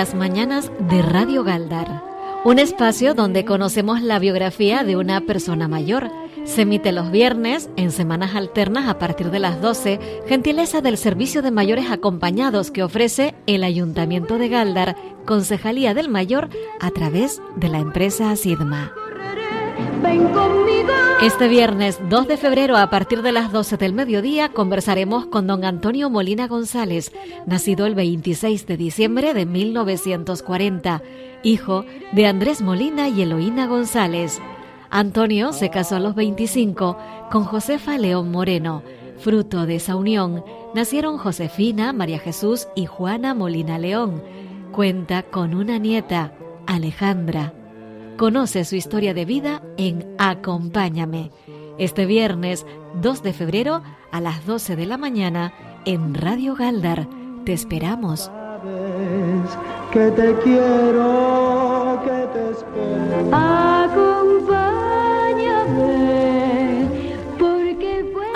las 0.00 0.14
mañanas 0.14 0.72
de 0.88 1.02
Radio 1.02 1.44
Galdar, 1.44 2.02
un 2.46 2.58
espacio 2.58 3.12
donde 3.12 3.44
conocemos 3.44 4.00
la 4.00 4.18
biografía 4.18 4.82
de 4.82 4.96
una 4.96 5.20
persona 5.20 5.68
mayor. 5.68 6.10
Se 6.44 6.62
emite 6.62 6.90
los 6.90 7.10
viernes 7.10 7.68
en 7.76 7.90
semanas 7.90 8.34
alternas 8.34 8.88
a 8.88 8.98
partir 8.98 9.30
de 9.30 9.40
las 9.40 9.60
12, 9.60 10.00
gentileza 10.26 10.80
del 10.80 10.96
Servicio 10.96 11.42
de 11.42 11.50
Mayores 11.50 11.90
Acompañados 11.90 12.70
que 12.70 12.82
ofrece 12.82 13.34
el 13.46 13.62
Ayuntamiento 13.62 14.38
de 14.38 14.48
Galdar, 14.48 14.96
Concejalía 15.26 15.92
del 15.92 16.08
Mayor, 16.08 16.48
a 16.80 16.90
través 16.92 17.42
de 17.56 17.68
la 17.68 17.80
empresa 17.80 18.30
Asidma. 18.30 18.94
Este 21.22 21.48
viernes 21.48 22.00
2 22.08 22.28
de 22.28 22.36
febrero 22.38 22.78
a 22.78 22.88
partir 22.88 23.20
de 23.20 23.32
las 23.32 23.52
12 23.52 23.76
del 23.76 23.92
mediodía 23.92 24.48
conversaremos 24.48 25.26
con 25.26 25.46
don 25.46 25.64
Antonio 25.64 26.08
Molina 26.08 26.48
González, 26.48 27.12
nacido 27.46 27.84
el 27.84 27.94
26 27.94 28.66
de 28.66 28.76
diciembre 28.78 29.34
de 29.34 29.44
1940, 29.44 31.02
hijo 31.42 31.84
de 32.12 32.26
Andrés 32.26 32.62
Molina 32.62 33.08
y 33.08 33.20
Eloína 33.20 33.66
González. 33.66 34.40
Antonio 34.88 35.52
se 35.52 35.68
casó 35.68 35.96
a 35.96 36.00
los 36.00 36.14
25 36.14 36.96
con 37.30 37.44
Josefa 37.44 37.98
León 37.98 38.30
Moreno. 38.30 38.82
Fruto 39.18 39.66
de 39.66 39.76
esa 39.76 39.96
unión 39.96 40.42
nacieron 40.74 41.18
Josefina, 41.18 41.92
María 41.92 42.18
Jesús 42.18 42.66
y 42.74 42.86
Juana 42.86 43.34
Molina 43.34 43.78
León. 43.78 44.22
Cuenta 44.72 45.22
con 45.22 45.54
una 45.54 45.76
nieta, 45.76 46.32
Alejandra. 46.66 47.52
Conoce 48.20 48.66
su 48.66 48.76
historia 48.76 49.14
de 49.14 49.24
vida 49.24 49.62
en 49.78 50.14
Acompáñame, 50.18 51.30
este 51.78 52.04
viernes 52.04 52.66
2 53.00 53.22
de 53.22 53.32
febrero 53.32 53.80
a 54.12 54.20
las 54.20 54.44
12 54.44 54.76
de 54.76 54.84
la 54.84 54.98
mañana 54.98 55.54
en 55.86 56.12
Radio 56.14 56.54
Galdar. 56.54 57.08
Te 57.46 57.54
esperamos. 57.54 58.30
Que 59.90 60.10
te 60.10 60.36
quiero, 60.44 61.98
que 62.04 62.28
te 62.34 62.50
espero. 62.50 64.09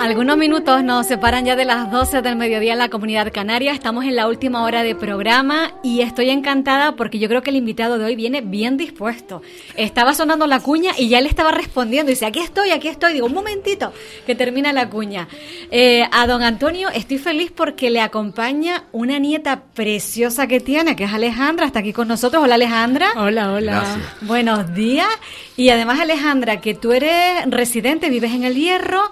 Algunos 0.05 0.37
minutos 0.37 0.83
nos 0.83 1.07
separan 1.07 1.45
ya 1.45 1.55
de 1.55 1.65
las 1.65 1.89
12 1.89 2.21
del 2.21 2.35
mediodía 2.35 2.73
en 2.73 2.77
la 2.77 2.89
comunidad 2.89 3.33
canaria. 3.33 3.71
Estamos 3.71 4.05
en 4.05 4.15
la 4.15 4.27
última 4.27 4.63
hora 4.63 4.83
de 4.83 4.93
programa 4.93 5.73
y 5.81 6.01
estoy 6.01 6.29
encantada 6.29 6.95
porque 6.95 7.17
yo 7.17 7.27
creo 7.27 7.41
que 7.41 7.49
el 7.49 7.55
invitado 7.55 7.97
de 7.97 8.05
hoy 8.05 8.15
viene 8.15 8.41
bien 8.41 8.77
dispuesto. 8.77 9.41
Estaba 9.75 10.13
sonando 10.13 10.45
la 10.45 10.59
cuña 10.59 10.91
y 10.95 11.09
ya 11.09 11.21
le 11.21 11.27
estaba 11.27 11.51
respondiendo. 11.51 12.11
Dice, 12.11 12.27
aquí 12.27 12.39
estoy, 12.39 12.69
aquí 12.69 12.87
estoy. 12.87 13.13
Digo, 13.13 13.25
un 13.25 13.33
momentito 13.33 13.93
que 14.27 14.35
termina 14.35 14.71
la 14.73 14.91
cuña. 14.91 15.27
Eh, 15.71 16.03
a 16.11 16.27
don 16.27 16.43
Antonio 16.43 16.89
estoy 16.89 17.17
feliz 17.17 17.51
porque 17.51 17.89
le 17.89 17.99
acompaña 17.99 18.83
una 18.91 19.17
nieta 19.17 19.63
preciosa 19.73 20.45
que 20.45 20.59
tiene, 20.59 20.95
que 20.95 21.05
es 21.05 21.13
Alejandra. 21.13 21.65
Está 21.65 21.79
aquí 21.79 21.93
con 21.93 22.07
nosotros. 22.07 22.43
Hola 22.43 22.55
Alejandra. 22.55 23.07
Hola, 23.15 23.53
hola. 23.53 23.97
Buenos 24.21 24.71
días. 24.75 25.09
Y 25.57 25.69
además 25.69 25.99
Alejandra, 25.99 26.61
que 26.61 26.75
tú 26.75 26.91
eres 26.93 27.49
residente, 27.49 28.11
vives 28.11 28.33
en 28.33 28.43
El 28.43 28.53
Hierro. 28.53 29.11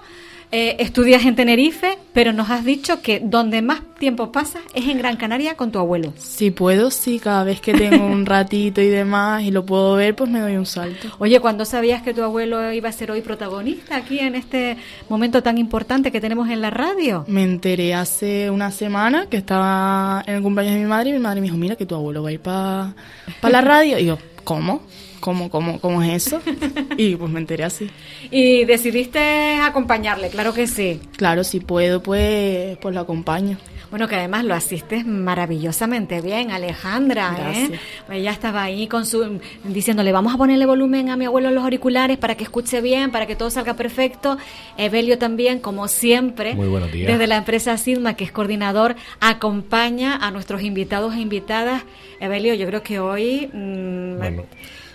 Eh, 0.56 0.76
estudias 0.78 1.24
en 1.24 1.34
Tenerife, 1.34 1.98
pero 2.12 2.32
nos 2.32 2.48
has 2.48 2.64
dicho 2.64 3.02
que 3.02 3.18
donde 3.18 3.60
más 3.60 3.80
tiempo 3.98 4.30
pasas 4.30 4.62
es 4.72 4.86
en 4.86 4.98
Gran 4.98 5.16
Canaria 5.16 5.56
con 5.56 5.72
tu 5.72 5.80
abuelo. 5.80 6.12
Si 6.16 6.52
puedo, 6.52 6.92
sí, 6.92 7.18
cada 7.18 7.42
vez 7.42 7.60
que 7.60 7.74
tengo 7.74 8.06
un 8.06 8.24
ratito 8.34 8.80
y 8.80 8.86
demás 8.86 9.42
y 9.42 9.50
lo 9.50 9.66
puedo 9.66 9.96
ver, 9.96 10.14
pues 10.14 10.30
me 10.30 10.38
doy 10.38 10.56
un 10.56 10.64
salto. 10.64 11.08
Oye, 11.18 11.40
¿cuándo 11.40 11.64
sabías 11.64 12.02
que 12.02 12.14
tu 12.14 12.22
abuelo 12.22 12.70
iba 12.70 12.88
a 12.88 12.92
ser 12.92 13.10
hoy 13.10 13.20
protagonista 13.20 13.96
aquí 13.96 14.20
en 14.20 14.36
este 14.36 14.76
momento 15.08 15.42
tan 15.42 15.58
importante 15.58 16.12
que 16.12 16.20
tenemos 16.20 16.48
en 16.48 16.60
la 16.60 16.70
radio? 16.70 17.24
Me 17.26 17.42
enteré 17.42 17.92
hace 17.92 18.48
una 18.48 18.70
semana 18.70 19.26
que 19.28 19.38
estaba 19.38 20.22
en 20.24 20.36
el 20.36 20.42
cumpleaños 20.42 20.76
de 20.76 20.80
mi 20.82 20.88
madre 20.88 21.10
y 21.10 21.12
mi 21.14 21.18
madre 21.18 21.40
me 21.40 21.48
dijo, 21.48 21.56
mira 21.56 21.74
que 21.74 21.84
tu 21.84 21.96
abuelo 21.96 22.22
va 22.22 22.28
a 22.28 22.32
ir 22.32 22.38
para 22.38 22.94
la 23.42 23.60
radio. 23.60 23.98
Y 23.98 24.04
yo, 24.04 24.18
¿cómo? 24.44 24.82
¿Cómo, 25.24 25.48
cómo, 25.48 25.80
cómo 25.80 26.02
es 26.02 26.26
eso? 26.26 26.42
Y 26.98 27.16
pues 27.16 27.30
me 27.32 27.40
enteré 27.40 27.64
así. 27.64 27.88
¿Y 28.30 28.66
decidiste 28.66 29.56
acompañarle? 29.62 30.28
Claro 30.28 30.52
que 30.52 30.66
sí. 30.66 31.00
Claro, 31.16 31.44
si 31.44 31.60
puedo, 31.60 32.02
pues, 32.02 32.76
pues 32.76 32.94
lo 32.94 33.00
acompaño. 33.00 33.56
Bueno, 33.90 34.06
que 34.06 34.16
además 34.16 34.44
lo 34.44 34.54
asistes 34.54 35.06
maravillosamente 35.06 36.20
bien, 36.20 36.50
Alejandra. 36.50 37.30
¿eh? 37.38 37.68
Gracias. 37.68 37.80
Ella 38.10 38.32
estaba 38.32 38.62
ahí 38.64 38.86
con 38.86 39.06
su 39.06 39.38
diciéndole, 39.64 40.12
vamos 40.12 40.34
a 40.34 40.36
ponerle 40.36 40.66
volumen 40.66 41.08
a 41.08 41.16
mi 41.16 41.24
abuelo 41.24 41.48
en 41.48 41.54
los 41.54 41.64
auriculares 41.64 42.18
para 42.18 42.34
que 42.34 42.44
escuche 42.44 42.80
bien, 42.82 43.10
para 43.10 43.26
que 43.26 43.34
todo 43.36 43.48
salga 43.50 43.74
perfecto. 43.74 44.36
Evelio 44.76 45.16
también, 45.16 45.58
como 45.58 45.88
siempre, 45.88 46.54
Muy 46.54 46.68
buenos 46.68 46.92
días. 46.92 47.06
desde 47.10 47.26
la 47.26 47.36
empresa 47.36 47.78
Sigma, 47.78 48.14
que 48.14 48.24
es 48.24 48.32
coordinador, 48.32 48.94
acompaña 49.20 50.16
a 50.16 50.30
nuestros 50.30 50.62
invitados 50.62 51.14
e 51.14 51.20
invitadas. 51.20 51.82
Evelio, 52.20 52.52
yo 52.54 52.66
creo 52.66 52.82
que 52.82 52.98
hoy... 52.98 53.48
mm, 53.52 54.18
Bueno, 54.18 54.44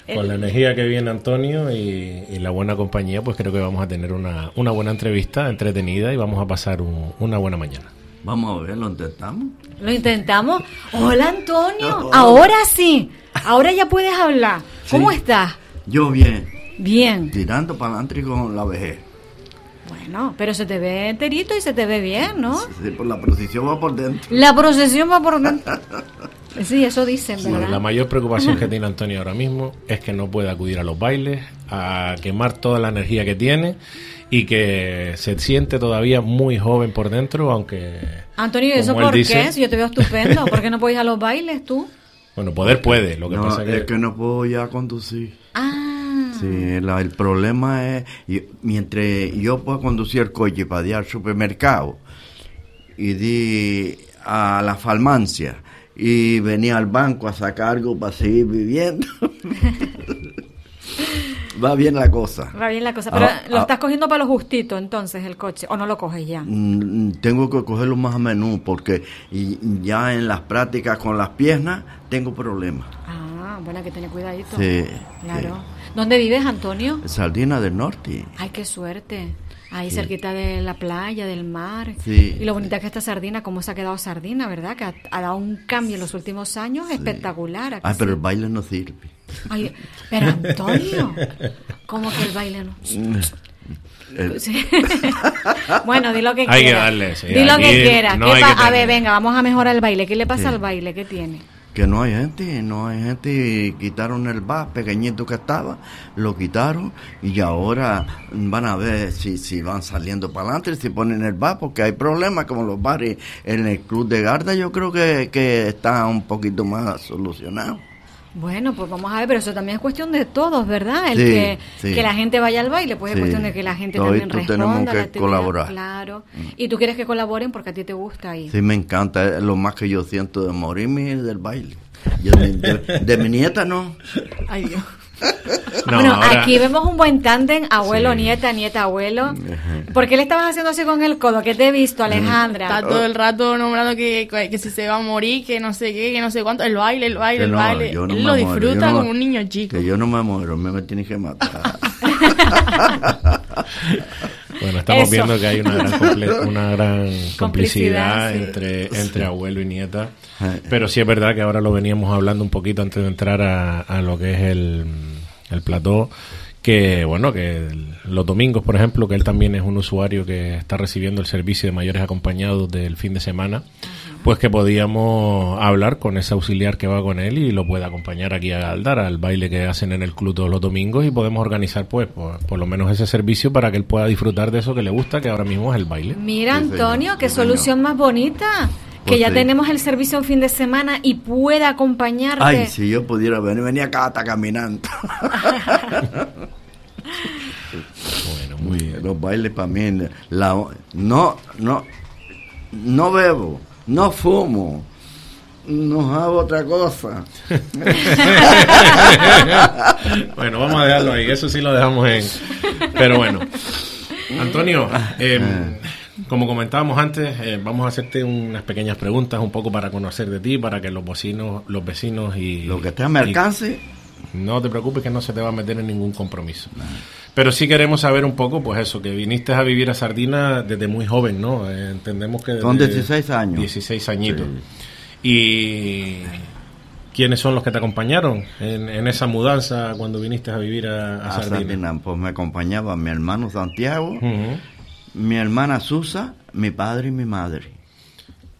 el- 0.10 0.16
con 0.18 0.28
la 0.28 0.36
energía 0.36 0.76
que 0.76 0.86
viene 0.86 1.10
Antonio 1.10 1.72
y, 1.72 2.26
y 2.30 2.40
la 2.40 2.50
buena 2.50 2.76
compañía, 2.76 3.22
pues 3.22 3.38
creo 3.38 3.52
que 3.52 3.60
vamos 3.60 3.82
a 3.84 3.88
tener 3.88 4.12
una, 4.14 4.52
una 4.56 4.72
buena 4.72 4.92
entrevista, 4.92 5.50
entretenida 5.50 6.14
y 6.14 6.18
vamos 6.18 6.40
a 6.42 6.46
pasar 6.48 6.82
un- 6.82 7.14
una 7.20 7.38
buena 7.38 7.58
mañana. 7.58 7.86
Vamos 8.24 8.60
a 8.60 8.64
ver, 8.64 8.78
lo 8.78 8.90
intentamos. 8.90 9.46
Lo 9.82 9.92
intentamos. 9.92 10.64
Hola 10.94 11.30
Antonio, 11.30 12.10
ahora 12.14 12.56
sí, 12.70 13.10
ahora 13.46 13.72
ya 13.72 13.88
puedes 13.88 14.14
hablar. 14.18 14.62
¿Cómo 14.92 15.10
Sí. 15.12 15.18
estás? 15.18 15.56
Yo 15.86 16.12
bien, 16.12 16.48
Bien. 16.78 17.32
tirando 17.32 17.78
para 17.78 17.94
adelante 17.94 18.22
con 18.24 18.56
la 18.56 18.66
vejez. 18.66 19.00
Bueno, 19.88 20.36
pero 20.38 20.54
se 20.54 20.66
te 20.68 20.78
ve 20.78 21.10
enterito 21.10 21.56
y 21.58 21.62
se 21.62 21.74
te 21.74 21.86
ve 21.88 22.00
bien, 22.00 22.40
¿no? 22.42 22.60
Sí, 22.84 22.92
por 22.96 23.08
la 23.08 23.20
procesión 23.20 23.68
va 23.68 23.80
por 23.80 23.96
dentro. 23.96 24.22
La 24.30 24.54
procesión 24.56 25.10
va 25.10 25.20
por 25.22 25.40
dentro. 25.42 25.74
Sí, 26.64 26.84
eso 26.84 27.06
dicen, 27.06 27.38
Bueno, 27.44 27.58
¿verdad? 27.60 27.72
la 27.72 27.80
mayor 27.80 28.08
preocupación 28.08 28.58
que 28.58 28.68
tiene 28.68 28.86
Antonio 28.86 29.20
ahora 29.20 29.34
mismo 29.34 29.72
es 29.88 30.00
que 30.00 30.14
no 30.14 30.30
puede 30.30 30.50
acudir 30.50 30.80
a 30.80 30.84
los 30.84 30.98
bailes, 30.98 31.42
a 31.70 32.16
quemar 32.22 32.54
toda 32.54 32.80
la 32.80 32.90
energía 32.90 33.24
que 33.24 33.36
tiene 33.36 33.76
y 34.32 34.46
que 34.46 35.14
se 35.16 35.38
siente 35.40 35.80
todavía 35.80 36.22
muy 36.22 36.58
joven 36.58 36.92
por 36.92 37.10
dentro, 37.10 37.52
aunque... 37.52 38.00
Antonio, 38.36 38.70
¿y 38.76 38.80
eso 38.80 38.94
por 38.94 39.14
dice- 39.14 39.34
qué? 39.34 39.52
Si 39.52 39.62
yo 39.62 39.70
te 39.70 39.76
veo 39.76 39.86
estupendo, 39.88 40.46
¿por 40.48 40.62
qué 40.62 40.70
no 40.70 40.80
puedes 40.80 40.96
ir 40.96 41.00
a 41.02 41.04
los 41.04 41.20
bailes 41.20 41.64
tú? 41.64 41.88
Bueno, 42.36 42.54
poder 42.54 42.82
puede, 42.82 43.18
lo 43.18 43.30
que 43.30 43.36
No, 43.36 43.44
pasa 43.44 43.64
es 43.64 43.82
que... 43.82 43.86
que 43.86 43.98
no 43.98 44.16
puedo 44.16 44.46
ya 44.46 44.68
conducir. 44.68 45.38
Ah, 45.54 46.32
Sí, 46.40 46.80
la- 46.82 47.02
el 47.02 47.10
problema 47.10 47.98
es, 47.98 48.06
mientras 48.62 49.06
yo 49.36 49.60
puedo 49.64 49.82
conducir 49.82 50.22
el 50.22 50.32
coche 50.32 50.66
para 50.66 50.88
ir 50.88 50.96
al 50.96 51.06
supermercado 51.06 51.98
y 52.98 53.14
di 53.14 53.98
a 54.26 54.62
la 54.64 54.76
farmacia 54.76 55.56
y 56.02 56.40
venía 56.40 56.78
al 56.78 56.86
banco 56.86 57.28
a 57.28 57.34
sacar 57.34 57.76
algo 57.78 57.98
para 58.00 58.14
seguir 58.14 58.46
viviendo, 58.46 59.06
va 61.64 61.76
bien 61.76 61.96
la 61.96 62.10
cosa. 62.10 62.52
va 62.60 62.70
bien 62.70 62.84
la 62.84 62.94
cosa. 62.94 63.12
Pero 63.12 63.26
Ah, 63.26 63.42
lo 63.50 63.58
ah. 63.58 63.62
estás 63.62 63.80
cogiendo 63.80 64.08
para 64.08 64.24
lo 64.24 64.30
justito 64.30 64.78
entonces 64.78 65.26
el 65.26 65.38
coche, 65.38 65.68
o 65.70 65.78
no 65.78 65.86
lo 65.86 65.98
coges 65.98 66.26
ya. 66.28 66.42
Mm, 66.46 67.14
Tengo 67.22 67.50
que 67.50 67.64
cogerlo 67.66 67.96
más 67.96 68.16
a 68.16 68.20
menudo 68.20 68.60
porque 68.64 69.04
ya 69.82 70.14
en 70.14 70.28
las 70.28 70.42
prácticas 70.42 70.98
con 70.98 71.18
las 71.18 71.30
piernas 71.30 71.84
tengo 72.10 72.34
problemas. 72.34 72.88
Ah, 73.08 73.60
bueno, 73.64 73.80
hay 73.80 73.86
que 73.86 73.92
tener 73.92 74.10
cuidadito. 74.10 74.58
Sí, 74.58 74.86
Claro. 75.24 75.58
¿Dónde 75.96 76.18
vives, 76.18 76.46
Antonio? 76.46 77.02
Sardina 77.06 77.60
del 77.60 77.76
Norte. 77.76 78.26
Ay, 78.38 78.50
qué 78.52 78.64
suerte. 78.64 79.34
Ahí 79.72 79.92
cerquita 79.92 80.34
de 80.34 80.62
la 80.62 80.74
playa, 80.74 81.28
del 81.28 81.44
mar. 81.44 81.94
Sí. 82.04 82.36
Y 82.40 82.44
lo 82.44 82.54
bonita 82.56 82.80
que 82.80 82.88
está 82.88 83.02
Sardina, 83.02 83.44
cómo 83.44 83.62
se 83.62 83.70
ha 83.72 83.76
quedado 83.76 83.98
Sardina, 84.00 84.48
¿verdad? 84.48 84.76
Que 84.76 84.84
ha, 84.86 84.94
ha 85.12 85.22
dado 85.22 85.36
un 85.36 85.58
cambio 85.68 85.94
en 85.96 86.02
los 86.02 86.14
últimos 86.16 86.58
años 86.58 86.90
espectacular. 86.90 87.76
¿a 87.76 87.82
que 87.82 87.88
Ay, 87.88 87.96
pero 87.98 88.12
sí? 88.12 88.16
el 88.16 88.22
baile 88.22 88.50
no 88.50 88.62
sirve. 88.64 88.94
Ay, 89.50 89.72
pero 90.10 90.28
Antonio, 90.44 91.16
¿cómo 91.86 92.10
que 92.12 92.24
el 92.24 92.32
baile 92.32 92.64
no? 92.64 92.76
El- 94.18 94.40
Sí. 94.42 94.66
bueno, 95.86 96.12
di 96.14 96.22
lo 96.24 96.34
que 96.34 96.46
Hay 96.48 96.64
que 96.64 96.74
darle, 96.74 97.16
sí, 97.16 97.28
Di 97.28 97.44
lo 97.44 97.58
que 97.58 97.84
quiera. 97.84 98.16
no 98.16 98.26
¿Qué 98.26 98.32
hay 98.34 98.42
pa- 98.42 98.56
que 98.56 98.64
a 98.64 98.70
ver, 98.72 98.88
venga, 98.88 99.12
vamos 99.12 99.36
a 99.36 99.44
mejorar 99.44 99.76
el 99.76 99.82
baile. 99.82 100.08
¿Qué 100.08 100.16
le 100.16 100.26
pasa 100.26 100.44
Sí. 100.44 100.48
al 100.48 100.58
baile? 100.58 100.96
¿Qué 100.96 101.06
tiene? 101.06 101.42
Que 101.80 101.88
no 101.88 102.02
hay 102.02 102.12
gente, 102.12 102.62
no 102.62 102.88
hay 102.88 103.02
gente, 103.02 103.74
quitaron 103.80 104.28
el 104.28 104.42
bar 104.42 104.68
pequeñito 104.74 105.26
que 105.26 105.36
estaba, 105.36 105.78
lo 106.18 106.36
quitaron 106.36 106.92
y 107.22 107.40
ahora 107.40 108.06
van 108.34 108.66
a 108.66 108.76
ver 108.76 109.14
si, 109.14 109.38
si 109.38 109.62
van 109.62 109.82
saliendo 109.82 110.34
para 110.34 110.50
adelante, 110.50 110.76
si 110.76 110.90
ponen 110.90 111.24
el 111.24 111.36
bar, 111.36 111.58
porque 111.58 111.84
hay 111.84 111.94
problemas 111.94 112.44
como 112.48 112.64
los 112.64 112.82
bares 112.82 113.18
en 113.46 113.66
el 113.66 113.80
club 113.80 114.10
de 114.10 114.22
Garda, 114.22 114.56
yo 114.56 114.74
creo 114.74 114.92
que, 114.92 115.30
que 115.32 115.70
está 115.70 116.06
un 116.06 116.24
poquito 116.24 116.66
más 116.66 117.00
solucionado. 117.00 117.80
Bueno, 118.36 118.74
pues 118.74 118.90
vamos 118.90 119.12
a 119.12 119.18
ver, 119.20 119.28
pero 119.28 119.40
eso 119.40 119.54
también 119.54 119.78
es 119.78 119.82
cuestión 119.82 120.12
de 120.12 120.24
todos, 120.26 120.68
¿verdad? 120.68 121.12
El 121.12 121.18
Sí, 121.18 121.26
que, 121.26 121.58
sí. 121.80 121.94
que 121.96 122.04
la 122.04 122.14
gente 122.14 122.40
vaya 122.40 122.62
al 122.62 122.70
baile, 122.70 122.96
pues 122.96 123.12
es 123.12 123.16
Sí. 123.16 123.22
cuestión 123.22 123.42
de 123.44 123.54
que 123.54 123.64
la 123.64 123.76
gente 123.76 123.98
también 123.98 124.30
responda. 124.30 124.48
tenemos 124.66 124.94
la 124.96 125.08
que 125.12 125.20
colaborar. 125.20 125.68
Claro. 125.70 126.24
Y 126.56 126.68
tú 126.68 126.78
quieres 126.78 126.96
que 126.96 127.06
colaboren 127.06 127.52
porque 127.52 127.72
a 127.72 127.74
ti 127.74 127.84
te 127.84 127.94
gusta. 127.94 128.34
Sí, 128.36 128.62
me 128.62 128.76
encanta, 128.76 129.38
es 129.38 129.44
lo 129.44 129.56
más 129.56 129.74
que 129.76 129.90
yo 129.90 130.04
siento 130.04 130.46
de 130.46 130.54
morirme 130.54 131.12
es 131.14 131.24
del 131.24 131.40
baile. 131.40 131.76
Yo 132.24 132.32
de, 132.32 132.54
de- 132.54 133.00
de 133.00 133.18
mi 133.18 133.30
nieta 133.30 133.66
no. 133.66 133.96
Ay, 134.48 134.66
Dios. 134.66 134.84
No, 135.88 135.96
bueno, 135.96 136.14
ahora- 136.16 136.42
aquí 136.42 136.58
vemos 136.60 136.86
un 136.86 136.98
buen 136.98 137.22
tándem, 137.22 137.64
abuelo, 137.70 138.12
Sí. 138.12 138.18
nieta, 138.18 138.52
nieta, 138.54 138.84
abuelo. 138.84 139.34
¿Por 139.94 140.08
qué 140.08 140.18
le 140.18 140.24
estabas 140.24 140.50
haciendo 140.52 140.70
así 140.72 140.84
con 140.84 141.02
el 141.04 141.18
codo? 141.18 141.42
Que 141.42 141.56
te 141.56 141.68
he 141.68 141.72
visto, 141.72 142.04
Está 142.04 142.16
Alejandra. 142.18 142.82
todo 142.82 143.04
el 143.06 143.16
rato 143.16 143.58
nombrando 143.58 143.96
que, 143.96 144.28
que, 144.30 144.50
que 144.50 144.58
si 144.58 144.70
se 144.70 144.88
va 144.88 144.98
a 144.98 145.00
morir, 145.02 145.46
que 145.46 145.60
no 145.60 145.74
sé 145.74 145.94
qué, 145.94 146.12
que 146.12 146.22
no 146.22 146.30
sé 146.32 146.44
cuánto. 146.44 146.64
El 146.64 146.76
baile, 146.76 147.06
el 147.08 147.18
baile, 147.18 147.46
el 147.46 147.52
no, 147.52 147.58
baile. 147.58 147.92
yo 147.92 148.06
no 148.08 148.14
Él 148.14 148.20
me 148.20 148.26
lo 148.26 148.34
disfruta 148.36 148.74
yo 148.74 148.92
no- 148.92 148.98
como 149.00 149.10
un 149.12 149.20
niño 149.20 149.42
chico. 149.48 149.78
Que 149.78 149.84
yo 149.84 149.98
no 149.98 150.06
me 150.08 150.22
muero, 150.22 150.56
me, 150.58 150.72
me 150.72 150.82
tienen 150.84 151.06
que 151.06 151.18
matar. 151.18 151.50
Bueno, 154.62 154.80
estamos 154.80 155.04
Eso. 155.04 155.12
viendo 155.12 155.40
que 155.40 155.48
hay 155.48 155.60
una 155.62 155.76
gran, 155.76 155.92
comple- 155.94 156.40
una 156.48 156.72
gran 156.72 156.98
Complicidad, 157.38 157.38
complicidad 157.40 158.34
sí. 158.34 158.38
entre, 158.40 158.86
entre 159.02 159.26
abuelo 159.26 159.62
y 159.62 159.66
nieta. 159.66 160.10
Pero 160.70 160.88
sí 160.90 161.00
es 161.00 161.08
verdad 161.08 161.34
que 161.34 161.42
ahora 161.42 161.62
lo 161.62 161.72
veníamos 161.72 162.14
hablando 162.14 162.44
un 162.44 162.50
poquito 162.50 162.82
antes 162.82 163.02
de 163.02 163.08
entrar 163.08 163.42
a, 163.42 163.80
a 163.82 164.02
lo 164.02 164.18
que 164.18 164.34
es 164.34 164.40
el, 164.42 164.86
el 165.52 165.62
plató. 165.62 166.10
Que 166.62 167.06
bueno, 167.06 167.32
que 167.32 167.56
el- 167.68 167.88
los 168.04 168.26
domingos, 168.26 168.64
por 168.64 168.76
ejemplo, 168.76 169.08
que 169.08 169.16
él 169.16 169.24
también 169.24 169.56
es 169.56 169.62
un 169.62 169.78
usuario 169.78 170.26
que 170.26 170.56
está 170.56 170.76
recibiendo 170.76 171.22
el 171.22 171.28
servicio 171.28 171.68
de 171.68 171.72
mayores 171.72 172.02
acompañados 172.02 172.70
del 172.70 172.98
fin 172.98 173.14
de 173.14 173.22
semana, 173.22 173.64
pues 174.26 174.40
que 174.40 174.50
podíamos 174.50 175.58
hablar 175.62 176.00
con 176.00 176.18
ese 176.18 176.34
auxiliar 176.34 176.78
que 176.78 176.86
va 176.88 177.02
con 177.02 177.20
él 177.22 177.38
y 177.38 177.52
lo 177.52 177.66
puede 177.66 177.86
acompañar 177.86 178.34
aquí 178.34 178.52
a 178.52 178.60
Galdar 178.60 179.00
al 179.00 179.18
baile 179.18 179.50
que 179.50 179.64
hacen 179.68 179.94
en 179.94 180.04
el 180.04 180.14
club 180.14 180.36
todos 180.36 180.50
los 180.50 180.60
domingos 180.60 181.06
y 181.06 181.12
podemos 181.12 181.40
organizar 181.40 181.88
pues 181.88 182.08
por, 182.08 182.40
por 182.46 182.60
lo 182.60 182.66
menos 182.66 182.92
ese 182.92 183.08
servicio 183.08 183.54
para 183.54 183.72
que 183.72 183.78
él 183.78 183.86
pueda 183.86 184.06
disfrutar 184.08 184.52
de 184.52 184.60
eso 184.60 184.76
que 184.76 184.82
le 184.84 184.90
gusta, 184.90 185.22
que 185.22 185.30
ahora 185.30 185.46
mismo 185.46 185.74
es 185.74 185.80
el 185.80 185.86
baile. 185.86 186.16
Mira, 186.20 186.58
Antonio, 186.58 187.14
qué 187.18 187.30
sí, 187.30 187.36
señor. 187.36 187.48
solución 187.52 187.82
más 187.82 187.96
bonita. 187.96 188.70
Que 189.10 189.20
ya 189.20 189.32
tenemos 189.32 189.70
el 189.70 189.80
servicio 189.80 190.18
en 190.18 190.24
fin 190.24 190.40
de 190.40 190.50
semana 190.50 191.00
y 191.02 191.16
puede 191.16 191.66
acompañarte. 191.66 192.44
Ay, 192.44 192.68
si 192.68 192.90
yo 192.90 193.06
pudiera 193.06 193.40
venir, 193.40 193.64
venía 193.64 193.86
acá 193.86 194.06
hasta 194.06 194.24
caminando. 194.24 194.88
Bueno, 197.72 198.58
muy 198.60 198.80
bien. 198.80 199.04
Los 199.04 199.20
bailes 199.20 199.52
para 199.52 199.68
mí, 199.68 200.08
la, 200.30 200.56
no, 200.94 201.38
no, 201.58 201.86
no 202.72 203.12
bebo, 203.12 203.60
no 203.88 204.12
fumo, 204.12 204.86
no 205.68 206.16
hago 206.16 206.38
otra 206.40 206.64
cosa. 206.64 207.24
bueno, 210.36 210.60
vamos 210.60 210.82
a 210.82 210.86
dejarlo 210.86 211.14
ahí, 211.14 211.30
eso 211.30 211.50
sí 211.50 211.62
lo 211.62 211.74
dejamos 211.74 212.08
en... 212.10 212.24
Pero 212.94 213.18
bueno, 213.18 213.40
Antonio, 214.40 214.90
eh, 215.20 215.40
como 216.30 216.48
comentábamos 216.48 216.98
antes, 216.98 217.38
eh, 217.42 217.60
vamos 217.62 217.86
a 217.86 217.90
hacerte 217.90 218.24
unas 218.24 218.64
pequeñas 218.64 218.96
preguntas 218.98 219.40
un 219.42 219.52
poco 219.52 219.72
para 219.72 219.90
conocer 219.92 220.30
de 220.30 220.40
ti, 220.40 220.58
para 220.58 220.80
que 220.80 220.90
los 220.92 221.04
vecinos, 221.04 221.64
los 221.68 221.84
vecinos 221.84 222.38
y... 222.38 222.64
Lo 222.64 222.80
que 222.80 222.90
esté 222.90 223.04
a 223.04 223.10
mi 223.10 223.20
alcance, 223.20 223.80
No 224.34 224.62
te 224.62 224.70
preocupes 224.70 225.02
que 225.04 225.10
no 225.10 225.22
se 225.22 225.34
te 225.34 225.42
va 225.42 225.50
a 225.50 225.52
meter 225.52 225.80
en 225.80 225.88
ningún 225.88 226.12
compromiso. 226.14 226.70
Pero 227.34 227.52
sí 227.52 227.68
queremos 227.68 228.02
saber 228.02 228.24
un 228.26 228.36
poco, 228.36 228.62
pues 228.62 228.80
eso, 228.80 229.02
que 229.02 229.10
viniste 229.12 229.54
a 229.54 229.64
vivir 229.64 229.90
a 229.90 229.94
Sardina 229.94 230.62
desde 230.62 230.88
muy 230.88 231.06
joven, 231.06 231.42
¿no? 231.42 231.70
Eh, 231.70 231.92
entendemos 231.92 232.44
que... 232.44 232.54
Desde 232.54 232.88
16 232.88 233.30
años. 233.32 233.60
16 233.60 234.10
añitos. 234.10 234.48
Y... 235.24 236.18
¿Quiénes 237.14 237.40
son 237.42 237.54
los 237.54 237.64
que 237.66 237.72
te 237.72 237.78
acompañaron 237.80 238.46
en, 238.62 238.88
en 238.88 239.08
esa 239.08 239.28
mudanza 239.28 239.94
cuando 239.98 240.22
viniste 240.22 240.52
a 240.52 240.58
vivir 240.58 240.88
a, 240.88 241.16
a 241.18 241.28
a 241.28 241.32
Sardina? 241.34 241.58
Sardina, 241.60 242.00
pues 242.02 242.18
me 242.18 242.30
acompañaba 242.30 242.96
mi 242.96 243.10
hermano 243.10 243.50
Santiago, 243.50 244.12
Ujú. 244.12 244.58
Mi 245.14 245.36
hermana 245.36 245.80
Susa, 245.80 246.34
mi 246.54 246.72
padre 246.72 247.10
y 247.10 247.12
mi 247.12 247.26
madre. 247.26 247.74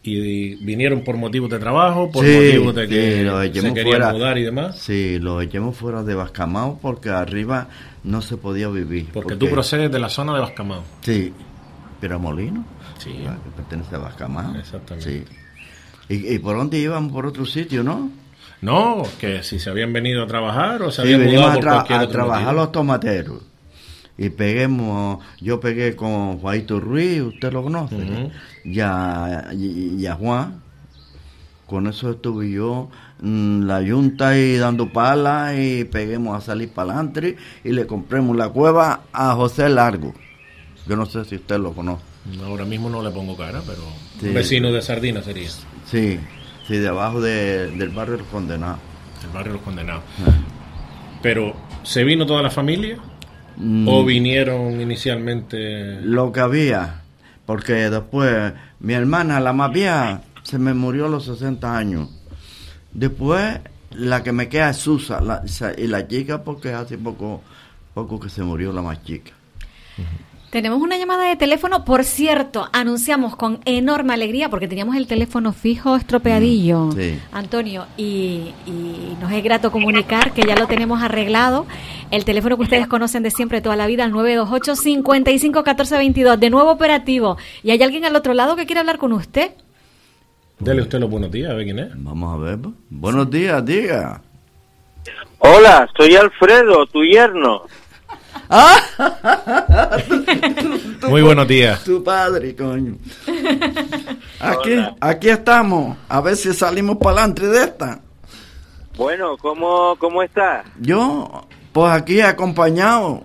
¿Y 0.02 0.54
vinieron 0.64 1.04
por 1.04 1.16
motivos 1.18 1.50
de 1.50 1.58
trabajo, 1.58 2.10
por 2.10 2.24
Sí, 2.24 2.32
motivos 2.32 2.74
de 2.74 2.84
sí, 2.84 2.88
que 2.90 3.22
los 3.24 3.42
se 3.42 3.52
querían 3.52 3.84
fuera. 3.84 4.12
mudar 4.12 4.38
y 4.38 4.44
demás? 4.44 4.78
Sí, 4.78 5.18
lo 5.18 5.42
echamos 5.42 5.76
fuera 5.76 6.02
de 6.02 6.14
Bascamao 6.14 6.78
porque 6.80 7.10
arriba 7.10 7.68
no 8.04 8.22
se 8.22 8.38
podía 8.38 8.68
vivir. 8.68 9.08
Porque 9.12 9.36
tú 9.36 9.50
procedes 9.50 9.90
de 9.92 9.98
la 9.98 10.08
zona 10.08 10.32
de 10.34 10.40
Bascamao. 10.40 10.82
Sí, 11.02 11.34
Piramolino, 12.00 12.64
Sí. 12.98 13.10
ah, 13.28 13.36
que 13.44 13.50
pertenece 13.50 13.94
a 13.94 13.98
Bascamao. 13.98 14.56
Exactamente. 14.56 15.26
Sí. 16.08 16.14
¿Y, 16.14 16.34
y 16.34 16.38
por 16.38 16.56
dónde 16.56 16.78
iban? 16.78 17.10
Por 17.10 17.26
otro 17.26 17.44
sitio, 17.44 17.84
¿no? 17.84 18.10
No, 18.62 19.02
que 19.18 19.42
si 19.42 19.58
se 19.58 19.68
habían 19.68 19.92
venido 19.92 20.22
a 20.22 20.26
trabajar 20.26 20.82
o 20.82 20.90
se 20.90 21.02
Sí, 21.02 21.12
habían 21.14 21.30
mudado 21.30 21.50
a, 21.50 21.54
por 21.54 21.62
tra- 21.64 21.72
cualquier 21.74 21.98
a 21.98 22.02
otro 22.04 22.12
trabajar 22.12 22.44
motivo. 22.46 22.60
los 22.62 22.72
tomateros. 22.72 23.42
Y 24.20 24.28
peguemos, 24.28 25.24
yo 25.40 25.60
pegué 25.60 25.96
con 25.96 26.38
Juanito 26.40 26.78
Ruiz, 26.78 27.22
usted 27.22 27.52
lo 27.54 27.62
conoce, 27.62 27.96
y, 28.64 28.78
a, 28.80 29.48
y- 29.54 29.96
y 29.98 30.06
a 30.06 30.14
Juan. 30.14 30.60
Con 31.66 31.86
eso 31.86 32.10
estuve 32.10 32.50
yo, 32.50 32.90
mm, 33.22 33.62
la 33.62 33.80
yunta 33.80 34.36
y 34.36 34.56
dando 34.58 34.92
pala 34.92 35.54
y 35.56 35.84
peguemos 35.84 36.36
a 36.36 36.40
salir 36.44 36.68
para 36.68 36.92
adelante 36.92 37.36
y 37.64 37.70
le 37.70 37.86
compremos 37.86 38.36
la 38.36 38.50
cueva 38.50 39.04
a 39.12 39.32
José 39.34 39.70
Largo. 39.70 40.12
Yo 40.86 40.96
no 40.96 41.06
sé 41.06 41.24
si 41.24 41.36
usted 41.36 41.58
lo 41.58 41.72
conoce. 41.72 42.02
Ahora 42.44 42.66
mismo 42.66 42.90
no 42.90 43.02
le 43.02 43.10
pongo 43.10 43.36
cara, 43.38 43.62
pero 43.66 43.82
Sí. 44.20 44.26
un 44.28 44.34
vecino 44.34 44.70
de 44.70 44.82
Sardina 44.82 45.22
sería, 45.22 45.48
Sí, 45.86 46.18
sí, 46.68 46.76
debajo 46.76 47.22
de- 47.22 47.68
del 47.70 47.88
barrio 47.88 48.18
Los 48.18 48.26
Condenados. 48.26 48.80
el 49.24 49.30
barrio 49.30 49.54
Los 49.54 49.62
Condenados. 49.62 50.02
Ah. 50.26 50.30
Pero, 51.22 51.54
¿se 51.84 52.04
vino 52.04 52.26
toda 52.26 52.42
la 52.42 52.50
familia? 52.50 52.98
Mm. 53.56 53.88
¿O 53.88 54.04
vinieron 54.04 54.80
inicialmente? 54.80 56.00
lo 56.02 56.32
que 56.32 56.40
había, 56.40 57.02
porque 57.46 57.90
después 57.90 58.52
mi 58.80 58.94
hermana, 58.94 59.40
la 59.40 59.52
más 59.52 59.72
vieja, 59.72 60.22
se 60.42 60.58
me 60.58 60.72
murió 60.74 61.06
a 61.06 61.08
los 61.08 61.24
60 61.26 61.76
años. 61.76 62.08
Después, 62.92 63.58
la 63.92 64.22
que 64.22 64.32
me 64.32 64.48
queda 64.48 64.70
es 64.70 64.76
Susa, 64.78 65.20
la- 65.20 65.42
y 65.76 65.86
la 65.86 66.06
chica, 66.08 66.42
porque 66.42 66.72
hace 66.72 66.96
poco, 66.98 67.42
poco 67.94 68.18
que 68.20 68.28
se 68.28 68.42
murió 68.42 68.72
la 68.72 68.82
más 68.82 69.02
chica. 69.04 69.32
Tenemos 70.50 70.80
una 70.82 70.98
llamada 70.98 71.28
de 71.28 71.36
teléfono, 71.36 71.84
por 71.84 72.02
cierto, 72.02 72.68
anunciamos 72.72 73.36
con 73.36 73.60
enorme 73.66 74.14
alegría 74.14 74.48
porque 74.48 74.66
teníamos 74.66 74.96
el 74.96 75.06
teléfono 75.06 75.52
fijo 75.52 75.94
estropeadillo, 75.94 76.86
Mm, 76.86 76.92
sí. 76.92 77.20
Antonio, 77.30 77.86
y, 77.96 78.52
y 78.66 79.16
nos 79.20 79.30
es 79.30 79.44
grato 79.44 79.70
comunicar 79.70 80.32
que 80.32 80.42
ya 80.42 80.56
lo 80.56 80.66
tenemos 80.66 81.00
arreglado. 81.02 81.66
El 82.10 82.24
teléfono 82.24 82.56
que 82.56 82.64
ustedes 82.64 82.88
conocen 82.88 83.22
de 83.22 83.30
siempre, 83.30 83.60
toda 83.60 83.76
la 83.76 83.86
vida, 83.86 84.02
el 84.04 84.10
928 84.10 84.74
55 84.74 85.62
14 85.62 85.96
22, 85.98 86.40
de 86.40 86.50
nuevo 86.50 86.72
operativo. 86.72 87.36
¿Y 87.62 87.70
hay 87.70 87.80
alguien 87.84 88.04
al 88.04 88.16
otro 88.16 88.34
lado 88.34 88.56
que 88.56 88.66
quiere 88.66 88.80
hablar 88.80 88.98
con 88.98 89.12
usted? 89.12 89.52
Dele 90.58 90.82
usted 90.82 90.98
los 90.98 91.08
buenos 91.08 91.30
días, 91.30 91.52
a 91.52 91.54
ver 91.54 91.64
quién 91.64 91.78
es. 91.78 91.90
Vamos 91.94 92.34
a 92.34 92.42
ver. 92.42 92.58
Buenos 92.90 93.30
días, 93.30 93.64
diga. 93.64 94.20
Hola, 95.38 95.88
soy 95.96 96.16
Alfredo, 96.16 96.86
tu 96.86 97.02
yerno. 97.04 97.62
Muy 101.08 101.22
buenos 101.22 101.46
días. 101.46 101.84
Tu 101.84 102.02
padre, 102.02 102.56
coño. 102.56 102.96
Aquí, 104.40 104.74
aquí 105.00 105.28
estamos. 105.28 105.96
A 106.08 106.20
ver 106.20 106.34
si 106.34 106.52
salimos 106.54 106.96
para 106.96 107.10
adelante 107.10 107.46
de 107.46 107.64
esta. 107.64 108.00
Bueno, 108.96 109.36
¿cómo, 109.36 109.94
cómo 109.98 110.22
estás? 110.22 110.64
Yo, 110.80 111.46
pues 111.72 111.92
aquí 111.92 112.20
acompañado. 112.22 113.22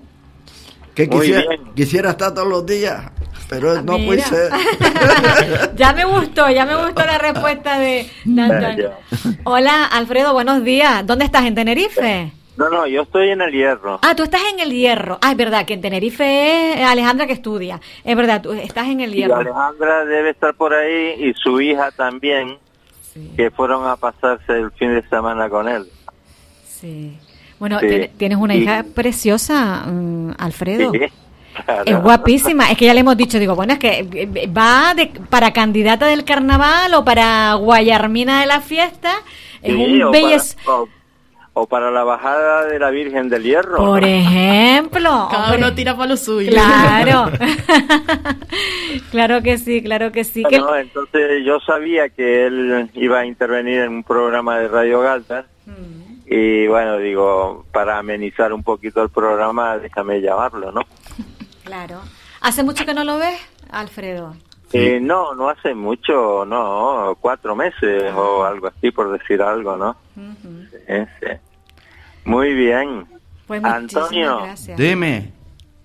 Que 0.94 1.08
Muy 1.08 1.22
quisiera, 1.22 1.50
bien. 1.50 1.74
quisiera 1.74 2.10
estar 2.12 2.34
todos 2.34 2.48
los 2.48 2.65
días, 2.65 3.01
pero 3.50 3.82
no 3.82 3.98
puede 4.05 4.22
ser. 4.22 4.51
ya 5.75 5.94
me 5.94 6.05
gustó, 6.05 6.50
ya 6.50 6.65
me 6.65 6.75
gustó 6.75 7.05
la 7.05 7.17
respuesta 7.17 7.79
de, 7.79 8.10
de 8.25 8.41
Antonio. 8.41 8.91
Hola, 9.46 9.86
Alfredo, 9.86 10.34
buenos 10.34 10.63
días. 10.63 11.05
¿Dónde 11.08 11.25
estás? 11.25 11.46
¿En 11.46 11.55
Tenerife? 11.55 12.32
No, 12.58 12.70
no, 12.70 12.88
yo 12.88 13.02
estoy 13.02 13.30
en 13.32 13.42
el 13.42 13.52
hierro. 13.52 14.00
Ah, 14.02 14.16
tú 14.16 14.24
estás 14.24 14.42
en 14.54 14.60
el 14.62 14.72
Hierro. 14.72 15.18
Ah, 15.22 15.32
es 15.32 15.38
verdad 15.38 15.66
que 15.66 15.74
en 15.74 15.82
Tenerife 15.82 16.74
es 16.82 16.88
Alejandra 16.88 17.28
que 17.28 17.34
estudia. 17.34 17.82
Es 18.04 18.16
verdad, 18.16 18.42
tú 18.42 18.54
estás 18.54 18.88
en 18.88 19.02
el 19.02 19.14
Y 19.14 19.18
Hierro. 19.18 19.36
Alejandra 19.36 20.06
debe 20.06 20.30
estar 20.30 20.54
por 20.54 20.74
ahí 20.74 21.16
y 21.20 21.34
su 21.34 21.60
hija 21.60 21.92
también, 21.92 22.58
que 23.36 23.52
fueron 23.52 23.86
a 23.88 23.98
pasarse 23.98 24.54
el 24.54 24.72
fin 24.72 24.94
de 24.96 25.06
semana 25.10 25.50
con 25.50 25.68
él. 25.68 25.86
Sí. 26.66 27.18
Bueno, 27.60 27.80
Sí. 27.80 28.10
tienes 28.18 28.38
una 28.38 28.56
hija 28.56 28.86
preciosa, 28.94 29.86
mm, 29.88 30.32
Alfredo. 30.38 30.92
Sí, 30.94 31.00
claro. 31.66 31.84
Es 31.86 32.02
guapísima. 32.02 32.72
Es 32.72 32.78
que 32.78 32.86
ya 32.86 32.94
le 32.94 33.00
hemos 33.02 33.18
dicho, 33.18 33.40
digo, 33.40 33.56
bueno, 33.56 33.74
es 33.74 33.80
que 33.80 34.00
eh, 34.14 34.48
va 34.48 34.94
de, 34.94 35.08
para 35.30 35.52
candidata 35.54 36.06
del 36.06 36.24
carnaval 36.26 36.94
o 36.94 37.04
para 37.06 37.54
Guayarmina 37.56 38.42
de 38.42 38.46
la 38.48 38.62
fiesta. 38.62 39.12
Es 39.62 39.74
Sí, 39.74 39.82
un 40.02 40.12
para, 40.12 40.54
o- 40.68 40.88
o 41.58 41.66
para 41.68 41.90
la 41.90 42.04
bajada 42.04 42.66
de 42.66 42.78
la 42.78 42.90
Virgen 42.92 43.30
del 43.30 43.44
Hierro. 43.44 43.78
Por 43.78 44.04
ejemplo. 44.04 45.28
Cada 45.32 45.46
hombre. 45.46 45.58
uno 45.60 45.74
tira 45.74 45.96
para 45.96 46.10
lo 46.10 46.18
suyo. 46.18 46.52
Claro. 46.52 47.32
claro 49.12 49.42
que 49.42 49.58
sí, 49.58 49.82
claro 49.82 50.12
que 50.12 50.24
sí. 50.24 50.44
Que- 50.44 50.60
Bueno, 50.60 50.76
entonces 50.78 51.44
yo 51.46 51.60
sabía 51.62 52.10
que 52.10 52.46
él 52.48 52.90
iba 52.94 53.20
a 53.20 53.26
intervenir 53.26 53.80
en 53.82 53.90
un 53.94 54.04
programa 54.04 54.60
de 54.60 54.68
Radio 54.68 55.00
Galta 55.02 55.46
Mm. 55.66 56.22
y 56.32 56.68
bueno, 56.68 56.98
digo, 57.00 57.66
para 57.74 57.98
amenizar 57.98 58.54
un 58.54 58.62
poquito 58.62 59.02
el 59.02 59.10
programa, 59.10 59.80
déjame 59.80 60.22
llamarlo, 60.22 60.72
¿no? 60.72 60.82
Claro. 61.64 62.02
¿Hace 62.42 62.64
mucho 62.64 62.86
que 62.86 62.94
no 62.94 63.04
lo 63.04 63.18
ves, 63.18 63.40
Alfredo? 63.72 64.36
Eh, 64.77 65.00
no, 65.01 65.34
no 65.36 65.50
hace 65.50 65.74
mucho, 65.74 66.46
no, 66.46 67.17
cuatro 67.22 67.55
meses 67.55 68.12
o 68.15 68.44
algo 68.44 68.67
así, 68.67 68.91
por 68.91 69.12
decir 69.17 69.41
algo, 69.41 69.77
¿no? 69.77 69.96
Ujú. 70.15 70.65
Sí, 70.72 70.94
sí. 71.22 71.27
Muy 72.25 72.53
bien. 72.53 73.05
Pues 73.48 73.63
Antonio. 73.63 74.39
gracias. 74.41 74.77
Dime. 74.77 75.32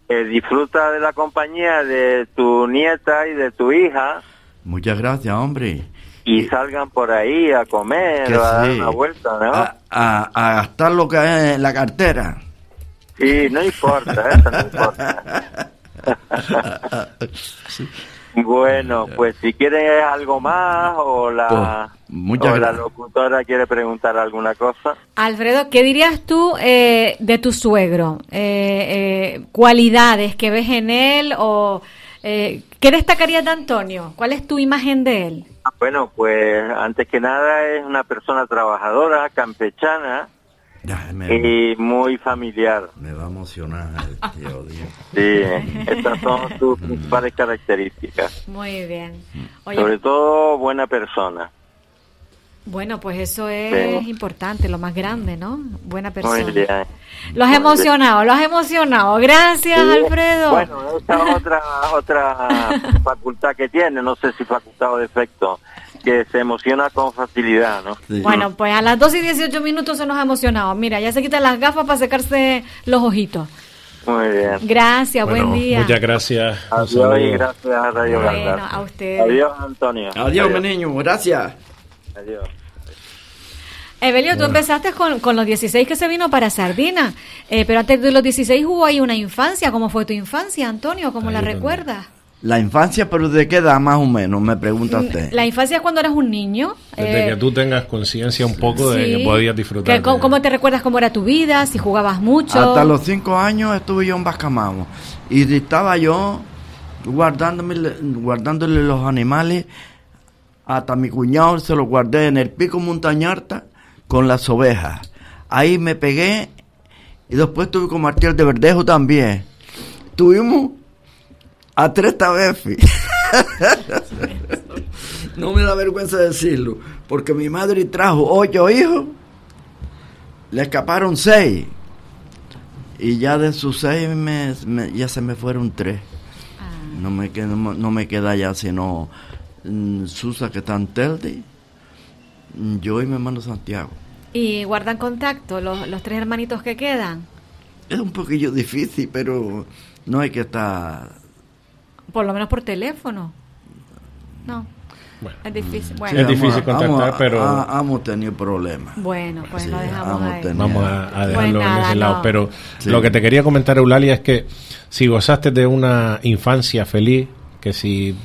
eh, 0.08 0.24
disfruta 0.24 0.90
de 0.90 0.98
la 1.00 1.12
compañía 1.12 1.84
de 1.84 2.26
tu 2.34 2.66
nieta 2.66 3.28
y 3.28 3.34
de 3.34 3.50
tu 3.52 3.70
hija 3.70 4.22
Muchas 4.64 4.98
gracias, 4.98 5.34
hombre. 5.34 5.84
y 6.24 6.44
salgan 6.48 6.90
por 6.90 7.10
ahí 7.12 7.52
a 7.52 7.64
comer 7.66 8.32
a 8.34 8.38
dar 8.38 8.70
una 8.70 8.88
vuelta, 8.90 9.38
¿no? 9.40 9.52
A, 9.54 9.76
a- 9.90 10.30
a 10.34 10.54
gastar 10.56 10.92
lo 10.92 11.06
que 11.08 11.16
hay 11.18 11.54
en 11.54 11.62
la 11.62 11.72
cartera. 11.72 12.38
Sí, 13.18 13.48
no 13.50 13.62
importa, 13.62 14.30
eso 14.30 14.50
no 14.50 14.60
importa. 14.60 15.70
Bueno, 18.34 19.06
pues 19.16 19.36
si 19.36 19.52
quieren 19.52 20.02
algo 20.04 20.40
más 20.40 20.94
o 20.98 21.30
la, 21.30 21.90
Pues, 22.08 22.40
o 22.40 22.56
la 22.56 22.72
locutora 22.72 23.44
quiere 23.44 23.66
preguntar 23.66 24.16
alguna 24.16 24.54
cosa. 24.54 24.94
Alfredo, 25.16 25.70
¿qué 25.70 25.82
dirías 25.82 26.20
tú 26.26 26.54
eh, 26.60 27.16
de 27.18 27.38
tu 27.38 27.52
suegro? 27.52 28.18
Eh, 28.30 29.36
eh, 29.36 29.44
¿Cualidades 29.52 30.36
que 30.36 30.50
ves 30.50 30.68
en 30.68 30.90
él 30.90 31.34
o 31.38 31.82
eh, 32.22 32.62
qué 32.80 32.90
destacarías 32.90 33.44
de 33.44 33.50
Antonio? 33.50 34.12
¿Cuál 34.16 34.32
es 34.32 34.46
tu 34.46 34.58
imagen 34.58 35.04
de 35.04 35.26
él? 35.26 35.44
Bueno, 35.78 36.10
pues 36.14 36.70
antes 36.70 37.06
que 37.08 37.20
nada 37.20 37.66
es 37.66 37.84
una 37.84 38.04
persona 38.04 38.46
trabajadora, 38.46 39.28
campechana 39.30 40.28
Ya, 40.82 41.08
me, 41.12 41.34
y 41.34 41.76
muy 41.76 42.16
familiar. 42.16 42.88
me 42.96 43.12
va 43.12 43.24
a 43.24 43.26
emocionar 43.26 43.90
el 44.08 44.30
tío, 44.40 44.62
Dios. 44.62 44.88
Sí, 45.14 45.84
estas 45.90 46.20
son 46.20 46.58
sus 46.58 46.78
principales 46.80 47.34
características. 47.34 48.48
Muy 48.48 48.86
bien. 48.86 49.22
Sobre 49.64 49.98
todo 49.98 50.56
buena 50.58 50.86
persona. 50.86 51.50
bueno, 52.66 53.00
pues 53.00 53.18
eso 53.18 53.48
es 53.48 54.02
Sí. 54.04 54.10
importante, 54.10 54.68
lo 54.68 54.78
más 54.78 54.94
grande, 54.94 55.36
¿no? 55.36 55.58
Buena 55.84 56.10
Muy 56.10 56.14
persona. 56.22 56.44
bien. 56.52 56.66
Lo 57.34 57.44
has 57.44 57.56
emocionado, 57.56 58.22
lo 58.24 58.32
has 58.32 58.42
emocionado. 58.42 59.16
Gracias, 59.16 59.80
Sí, 59.80 59.98
Alfredo. 59.98 60.50
Bueno, 60.50 60.78
esa 60.98 61.14
es 61.28 61.36
otra, 61.36 61.60
otra 61.92 62.36
facultad 63.04 63.56
que 63.56 63.68
tiene, 63.68 64.00
no 64.02 64.14
sé 64.16 64.32
si 64.34 64.44
facultad 64.44 64.92
o 64.92 64.96
defecto, 64.98 65.58
que 66.02 66.24
se 66.30 66.38
emociona 66.40 66.90
con 66.90 67.12
facilidad, 67.12 67.82
¿no? 67.84 67.96
Sí. 68.08 68.20
Bueno, 68.20 68.52
pues 68.56 68.72
a 68.74 68.82
las 68.82 68.98
2 68.98 69.14
y 69.14 69.20
18 69.20 69.60
minutos 69.60 69.98
se 69.98 70.06
nos 70.06 70.16
ha 70.16 70.22
emocionado. 70.22 70.74
Mira, 70.74 71.00
ya 71.00 71.12
se 71.12 71.22
quitan 71.22 71.42
las 71.42 71.58
gafas 71.60 71.86
para 71.86 71.98
secarse 71.98 72.64
los 72.86 73.02
ojitos. 73.02 73.48
Muy 74.06 74.28
bien. 74.28 74.58
Gracias, 74.62 75.28
Bueno, 75.28 75.48
buen 75.48 75.60
día. 75.60 75.80
Muchas 75.80 76.00
gracias. 76.00 76.58
Adiós 76.70 77.18
y 77.18 77.30
gracias 77.32 77.74
a 77.74 77.90
Radio 77.90 78.20
Bueno, 78.22 78.68
a 78.70 78.80
ustedes. 78.80 79.20
Adiós, 79.20 79.52
Antonio. 79.58 80.10
Adiós, 80.16 80.50
mi 80.50 80.60
niño, 80.60 80.94
gracias. 80.94 81.52
Adiós. 82.16 82.48
Evelio, 84.00 84.38
tú 84.38 84.44
empezaste 84.44 84.92
con, 84.92 85.20
con 85.20 85.36
los 85.36 85.44
16 85.44 85.86
que 85.86 85.94
se 85.94 86.08
vino 86.08 86.30
para 86.30 86.48
Sardina, 86.48 87.12
eh, 87.50 87.66
pero 87.66 87.80
antes 87.80 88.00
de 88.00 88.10
los 88.10 88.22
16 88.22 88.64
hubo 88.64 88.86
ahí 88.86 88.98
una 88.98 89.14
infancia. 89.14 89.70
¿Cómo 89.70 89.90
fue 89.90 90.06
tu 90.06 90.14
infancia, 90.14 90.68
Antonio? 90.70 91.12
¿Cómo 91.12 91.28
Ahí 91.28 91.34
la 91.34 91.42
recuerdas? 91.42 92.06
La 92.42 92.58
infancia, 92.58 93.10
pero 93.10 93.28
¿de 93.28 93.46
qué 93.46 93.56
edad 93.56 93.78
más 93.80 93.96
o 93.96 94.06
menos? 94.06 94.40
Me 94.40 94.56
pregunta 94.56 95.00
usted. 95.00 95.30
La 95.32 95.44
infancia 95.44 95.76
es 95.76 95.82
cuando 95.82 96.00
eras 96.00 96.12
un 96.12 96.30
niño. 96.30 96.74
Desde 96.96 97.26
eh, 97.26 97.30
que 97.30 97.36
tú 97.36 97.52
tengas 97.52 97.84
conciencia 97.84 98.46
un 98.46 98.56
poco 98.56 98.92
de 98.92 99.18
que 99.18 99.24
podías 99.24 99.54
disfrutar. 99.54 99.94
Que, 99.94 100.02
¿cómo, 100.02 100.40
te 100.40 100.48
recuerdas 100.48 100.80
cómo 100.80 100.96
era 100.96 101.12
tu 101.12 101.22
vida? 101.22 101.66
Si 101.66 101.76
jugabas 101.76 102.20
mucho. 102.22 102.58
Hasta 102.58 102.82
los 102.84 103.02
cinco 103.02 103.36
años 103.36 103.76
estuve 103.76 104.06
yo 104.06 104.16
en 104.16 104.24
Bascamamo. 104.24 104.86
Y 105.28 105.52
estaba 105.54 105.98
yo 105.98 106.40
guardándome, 107.04 107.74
guardándole 108.00 108.84
los 108.84 109.04
animales. 109.04 109.66
Hasta 110.64 110.96
mi 110.96 111.10
cuñado 111.10 111.58
se 111.58 111.76
los 111.76 111.86
guardé 111.86 112.28
en 112.28 112.38
el 112.38 112.48
pico 112.48 112.80
montañarta 112.80 113.64
con 114.08 114.28
las 114.28 114.48
ovejas. 114.48 115.12
Ahí 115.50 115.76
me 115.76 115.94
pegué. 115.94 116.48
Y 117.28 117.36
después 117.36 117.66
estuve 117.66 117.86
con 117.86 118.00
Martial 118.00 118.34
de 118.34 118.44
Verdejo 118.44 118.82
también. 118.82 119.44
Tuvimos 120.16 120.70
a 121.74 121.92
tres 121.92 122.16
tabefis. 122.18 122.76
no 125.36 125.52
me 125.52 125.62
da 125.62 125.74
vergüenza 125.74 126.16
decirlo. 126.18 126.78
Porque 127.08 127.34
mi 127.34 127.48
madre 127.48 127.84
trajo 127.84 128.26
ocho 128.30 128.68
hijos. 128.70 129.06
Le 130.50 130.62
escaparon 130.62 131.16
seis. 131.16 131.66
Y 132.98 133.18
ya 133.18 133.38
de 133.38 133.52
sus 133.52 133.80
seis 133.80 134.08
me- 134.14 134.54
me- 134.66 134.92
ya 134.92 135.08
se 135.08 135.20
me 135.20 135.34
fueron 135.34 135.70
tres. 135.70 136.00
Ah. 136.60 136.70
No 137.00 137.10
me 137.10 137.30
queda, 137.30 137.46
no, 137.46 137.72
no 137.74 137.90
me 137.90 138.06
queda 138.08 138.36
ya 138.36 138.52
sino 138.54 139.08
mm, 139.64 140.06
Susa 140.06 140.50
que 140.50 140.58
está 140.58 140.74
en 140.74 140.86
Telde, 140.88 141.42
yo 142.80 143.00
y 143.00 143.06
mi 143.06 143.14
hermano 143.14 143.40
Santiago. 143.40 143.90
Y 144.32 144.64
guardan 144.64 144.96
contacto 144.98 145.60
los, 145.60 145.88
los 145.88 146.02
tres 146.02 146.18
hermanitos 146.18 146.62
que 146.62 146.76
quedan. 146.76 147.26
Es 147.88 147.98
un 147.98 148.10
poquillo 148.12 148.50
difícil, 148.52 149.08
pero 149.12 149.66
no 150.06 150.20
hay 150.20 150.30
que 150.30 150.40
estar... 150.40 151.19
Por 152.12 152.26
lo 152.26 152.32
menos 152.32 152.48
por 152.48 152.62
teléfono. 152.62 153.32
No, 154.46 154.66
Bueno, 155.20 155.36
es 155.44 155.52
difícil. 155.54 155.92
es 155.92 155.98
Bueno, 155.98 156.24
difícil 156.28 156.62
contactar, 156.64 157.14
pero- 157.18 157.66
hemos 157.78 158.02
tenido 158.02 158.32
problemas. 158.32 158.94
bueno 158.96 159.44
pues 159.50 159.64
Sí, 159.64 159.70
lo 159.70 159.78
dejamos 159.78 160.20
vamos 160.20 160.32
ahí. 160.32 160.52
Vamos 160.54 160.84
a, 160.84 161.20
a 161.20 161.26
dejarlo 161.26 161.34
Pues 161.34 161.46
en 161.46 161.58
nada, 161.58 161.82
ese 161.88 161.94
lado. 161.96 162.16
no. 162.16 162.22
Pero 162.22 162.50
Sí. 162.78 162.90
lo 162.90 163.02
que 163.02 163.10
te 163.10 163.20
quería 163.20 163.42
comentar, 163.42 163.76
Eulalia, 163.78 164.14
es 164.14 164.20
que 164.20 164.46
si 164.88 165.06
gozaste 165.06 165.50
de 165.50 165.66
una 165.66 166.20
infancia 166.22 166.86
feliz, 166.86 167.28
que 167.60 167.72
si 167.74 168.16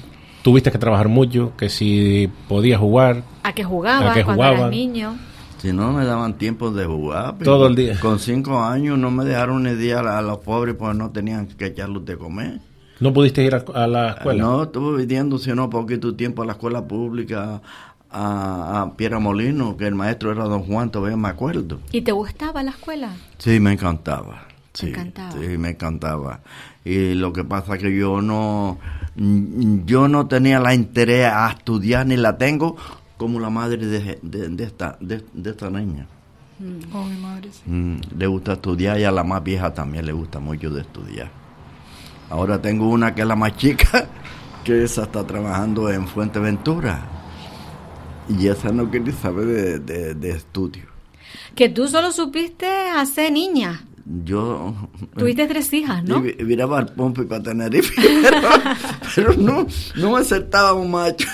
tuviste 0.42 0.72
que 0.72 0.78
trabajar 0.78 1.10
mucho, 1.10 1.52
que 1.58 1.68
si 1.70 2.30
podías 2.48 2.80
jugar, 2.80 3.24
¿A 3.44 3.52
qué 3.54 3.64
jugaban 3.64 4.08
¿A 4.08 4.14
qué 4.14 4.24
cuando 4.24 4.44
eras 4.46 4.70
niño? 4.72 5.18
Si 5.58 5.74
no 5.74 5.92
me 5.92 6.06
daban 6.06 6.36
tiempo 6.38 6.72
de 6.72 6.86
jugar. 6.86 7.36
Todo 7.44 7.68
el 7.68 7.76
día. 7.76 8.00
Con 8.00 8.20
cinco 8.20 8.64
años 8.64 8.98
no 8.98 9.10
me 9.12 9.26
dejaron 9.26 9.64
ni 9.64 9.74
día 9.74 10.00
a, 10.00 10.20
a 10.20 10.22
los 10.22 10.38
pobres 10.40 10.76
porque 10.78 10.98
no 10.98 11.10
tenían 11.10 11.48
que 11.48 11.66
echarlos 11.68 12.06
de 12.06 12.18
comer. 12.18 12.60
No 13.00 13.14
pudiste 13.14 13.44
ir 13.44 13.56
a, 13.56 13.64
a 13.74 13.88
la 13.88 14.10
escuela. 14.12 14.44
No, 14.44 14.64
estuve 14.64 14.98
viviendo, 14.98 15.38
si 15.38 15.52
no, 15.54 15.70
poquito 15.70 16.16
tiempo 16.16 16.42
a 16.42 16.46
la 16.46 16.54
escuela 16.54 16.84
pública, 16.86 17.62
a, 18.12 18.82
a 18.82 18.94
Piera 18.96 19.20
Molino, 19.20 19.76
que 19.78 19.88
el 19.88 19.96
maestro 19.96 20.32
era 20.32 20.46
don 20.46 20.64
Juan, 20.64 20.90
todavía 20.92 21.18
me 21.18 21.28
acuerdo. 21.30 21.80
¿Y 21.92 22.02
te 22.02 22.12
gustaba 22.12 22.64
la 22.64 22.72
escuela? 22.72 23.10
Sí, 23.38 23.60
me 23.60 23.74
encantaba. 23.74 24.44
Sí, 24.74 24.88
encantaba. 24.88 25.32
sí, 25.32 25.58
me 25.58 25.70
encantaba. 25.70 26.40
Y 26.84 27.14
lo 27.14 27.32
que 27.34 27.44
pasa 27.46 27.78
que 27.78 27.96
yo 27.98 28.22
no, 28.22 28.78
mm, 29.16 29.86
yo 29.86 30.08
no 30.08 30.28
tenía 30.28 30.60
la 30.60 30.74
interés 30.74 31.28
a 31.32 31.50
estudiar 31.52 32.06
ni 32.06 32.18
la 32.18 32.38
tengo 32.38 32.76
como 33.18 33.40
la 33.40 33.50
madre 33.50 33.78
de, 33.86 34.20
de- 34.22 34.50
de 34.50 34.64
esta, 34.66 34.98
de, 35.00 35.24
de 35.34 35.50
esta 35.50 35.70
niña. 35.70 36.08
Oh, 36.94 37.04
mi 37.06 37.18
madre, 37.22 37.50
sí. 37.52 37.62
Mm, 37.70 38.00
le 38.18 38.28
gusta 38.28 38.54
estudiar 38.54 39.00
y 39.00 39.04
a 39.06 39.12
la 39.12 39.24
más 39.24 39.44
vieja 39.44 39.74
también 39.74 40.06
le 40.06 40.12
gusta 40.14 40.40
mucho 40.40 40.70
de 40.70 40.82
estudiar. 40.82 41.30
Ahora 42.30 42.62
tengo 42.62 42.90
una 42.90 43.14
que 43.14 43.22
es 43.22 43.28
la 43.28 43.36
más 43.36 43.56
chica, 43.58 44.08
que 44.64 44.84
esa 44.84 45.04
está 45.04 45.26
trabajando 45.26 45.90
en 45.92 46.08
Fuenteventura. 46.08 47.06
Y 48.28 48.48
esa 48.48 48.72
no 48.72 48.90
quiere 48.90 49.12
saber 49.12 49.46
de, 49.46 49.80
de- 49.80 50.16
de 50.16 50.30
estudio. 50.32 50.84
Que 51.54 51.70
tú 51.70 51.88
solo 51.88 52.12
supiste 52.12 52.68
hacer 52.90 53.32
niña. 53.32 53.84
Yo 54.24 54.74
Tuviste 55.18 55.48
tres 55.48 55.72
hijas, 55.74 56.04
¿no? 56.04 56.22
viraba 56.22 56.78
al 56.78 56.94
pompe 56.94 57.24
para 57.24 57.42
Tenerife, 57.42 57.92
pero, 58.22 58.40
pero 59.16 59.34
no, 59.34 59.66
no 59.96 60.12
me 60.12 60.20
acertaba 60.20 60.74
un 60.74 60.92
macho. 60.92 61.28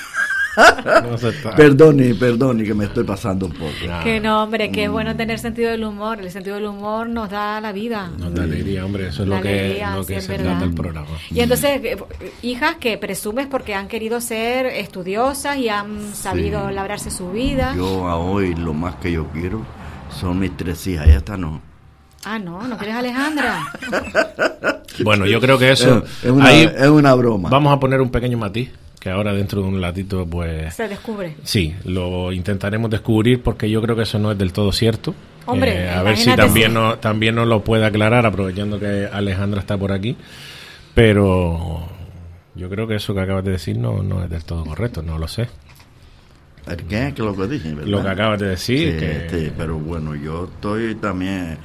No 0.86 1.15
está- 1.15 1.55
Perdone, 1.55 2.13
perdone 2.15 2.63
que 2.63 2.74
me 2.74 2.86
estoy 2.86 3.03
pasando 3.03 3.46
un 3.46 3.53
poco. 3.53 3.72
Que 4.03 4.20
no, 4.20 4.43
hombre, 4.43 4.72
que 4.72 4.84
es 4.84 4.89
Mm. 4.89 4.93
bueno 4.93 5.15
tener 5.15 5.39
sentido 5.39 5.72
del 5.72 5.84
humor. 5.84 6.20
El 6.20 6.29
sentido 6.31 6.55
del 6.55 6.65
humor 6.65 7.08
nos 7.10 7.29
da 7.29 7.62
la 7.62 7.72
vida. 7.72 8.10
No 8.17 8.29
te 8.29 8.41
alegría, 8.41 8.86
hombre, 8.86 9.08
eso 9.08 9.24
es 9.24 9.29
La 9.29 9.38
lo 9.38 9.41
que, 9.41 9.50
alegría, 9.50 9.96
lo 9.96 10.05
que 10.05 10.22
se 10.22 10.27
verdad. 10.27 10.46
trata 10.51 10.65
el 10.65 10.74
programa. 10.74 11.08
Y 11.29 11.39
entonces, 11.39 11.81
eh, 11.84 11.98
hijas 12.41 12.75
que 12.77 12.98
presumes 12.98 13.48
porque 13.48 13.74
han 13.75 13.88
querido 13.88 14.20
ser 14.22 14.65
estudiosas 14.65 15.58
y 15.58 15.70
han 15.70 16.13
sabido 16.13 16.67
Sí. 16.70 16.74
labrarse 16.75 17.12
su 17.12 17.31
vida. 17.31 17.74
Yo 17.75 18.08
a 18.08 18.17
hoy 18.17 18.53
lo 18.55 18.74
más 18.74 18.96
que 18.96 19.12
yo 19.12 19.27
quiero 19.27 19.62
son 20.20 20.39
mis 20.39 20.55
tres 20.58 20.86
hijas, 20.88 21.08
y 21.08 21.12
esta 21.12 21.38
no. 21.38 21.62
Ah, 22.24 22.38
no, 22.38 22.67
¿no 22.67 22.77
quieres 22.77 22.96
a 22.96 23.00
Alejandra? 23.00 23.63
Bueno, 25.03 25.25
yo 25.25 25.39
creo 25.41 25.58
que 25.58 25.72
eso. 25.72 26.03
es, 26.05 26.24
es 26.25 26.31
una, 26.31 26.46
ahí 26.48 26.70
es 26.77 26.88
una 26.88 27.13
broma. 27.15 27.50
vamos 27.50 27.74
a 27.74 27.79
poner 27.79 28.01
un 28.01 28.10
pequeño 28.12 28.38
matiz, 28.38 28.70
que 29.01 29.10
ahora 29.10 29.34
dentro 29.34 29.63
de 29.63 29.67
un 29.67 29.81
latito, 29.81 30.27
pues. 30.27 30.75
Se 30.75 30.88
descubre. 30.88 31.36
Sí, 31.43 31.74
lo 31.86 32.31
intentaremos 32.31 32.88
descubrir 32.91 33.41
porque 33.41 33.67
yo 33.67 33.81
creo 33.81 33.96
que 33.96 34.03
eso 34.03 34.20
no 34.20 34.31
es 34.31 34.38
del 34.38 34.53
todo 34.53 34.72
cierto. 34.72 35.15
Hombre, 35.48 35.86
Eh, 35.86 35.89
a 35.89 36.03
ver 36.03 36.17
si 36.17 36.31
también, 36.36 36.75
no, 36.75 37.00
también 37.00 37.34
nos 37.34 37.48
lo 37.48 37.63
puede 37.63 37.84
aclarar, 37.84 38.27
aprovechando 38.27 38.79
que 38.79 39.10
Alejandra 39.12 39.60
está 39.60 39.75
por 39.75 39.91
aquí. 39.91 40.15
Pero 40.93 41.81
yo 42.53 42.70
creo 42.70 42.88
que 42.88 42.93
eso 42.93 43.15
que 43.15 43.22
acabas 43.22 43.43
de 43.43 43.51
decir 43.53 43.75
no, 43.75 44.03
no 44.03 44.24
es 44.24 44.29
del 44.29 44.43
todo 44.43 44.63
correcto, 44.63 45.01
no 45.01 45.17
lo 45.17 45.27
sé. 45.27 45.50
¿El 46.67 46.77
¿Qué? 46.84 47.12
Que 47.15 47.24
lo 47.24 47.36
que 47.36 47.48
dije, 47.48 47.70
¿verdad? 47.74 47.88
Lo 47.89 48.03
que 48.03 48.10
acabas 48.10 48.39
de 48.39 48.50
decir, 48.50 48.91
Sí, 48.91 48.98
que 49.00 49.27
sí, 49.31 49.51
pero 49.58 49.79
bueno, 49.79 50.13
yo 50.13 50.43
estoy 50.43 50.93
también 50.93 51.58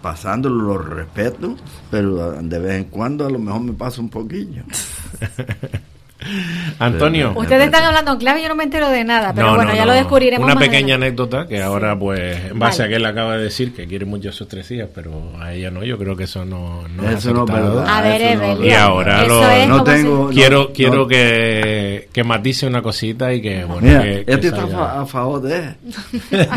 pasándolo, 0.00 0.56
lo 0.64 0.78
respeto, 0.78 1.54
pero 1.90 2.32
de 2.40 2.58
vez 2.58 2.76
en 2.76 2.84
cuando 2.84 3.26
a 3.26 3.30
lo 3.30 3.38
mejor 3.38 3.60
me 3.60 3.72
pasa 3.74 4.00
un 4.00 4.08
poquillo. 4.08 4.62
Antonio. 6.80 7.32
Ustedes 7.36 7.66
están 7.66 7.84
hablando 7.84 8.12
en 8.12 8.18
clave 8.18 8.40
y 8.40 8.42
yo 8.42 8.48
no 8.48 8.54
me 8.56 8.64
entero 8.64 8.88
de 8.88 9.04
nada, 9.04 9.32
pero 9.34 9.48
No, 9.48 9.54
bueno, 9.54 9.70
no, 9.70 9.76
ya 9.76 9.82
no. 9.84 9.92
lo 9.92 9.92
descubriremos. 9.94 10.44
Una 10.44 10.54
más 10.56 10.64
pequeña 10.64 10.94
adelante. 10.96 11.06
anécdota 11.06 11.46
que 11.46 11.62
ahora, 11.62 11.98
pues, 11.98 12.46
en 12.50 12.58
base 12.58 12.82
Vale. 12.82 12.84
a 12.84 12.88
que 12.88 12.96
él 12.96 13.06
acaba 13.06 13.36
de 13.36 13.44
decir 13.44 13.72
que 13.72 13.86
quiere 13.86 14.04
mucho 14.04 14.30
a 14.30 14.32
sus 14.32 14.48
tres 14.48 14.70
hijas, 14.72 14.88
pero 14.94 15.32
a 15.40 15.52
ella 15.52 15.70
no, 15.70 15.84
yo 15.84 15.96
creo 15.96 16.16
que 16.16 16.24
eso 16.24 16.44
no, 16.44 16.86
no 16.88 17.08
es 17.08 17.18
Eso 17.18 17.30
es 17.44 17.52
verdad. 17.52 17.86
A 17.88 18.02
ver, 18.02 18.20
eso 18.20 18.38
no- 18.42 18.52
Evelyn. 18.52 18.70
Y 18.70 18.74
ahora 18.74 19.24
eso 19.24 19.28
lo- 19.28 19.50
es 19.50 19.68
no 19.68 19.78
como 19.78 19.86
si- 19.86 20.02
tengo- 20.02 20.28
Quiero, 20.30 20.58
no, 20.64 20.72
quiero 20.72 20.94
no. 20.96 21.08
que, 21.08 22.08
que 22.12 22.24
matice 22.24 22.66
una 22.66 22.82
cosita 22.82 23.32
y 23.32 23.40
que, 23.40 23.64
bueno, 23.64 23.80
Mira, 23.82 24.02
que, 24.02 24.24
que 24.24 24.32
este 24.32 24.48
está 24.48 25.00
a 25.00 25.06
favor 25.06 25.40
de 25.42 25.56
él. 25.56 25.74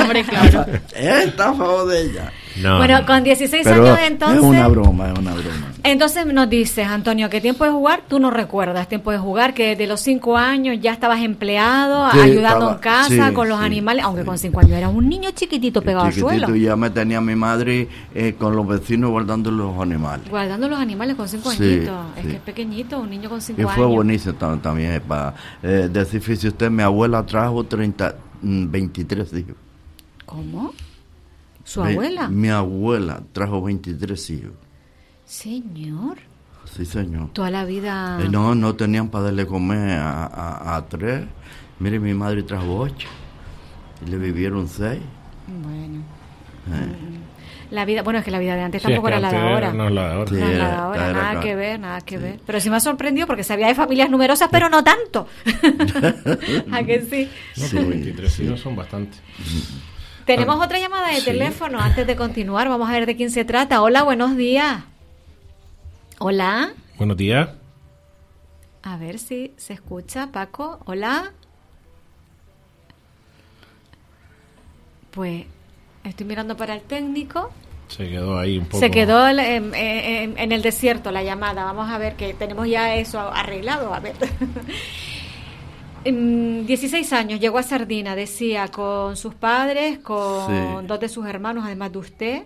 Hombre, 0.00 0.24
claro. 0.24 0.66
Él 0.94 1.28
está 1.28 1.50
a 1.50 1.54
favor 1.54 1.86
de 1.88 2.02
ella. 2.02 2.32
No, 2.62 2.78
Bueno, 2.78 3.00
no. 3.00 3.06
con 3.06 3.24
16 3.24 3.62
Pero 3.64 3.82
años 3.84 3.98
entonces... 4.06 4.38
es 4.38 4.44
una 4.44 4.68
broma, 4.68 5.10
es 5.12 5.18
una 5.18 5.32
broma. 5.34 5.72
Entonces 5.82 6.24
nos 6.26 6.48
dices, 6.48 6.86
Antonio, 6.86 7.28
que 7.28 7.40
tiempo 7.40 7.64
de 7.64 7.70
jugar 7.70 8.02
tú 8.08 8.18
no 8.20 8.30
recuerdas, 8.30 8.88
tiempo 8.88 9.10
de 9.10 9.18
jugar, 9.18 9.54
que 9.54 9.70
desde 9.70 9.86
los 9.86 10.00
cinco 10.00 10.36
años 10.36 10.78
ya 10.80 10.92
estabas 10.92 11.20
empleado, 11.20 12.10
Sí, 12.12 12.20
ayudando 12.20 12.70
en 12.72 12.78
casa 12.78 13.28
sí, 13.28 13.34
con 13.34 13.48
los 13.48 13.58
sí, 13.58 13.64
animales, 13.64 14.04
aunque 14.04 14.22
sí. 14.22 14.26
con 14.26 14.38
cinco 14.38 14.60
años 14.60 14.72
eras 14.72 14.94
un 14.94 15.08
niño 15.08 15.30
chiquitito 15.32 15.82
pegado 15.82 16.06
al 16.06 16.12
suelo, 16.12 16.54
ya 16.54 16.76
me 16.76 16.90
tenía 16.90 17.20
mi 17.20 17.34
madre 17.34 17.88
eh, 18.14 18.34
con 18.38 18.54
los 18.56 18.66
vecinos 18.66 19.10
guardando 19.10 19.50
los 19.50 19.78
animales. 19.78 20.28
guardando 20.30 20.68
los 20.68 20.78
animales 20.78 21.16
con 21.16 21.28
cinco 21.28 21.50
Sí, 21.50 21.62
añitos. 21.64 21.96
Es 22.16 22.22
sí. 22.22 22.28
que 22.30 22.36
es 22.36 22.42
pequeñito, 22.42 22.98
un 23.00 23.10
niño 23.10 23.28
con 23.28 23.40
cinco 23.42 23.60
Y 23.60 23.64
años. 23.64 23.74
fue 23.76 23.86
buenísimo 23.86 24.34
tam- 24.38 24.60
también. 24.62 24.92
eh, 24.92 25.00
Para 25.00 25.34
eh, 25.62 25.88
decir, 25.92 26.20
fíjese 26.20 26.48
usted, 26.48 26.70
mi 26.70 26.82
abuela 26.82 27.24
trajo 27.26 27.64
30, 27.64 28.14
mm, 28.42 28.70
23 28.70 29.32
hijos. 29.34 29.56
¿Cómo? 30.24 30.72
¿Su 31.64 31.82
abuela? 31.82 32.28
Mi 32.28 32.48
abuela 32.50 33.20
trajo 33.32 33.62
23 33.62 34.30
hijos. 34.30 34.52
Señor, 35.24 36.18
Sí, 36.76 36.84
señor. 36.84 37.30
toda 37.32 37.50
la 37.50 37.64
vida... 37.64 38.18
Eh, 38.22 38.28
no, 38.28 38.54
no 38.54 38.74
tenían 38.74 39.08
para 39.08 39.24
darle 39.24 39.46
comer 39.46 39.98
a, 39.98 40.24
a- 40.26 40.76
a 40.76 40.86
tres. 40.86 41.24
Mire, 41.78 41.98
mi 41.98 42.14
madre 42.14 42.42
trajo 42.42 42.78
ocho. 42.78 43.08
Y 44.06 44.10
le 44.10 44.18
vivieron 44.18 44.68
seis. 44.68 45.00
Bueno, 45.46 46.02
Eh, 46.66 47.20
la 47.70 47.84
vida, 47.84 48.02
bueno, 48.02 48.18
es 48.20 48.24
que 48.24 48.30
la 48.30 48.38
vida 48.38 48.54
de 48.54 48.62
antes 48.62 48.82
Sí, 48.82 48.88
es 48.88 48.94
tampoco 48.94 49.06
que 49.08 49.12
era 49.12 49.20
la 49.20 49.30
de 49.30 49.36
ahora. 49.38 49.72
no 49.72 49.88
es 49.88 49.94
la 49.94 50.08
de 50.08 50.12
ahora. 50.14 50.30
Sí. 50.30 50.34
No, 50.36 50.46
era- 50.46 50.58
nada 50.58 50.70
de 50.74 50.76
ahora, 50.82 51.10
era 51.10 51.22
nada 51.22 51.40
que 51.40 51.56
ver, 51.56 51.80
nada 51.80 52.00
que 52.02 52.18
ver. 52.18 52.40
Pero 52.46 52.60
sí 52.60 52.70
me 52.70 52.76
ha 52.76 52.80
sorprendido 52.80 53.26
porque 53.26 53.44
sabía 53.44 53.66
de 53.68 53.74
familias 53.74 54.10
numerosas, 54.10 54.48
pero 54.52 54.68
no 54.68 54.84
tanto. 54.84 55.26
¿A 56.72 56.82
que 56.84 57.02
sí? 57.02 57.28
No, 57.56 57.64
Sí. 57.66 57.76
pero 57.76 57.88
23 57.88 58.40
hijos 58.40 58.60
son 58.60 58.76
bastantes. 58.76 59.20
Tenemos 60.24 60.64
otra 60.64 60.78
llamada 60.78 61.08
de 61.08 61.16
Sí. 61.16 61.24
teléfono 61.26 61.78
antes 61.80 62.06
de 62.06 62.16
continuar. 62.16 62.68
Vamos 62.68 62.88
a 62.88 62.92
ver 62.92 63.06
de 63.06 63.16
quién 63.16 63.30
se 63.30 63.44
trata. 63.44 63.82
Hola, 63.82 64.02
buenos 64.02 64.36
días. 64.36 64.82
Hola. 66.18 66.72
Buenos 66.96 67.16
días. 67.16 67.50
A 68.82 68.96
ver 68.96 69.18
si 69.18 69.52
se 69.56 69.72
escucha, 69.74 70.28
Paco. 70.32 70.80
Hola. 70.86 71.32
Pues 75.10 75.44
estoy 76.04 76.26
mirando 76.26 76.56
para 76.56 76.74
el 76.74 76.82
técnico. 76.82 77.50
Se 77.88 78.08
quedó 78.08 78.38
ahí 78.38 78.58
un 78.58 78.64
poco. 78.64 78.78
Se 78.78 78.90
quedó 78.90 79.26
el- 79.28 79.38
en, 79.38 79.74
en- 79.74 80.38
en 80.38 80.52
el 80.52 80.62
desierto 80.62 81.10
la 81.10 81.22
llamada. 81.22 81.64
Vamos 81.64 81.90
a 81.90 81.98
ver 81.98 82.16
que 82.16 82.32
tenemos 82.34 82.66
ya 82.66 82.94
eso 82.96 83.20
arreglado. 83.20 83.92
A 83.94 84.00
ver. 84.00 84.14
Mm, 86.10 86.66
16 86.66 87.12
años, 87.12 87.40
llegó 87.40 87.58
a 87.58 87.62
Sardina, 87.62 88.14
decía, 88.16 88.68
con 88.68 89.16
sus 89.16 89.34
padres, 89.34 89.98
con 90.00 90.46
Sí. 90.82 90.86
dos 90.86 91.00
de 91.00 91.08
sus 91.08 91.26
hermanos, 91.26 91.64
además 91.66 91.92
de 91.92 91.98
usted. 91.98 92.42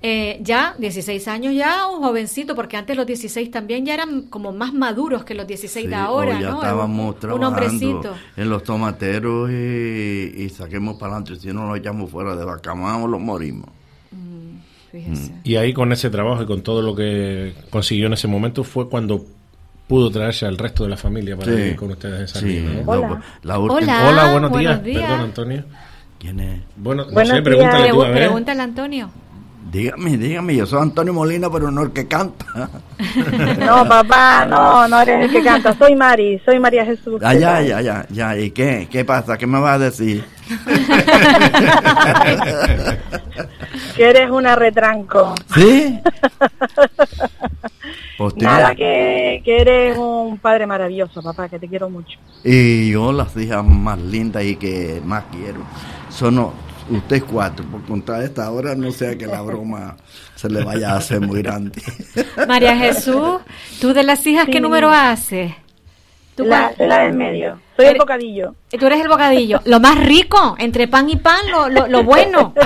Eh, 0.00 0.38
ya, 0.42 0.76
16 0.78 1.26
años, 1.26 1.52
ya 1.54 1.88
un 1.88 2.00
jovencito, 2.00 2.54
porque 2.54 2.76
antes 2.76 2.96
los 2.96 3.04
16 3.04 3.50
también 3.50 3.84
ya 3.84 3.94
eran 3.94 4.22
como 4.22 4.52
más 4.52 4.72
maduros 4.72 5.24
que 5.24 5.34
los 5.34 5.44
16 5.46 5.88
de 5.88 5.94
ahora, 5.96 6.40
ya 6.40 6.50
¿no? 6.50 6.56
estábamos 6.62 7.00
un, 7.00 7.14
un 7.14 7.20
trabajando 7.20 7.48
hombrecito. 7.48 8.14
en 8.36 8.48
los 8.48 8.62
tomateros 8.62 9.50
y, 9.50 10.32
y 10.36 10.48
saquemos 10.50 10.96
para 10.98 11.16
adelante. 11.16 11.40
Si 11.40 11.52
no 11.52 11.66
lo 11.66 11.74
echamos 11.74 12.10
fuera 12.10 12.36
de 12.36 12.46
la 12.46 12.58
cama 12.58 12.96
o 13.02 13.08
lo 13.08 13.18
morimos. 13.18 13.70
Fíjese. 14.92 15.34
Y 15.44 15.56
ahí 15.56 15.74
con 15.74 15.92
ese 15.92 16.08
trabajo 16.10 16.42
y 16.42 16.46
con 16.46 16.62
todo 16.62 16.80
lo 16.80 16.94
que 16.94 17.52
consiguió 17.68 18.06
en 18.06 18.14
ese 18.14 18.26
momento 18.28 18.64
fue 18.64 18.88
cuando 18.88 19.26
pudo 19.88 20.10
traerse 20.10 20.46
al 20.46 20.56
resto 20.58 20.84
de 20.84 20.90
la 20.90 20.96
familia 20.96 21.36
para 21.36 21.50
Sí. 21.50 21.56
vivir 21.56 21.76
con 21.76 21.90
ustedes 21.90 22.34
en 22.36 22.40
Sí. 22.42 22.60
¿no? 22.60 22.74
la- 22.94 22.98
Hola. 23.08 23.22
la 23.42 23.58
última- 23.58 23.78
Hola. 23.80 24.08
Hola, 24.10 24.30
buenos, 24.32 24.50
buenos 24.50 24.82
días. 24.82 24.84
días. 24.84 25.02
Perdón, 25.02 25.20
Antonio. 25.24 25.64
¿Quién 26.18 26.40
es? 26.40 26.60
Bueno, 26.76 27.04
no 27.06 27.12
Buenos 27.12 27.36
sé, 27.36 27.42
pregúntale 27.42 27.82
días. 27.84 27.94
tú 27.94 28.02
a 28.02 28.08
ver. 28.08 28.16
pregúntale, 28.18 28.62
Antonio. 28.62 29.10
Dígame, 29.70 30.16
dígame, 30.16 30.56
yo 30.56 30.64
soy 30.64 30.80
Antonio 30.80 31.12
Molina, 31.12 31.50
pero 31.50 31.70
no 31.70 31.82
el 31.82 31.92
que 31.92 32.08
canta. 32.08 32.46
No, 33.58 33.86
papá, 33.86 34.46
no, 34.46 34.88
no 34.88 35.00
eres 35.00 35.26
el 35.26 35.30
que 35.30 35.44
canta. 35.44 35.76
Soy 35.76 35.94
Mari, 35.94 36.40
soy 36.44 36.58
María 36.58 36.84
Jesús. 36.84 37.20
Ah, 37.22 37.34
ya, 37.34 37.60
ya, 37.60 37.80
ya, 37.80 38.04
ya. 38.10 38.36
¿Y 38.36 38.50
qué? 38.50 38.88
¿Qué 38.90 39.04
pasa? 39.04 39.38
¿Qué 39.38 39.46
me 39.46 39.60
vas 39.60 39.76
a 39.76 39.78
decir? 39.78 40.24
Que 43.96 44.10
eres 44.10 44.30
una 44.30 44.56
retranco. 44.56 45.34
¿Sí? 45.54 46.00
Pues 48.18 48.36
Nada, 48.36 48.74
que, 48.74 49.40
que 49.44 49.60
eres 49.60 49.96
un 49.96 50.38
padre 50.38 50.66
maravilloso, 50.66 51.22
papá, 51.22 51.48
que 51.48 51.60
te 51.60 51.68
quiero 51.68 51.88
mucho. 51.88 52.18
Y 52.42 52.90
yo 52.90 53.12
las 53.12 53.36
hijas 53.36 53.64
más 53.64 53.96
lindas 54.00 54.42
y 54.42 54.56
que 54.56 55.00
más 55.04 55.22
quiero 55.30 55.60
son 56.10 56.50
ustedes 56.90 57.24
cuatro. 57.24 57.64
Por 57.66 57.84
contar 57.84 58.22
esta 58.22 58.50
hora 58.50 58.74
no 58.74 58.90
sea 58.92 59.16
que 59.16 59.26
la 59.26 59.40
broma 59.42 59.96
se 60.34 60.48
le 60.48 60.64
vaya 60.64 60.92
a 60.92 60.96
hacer 60.98 61.20
muy 61.20 61.42
grande. 61.42 61.82
María 62.46 62.76
Jesús, 62.76 63.40
¿tú 63.80 63.92
de 63.92 64.02
las 64.02 64.26
hijas 64.26 64.46
qué 64.50 64.60
número 64.60 64.90
haces? 64.90 65.52
¿Tú 66.36 66.44
La, 66.44 66.72
la 66.78 66.98
del 67.00 67.14
medio. 67.14 67.60
Soy 67.76 67.86
el 67.86 67.98
bocadillo. 67.98 68.54
Tú 68.70 68.86
eres 68.86 69.00
el 69.00 69.08
bocadillo. 69.08 69.60
Lo 69.64 69.80
más 69.80 69.98
rico, 69.98 70.54
entre 70.58 70.86
pan 70.86 71.10
y 71.10 71.16
pan, 71.16 71.40
lo, 71.50 71.68
lo, 71.68 71.88
lo 71.88 72.04
bueno. 72.04 72.54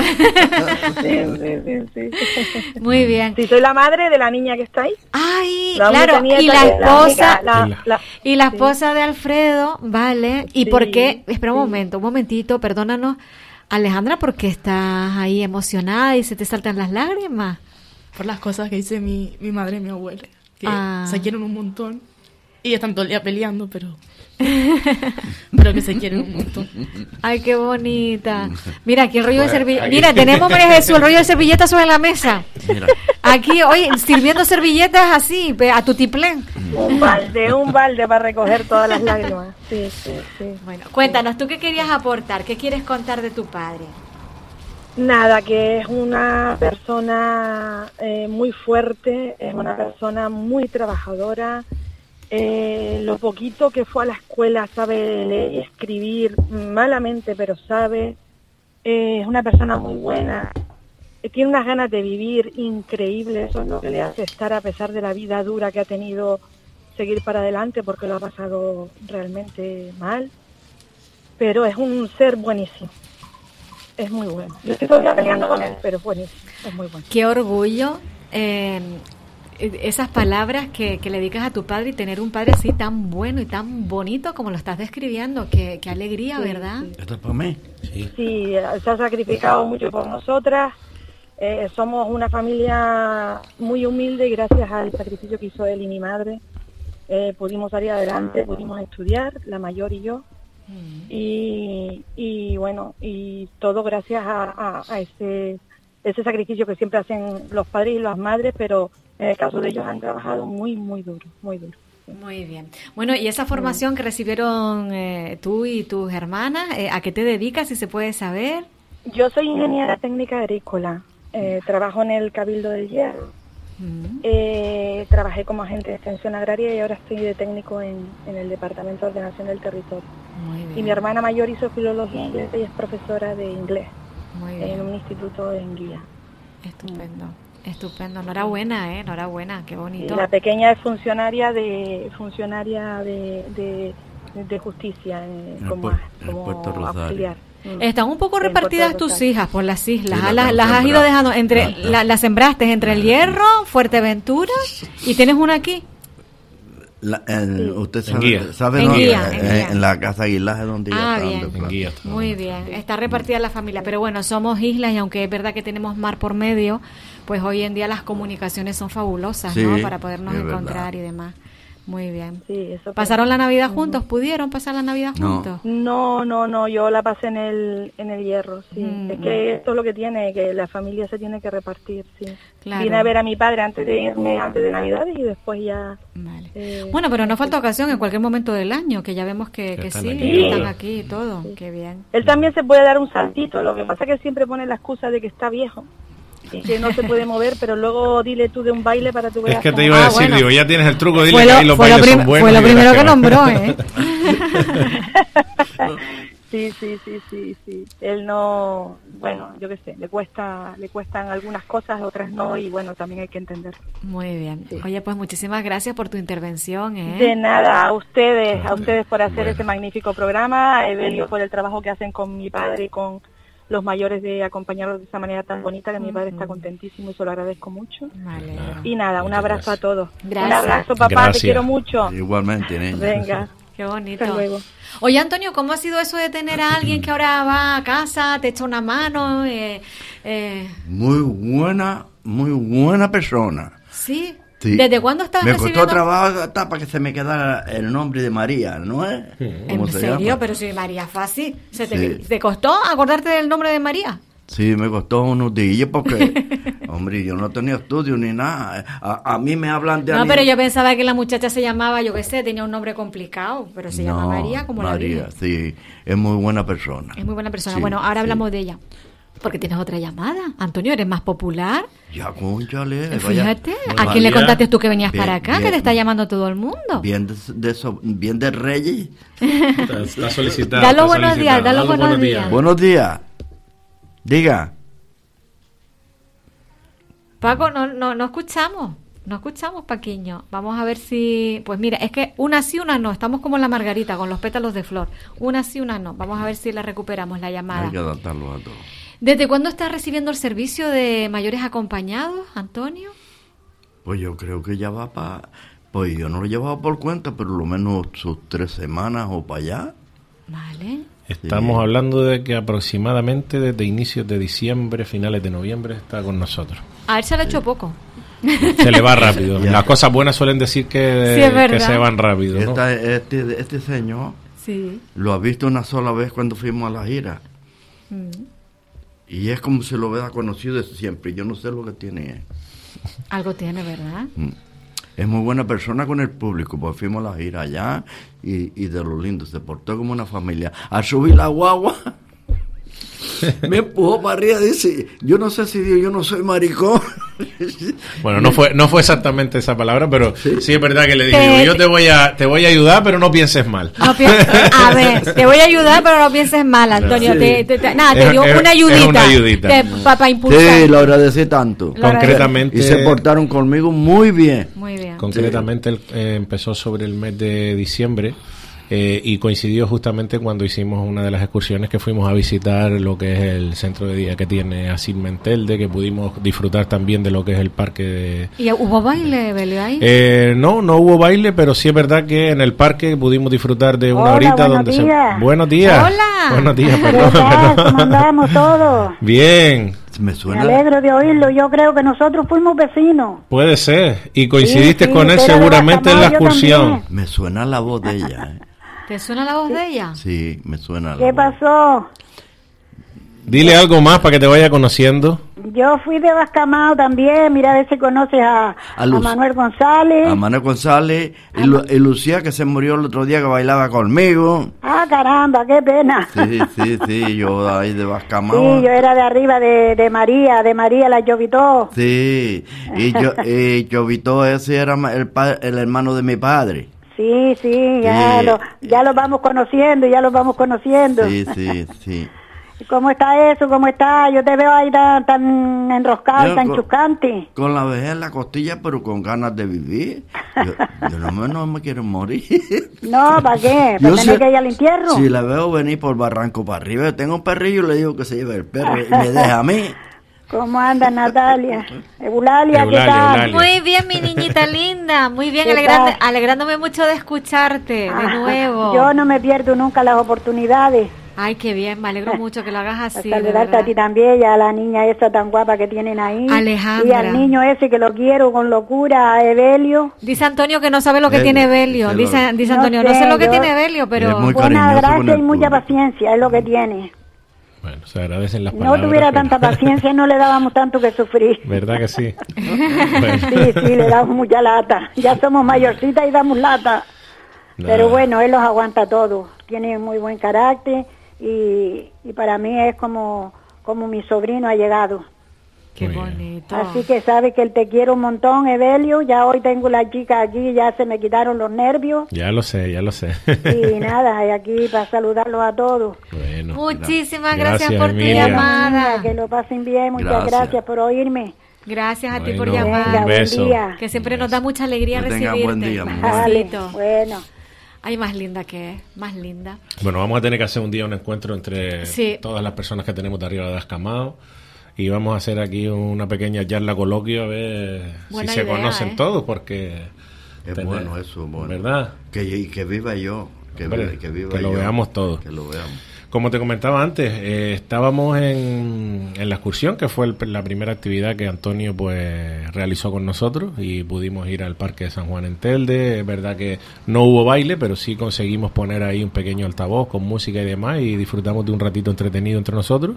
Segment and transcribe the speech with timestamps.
[1.00, 2.80] Sí, sí, sí, sí.
[2.80, 3.34] Muy bien.
[3.34, 4.92] Sí, soy la madre de la niña que está ahí.
[5.12, 6.22] Ay, La claro.
[6.24, 7.40] Y la esposa.
[7.42, 8.56] la- Y la- la- Y la sí.
[8.56, 10.46] esposa de Alfredo, ¿vale?
[10.52, 11.24] ¿Y Sí, por qué?
[11.26, 11.64] Espera un sí.
[11.66, 13.16] momento, un momentito, perdónanos.
[13.76, 17.58] Alejandra, ¿por qué estás ahí emocionada y se te saltan las lágrimas?
[18.14, 20.24] Por las cosas que dice mi, mi madre y mi abuela.
[20.58, 21.06] Que Ah.
[21.10, 22.02] se quieren un montón.
[22.62, 23.96] Y están todo el día peleando, pero.
[25.56, 26.68] pero que se quieren un montón.
[27.22, 28.48] Ay, qué bonita.
[28.84, 29.86] Mira, aquí el rollo de Pues, servilletas.
[29.86, 32.42] aquí- Mira, tenemos, María Jesús, el rollo de servilletas sobre la mesa.
[32.68, 32.86] Mira,
[33.22, 36.44] Aquí, oye, sirviendo servilletas así, a tu tiplén.
[36.74, 39.48] Un balde, un balde para recoger todas las lágrimas.
[39.68, 40.44] Sí, sí, sí.
[40.64, 42.44] Bueno, cuéntanos, ¿tú qué querías aportar?
[42.44, 43.84] ¿Qué quieres contar de tu padre?
[44.96, 51.64] Nada, que es una persona eh, muy fuerte, es una persona muy trabajadora.
[52.34, 58.16] Eh, lo poquito que fue a la escuela sabe escribir malamente, pero sabe.
[58.84, 60.50] Eh, es una persona muy buena.
[61.22, 64.62] Eh, tiene unas ganas de vivir increíbles, eso es lo que le hace estar a
[64.62, 66.40] pesar de la vida dura que ha tenido,
[66.96, 70.30] seguir para adelante porque lo ha pasado realmente mal.
[71.36, 72.88] Pero es un ser buenísimo.
[73.98, 74.56] Es muy bueno.
[74.64, 76.40] Yo estoy peleando con él, pero es buenísimo.
[76.66, 77.06] Es muy bueno.
[77.10, 77.98] Qué orgullo
[79.58, 83.10] esas palabras que, que le dedicas a tu padre y tener un padre así tan
[83.10, 85.48] bueno y tan bonito como lo estás describiendo.
[85.50, 86.80] Qué, qué alegría, Sí, ¿verdad?
[86.82, 86.92] sí.
[86.98, 87.56] ¿esto es para mí?
[87.82, 88.08] Sí.
[88.16, 90.74] Sí, eh, se ha sacrificado mucho por nosotras.
[91.38, 95.98] Eh, somos una familia muy humilde y gracias al sacrificio que hizo él y mi
[95.98, 96.40] madre
[97.08, 100.22] eh, pudimos salir adelante, pudimos estudiar, la mayor y yo.
[101.10, 105.58] Y, y bueno, y todo gracias a, a- a ese,
[106.04, 108.90] ese sacrificio que siempre hacen los padres y las madres, pero
[109.22, 111.78] en el caso de ellos han trabajado muy, muy duro, muy duro.
[112.06, 112.68] Muy bien.
[112.96, 117.22] Bueno, y esa formación que recibieron eh, tú y tus hermanas, eh, ¿a qué te
[117.24, 118.64] dedicas, si se puede saber?
[119.04, 121.02] Yo soy ingeniera técnica agrícola.
[121.32, 123.32] Eh, trabajo en el Cabildo del Hierro.
[123.78, 124.20] Mm.
[124.22, 128.48] Eh, trabajé como agente de extensión agraria y ahora estoy de técnico en, en el
[128.48, 130.04] Departamento de Ordenación del Territorio.
[130.46, 130.78] Muy bien.
[130.78, 133.86] Y mi hermana mayor hizo filología inglesa y es profesora de inglés
[134.50, 136.00] en un instituto en Guía.
[136.64, 137.26] Estupendo.
[137.64, 138.20] Estupendo.
[138.20, 139.00] Enhorabuena, ¿eh?
[139.00, 139.62] Enhorabuena.
[139.66, 140.16] Qué Y bonito.
[140.16, 143.94] la pequeña es funcionaria de funcionaria de, de,
[144.48, 147.00] de justicia eh, En como, en como Puerto Rosario.
[147.02, 147.36] auxiliar.
[147.64, 147.80] Mm.
[147.82, 150.18] Están un poco En repartidas Puerto tus hijas por las islas.
[150.18, 154.50] Sí, Ah, las has ido dejando entre Las- la- las sembraste entre el Hierro, Fuerteventura
[155.06, 155.84] y tienes una aquí.
[157.00, 158.52] La- el- usted En sabe, Guía.
[158.52, 159.68] sabe En dónde, Guía, en Eh, Guía.
[159.70, 161.50] en la casa Aguilaje donde ella Ah, está bien.
[161.54, 162.08] En guía está.
[162.08, 165.62] Muy bien, está repartida la familia, pero bueno, somos islas y aunque es verdad que
[165.62, 166.80] tenemos mar por medio,
[167.26, 169.76] pues hoy en día las comunicaciones son fabulosas, ¿no?
[169.76, 170.92] Sí, Para podernos encontrar verdad.
[170.94, 171.34] y demás.
[171.84, 172.44] Muy bien.
[172.46, 174.04] Sí, eso ¿Pasaron la Navidad juntos?
[174.04, 175.34] ¿Pudieron pasar la Navidad No.
[175.34, 175.60] juntos?
[175.64, 178.84] No, no, no, yo la pasé en el, en el hierro, sí.
[178.84, 179.10] Mm.
[179.10, 182.32] Es que esto es lo que tiene, que la familia se tiene que repartir, sí.
[182.60, 182.84] Claro.
[182.84, 185.98] Vine a ver a mi padre antes de irme, antes de Navidad y después ya...
[186.14, 186.50] Vale.
[186.54, 189.74] eh, Bueno, pero no falta ocasión en cualquier momento del año, que ya vemos que,
[189.74, 191.42] Que que están sí, aquí, que están aquí y todo.
[191.56, 192.04] Qué bien.
[192.12, 194.66] Él también se puede dar un saltito, lo que pasa es que él siempre pone
[194.66, 195.84] la excusa de que está viejo
[196.60, 199.58] que no se puede mover, pero luego dile tú de un baile para tu Es
[199.58, 200.36] que te iba a Ah, decir, bueno.
[200.36, 202.26] digo, ya tienes el truco, dile Fue que lo, ahí los fue lo bailes son
[202.26, 202.48] buenos.
[202.50, 203.76] fue lo primero que nombró, ¿eh?
[206.50, 207.84] Sí, sí, sí, sí, sí.
[208.02, 212.68] Él no, bueno, yo qué sé, le cuesta, le cuestan algunas cosas, otras no, y
[212.68, 213.74] bueno, también hay que entender.
[214.02, 214.66] Muy bien.
[214.84, 217.16] Oye, pues muchísimas gracias por tu intervención, ¿eh?
[217.18, 219.50] De nada, a ustedes, a ustedes por hacer Bueno.
[219.52, 223.22] ese magnífico programa, Evelio por el trabajo que hacen con mi padre y con
[223.68, 227.14] los mayores de acompañarlos de esa manera tan bonita, que mi padre está contentísimo y
[227.14, 228.08] se lo agradezco mucho.
[228.14, 228.56] Vale.
[228.84, 229.78] Y nada, un Muchas abrazo gracias.
[229.78, 230.08] a todos.
[230.24, 230.64] Gracias.
[230.64, 232.12] Un abrazo, papá, te quiero mucho.
[232.12, 232.96] Igualmente, niña.
[232.96, 233.48] Venga.
[233.76, 234.24] Qué bonito.
[234.24, 234.58] Hasta luego.
[235.00, 238.38] Oye, Antonio, ¿cómo ha sido eso de tener a alguien que ahora va a casa,
[238.40, 239.46] te echa una mano?
[239.46, 239.80] Eh,
[240.24, 243.72] eh, Muy buena, muy buena persona.
[243.90, 244.36] ¿Sí?
[244.62, 244.76] Sí.
[244.76, 245.80] ¿Desde cuándo estás Me recibiendo?
[245.80, 249.24] costó trabajo hasta para que se me quedara el nombre de María, ¿no es?
[249.40, 250.20] ¿En ¿Cómo se serio?
[250.20, 250.38] llama?
[250.38, 251.56] Pero si María fácil.
[251.72, 252.24] ¿Se te, Sí.
[252.28, 254.20] te costó acordarte del nombre de María?
[254.46, 258.84] Sí, me costó unos días porque, hombre, yo no tenía estudio ni nada.
[259.00, 260.12] A, a mí me hablan de...
[260.12, 262.92] No, pero yo pensaba que la muchacha se llamaba, yo qué sé, tenía un nombre
[262.92, 267.14] complicado, pero se llama No, María como la María, sí, es muy buena persona.
[267.16, 267.76] Es muy buena persona.
[267.76, 268.20] Sí, bueno, ahora sí.
[268.20, 268.78] hablamos de ella.
[269.42, 270.52] Porque tienes otra llamada.
[270.58, 271.84] Antonio, ¿eres más popular?
[272.14, 273.08] Ya, conchale.
[273.08, 273.18] vaya.
[273.20, 273.74] Fíjate.
[273.90, 274.12] ¿A María.
[274.12, 275.52] quién le contaste tú que venías Bien, para acá?
[275.52, 275.64] bien.
[275.64, 277.00] Que te está llamando todo el mundo.
[277.02, 279.08] Bien de, de eso, bien de Reyes.
[279.40, 280.82] Está, está solicitado.
[280.82, 281.56] Da los está buenos solicitado.
[281.60, 282.50] días, da los buenos días.
[282.50, 283.20] Buenos días.
[284.24, 284.72] Diga.
[287.40, 288.92] Paco, no, no, no escuchamos.
[289.24, 290.44] No escuchamos, Paquiño.
[290.50, 291.62] Vamos a ver si...
[291.64, 293.12] Pues mira, es que una sí, una no.
[293.12, 295.08] Estamos como la margarita, con los pétalos de flor.
[295.38, 296.14] Una sí, una no.
[296.14, 297.84] Vamos a ver si la recuperamos, la llamada.
[297.84, 298.74] Hay que adaptarlo a todo.
[299.22, 303.10] ¿Desde cuándo estás recibiendo el servicio de mayores acompañados, Antonio?
[304.02, 305.48] Pues yo creo que ya va para...
[305.92, 309.46] Pues yo no lo he llevado por cuenta, pero lo menos sus tres semanas o
[309.46, 309.94] para allá.
[310.48, 311.02] Vale.
[311.28, 316.80] Estamos hablando de que aproximadamente desde inicios de diciembre, finales de noviembre, está con nosotros.
[317.06, 317.92] A él se le ha hecho poco.
[318.76, 319.60] Se le va rápido.
[319.64, 319.70] Ya.
[319.70, 321.36] Las cosas buenas suelen decir que,
[321.70, 322.54] Sí, se van rápido.
[322.58, 322.70] ¿no?
[322.70, 325.00] Esta- este, este señor Sí.
[325.14, 327.40] lo ha visto una sola vez cuando fuimos a la gira.
[328.10, 328.30] Mm.
[329.32, 331.32] Y es como si lo hubiera conocido de siempre.
[331.32, 332.44] Yo no sé lo que tiene.
[333.30, 334.26] Algo tiene, ¿verdad?
[334.36, 334.50] Mm.
[335.16, 338.04] Es muy buena persona con el público, pues fuimos a la gira allá
[338.42, 340.70] y, y de lo lindo, se portó como una familia.
[340.90, 341.94] Al subir la guagua,
[343.68, 347.00] me empujó para arriba, dice, yo no sé si Dios, yo no soy maricón.
[348.22, 351.38] Bueno, no fue, no fue exactamente esa palabra, pero sí, es verdad que le dije,
[351.38, 353.92] Te- digo, yo te voy a, te voy a ayudar, pero no pienses mal.
[353.98, 357.32] No a ver, te voy a ayudar, pero no pienses mal, Antonio.
[357.32, 357.38] Sí.
[357.40, 359.08] Te, te- te- nada, te dio es- una ayudita.
[359.08, 359.84] una ayudita.
[360.04, 360.60] para impulsar.
[360.82, 361.92] Sí, lo agradecí tanto.
[361.96, 364.68] Lo Concretamente, Y se portaron conmigo muy bien.
[364.76, 365.16] Muy bien.
[365.16, 368.34] concretamente él, eh, empezó sobre el mes de diciembre
[368.94, 373.16] eh, y coincidió justamente cuando hicimos una de las excursiones que fuimos a visitar lo
[373.16, 377.30] que es el centro de día que tiene Asil Mentelde, que pudimos disfrutar también de
[377.30, 379.98] lo que es el parque de, ¿Y hubo baile, Belio, ahí?
[380.02, 383.98] Eh, no, no hubo baile, pero sí es verdad que en el parque pudimos disfrutar
[383.98, 385.34] de una Hola, horita buenos donde días.
[385.38, 385.40] se...
[385.42, 386.04] Buenos días.
[386.12, 386.52] Hola.
[386.52, 387.48] Buenos días, ¿Qué perdón, tal?
[387.74, 387.86] perdón.
[387.92, 389.12] ¿Cómo andamos todos?
[389.22, 390.60] Bien, Me Me suena.
[390.62, 391.48] alegro de oírlo.
[391.48, 393.40] Yo creo que nosotros fuimos vecinos.
[393.48, 394.30] puede ser.
[394.34, 396.80] Y coincidiste Sí, sí, con él seguramente en la excursión.
[397.00, 397.04] también.
[397.08, 398.52] Me suena la voz de ella.
[398.54, 398.60] ¿eh?
[399.12, 400.14] ¿Te suena la voz de ella?
[400.14, 401.34] Sí, me suena la ¿Qué voz.
[401.60, 402.08] pasó?
[403.44, 405.38] Dile algo más para que te vaya conociendo.
[405.74, 409.04] Yo fui de Bascamao también, mira a ver si conoces a, A.
[409.06, 410.28] Manuel González.
[410.28, 413.90] A Manuel González y, Lu- y Lucía, que se murió el otro día que bailaba
[413.90, 414.70] conmigo.
[414.80, 416.26] Ah, caramba, qué pena.
[416.32, 418.80] Sí, sí, sí, yo ahí de Sí, Bascamao.
[418.80, 421.90] yo era de arriba de, de María, de María la llovitó.
[421.94, 422.64] Sí,
[422.96, 423.86] y yo, y
[424.54, 426.88] ese era el, el hermano de mi padre.
[427.22, 428.46] Sí, sí, ya, Sí.
[428.46, 431.24] Lo, ya lo vamos conociendo, ya lo vamos conociendo.
[431.28, 432.28] Sí, sí, sí.
[432.88, 433.68] ¿Cómo está eso?
[433.68, 434.28] ¿Cómo está?
[434.30, 437.48] Yo te veo ahí tan, tan enroscado, Yo tan con-.
[437.54, 440.24] Con la vejez en la costilla, pero con ganas de vivir.
[440.56, 440.72] Yo,
[441.10, 442.42] yo no, me, no me quiero morir.
[443.02, 443.98] No, ¿para qué?
[444.00, 445.10] Yo ¿Para tener que ir al entierro?
[445.10, 448.24] Si la veo venir por barranco para arriba, yo tengo un perrillo, le digo que
[448.24, 449.92] se lleve el perro y me deja a mí.
[450.52, 451.84] ¿Cómo anda Natalia?
[452.20, 453.48] Eulalia, ¿qué tal?
[453.48, 453.56] Eulalia.
[453.56, 455.28] Muy bien, mi niñita linda.
[455.30, 458.94] Muy bien, ¿Qué alegrando- alegrándome mucho de escucharte de Ah, nuevo.
[458.94, 461.08] Yo no me pierdo nunca las oportunidades.
[461.34, 463.30] Ay, qué bien, me alegro mucho que lo hagas así.
[463.30, 466.46] saludarte a ti también y a la niña esa tan guapa que tienen ahí.
[466.50, 467.08] Alejandra.
[467.08, 470.12] Y al niño ese que lo quiero con locura, a Evelio.
[470.20, 473.20] Dice Antonio que no sabe lo que tiene lo- Dice, dice No Antonio, no sé,
[473.20, 474.38] sé lo que yo- tiene Belio, pero...
[474.52, 477.10] Buena gracia y mucha paciencia, es lo que tiene.
[477.82, 479.02] Bueno, se agradecen las No palabras.
[479.06, 481.60] tuviera pero- tanta paciencia, no le dábamos tanto que sufrir.
[481.64, 482.34] ¿Verdad que sí?
[482.56, 485.10] Sí, sí, le damos mucha lata.
[485.16, 487.04] Ya somos mayorcitas y damos lata.
[487.76, 489.48] Pero bueno, él los aguanta todo.
[489.66, 491.06] Tiene muy buen carácter
[491.40, 495.24] y, y para mí es como, como mi sobrino ha llegado.
[495.94, 496.24] Qué Muy bien.
[496.38, 496.74] bonito.
[496.76, 499.20] Así que sabe que él te quiere un montón, Evelio.
[499.22, 502.28] Ya hoy tengo la chica aquí, ya se me quitaron los nervios.
[502.30, 503.32] Ya lo sé, ya lo sé.
[503.46, 506.16] Y nada, y aquí para saludarlos a todos.
[506.32, 506.74] bueno.
[506.74, 509.20] Muchísimas Gracias, gracias, por tu llamada.
[509.20, 510.50] Que lo pasen bien, muchas Gracias.
[510.60, 511.52] gracias, por oírme.
[511.84, 513.06] Gracias a ti por llamar.
[513.06, 513.64] Venga, un beso.
[513.66, 513.96] día.
[513.98, 515.64] Que siempre nos da mucha alegría Que recibirte.
[515.64, 516.04] buen día.
[516.04, 517.42] Vale, bueno.
[518.04, 519.78] Ay, más linda que es, más linda.
[520.02, 522.38] Bueno, vamos a tener que hacer un día un encuentro entre Sí.
[522.40, 524.36] todas las personas que tenemos de arriba de Ascamado
[524.96, 529.08] y vamos a hacer aquí una pequeña charla coloquio a ver Buena si se conocen
[529.08, 529.14] ¿eh?
[529.16, 530.02] todos porque
[530.66, 531.68] Es tener- bueno eso, bueno.
[531.68, 532.14] ¿verdad?
[532.30, 533.48] Que, y que viva yo.
[533.76, 534.78] Que, Hombre, viva, que, viva que lo yo.
[534.78, 535.40] veamos todos.
[535.40, 535.92] Que lo veamos.
[536.28, 540.90] Como te comentaba antes, eh, estábamos en, en la excursión, que fue el- la primera
[540.92, 545.44] actividad que Antonio pues realizó con nosotros y pudimos ir al Parque de San Juan
[545.44, 546.20] en Telde.
[546.20, 550.22] Es verdad que no hubo baile, pero sí conseguimos poner ahí un pequeño altavoz con
[550.22, 553.16] música y demás y disfrutamos de un ratito entretenido entre nosotros.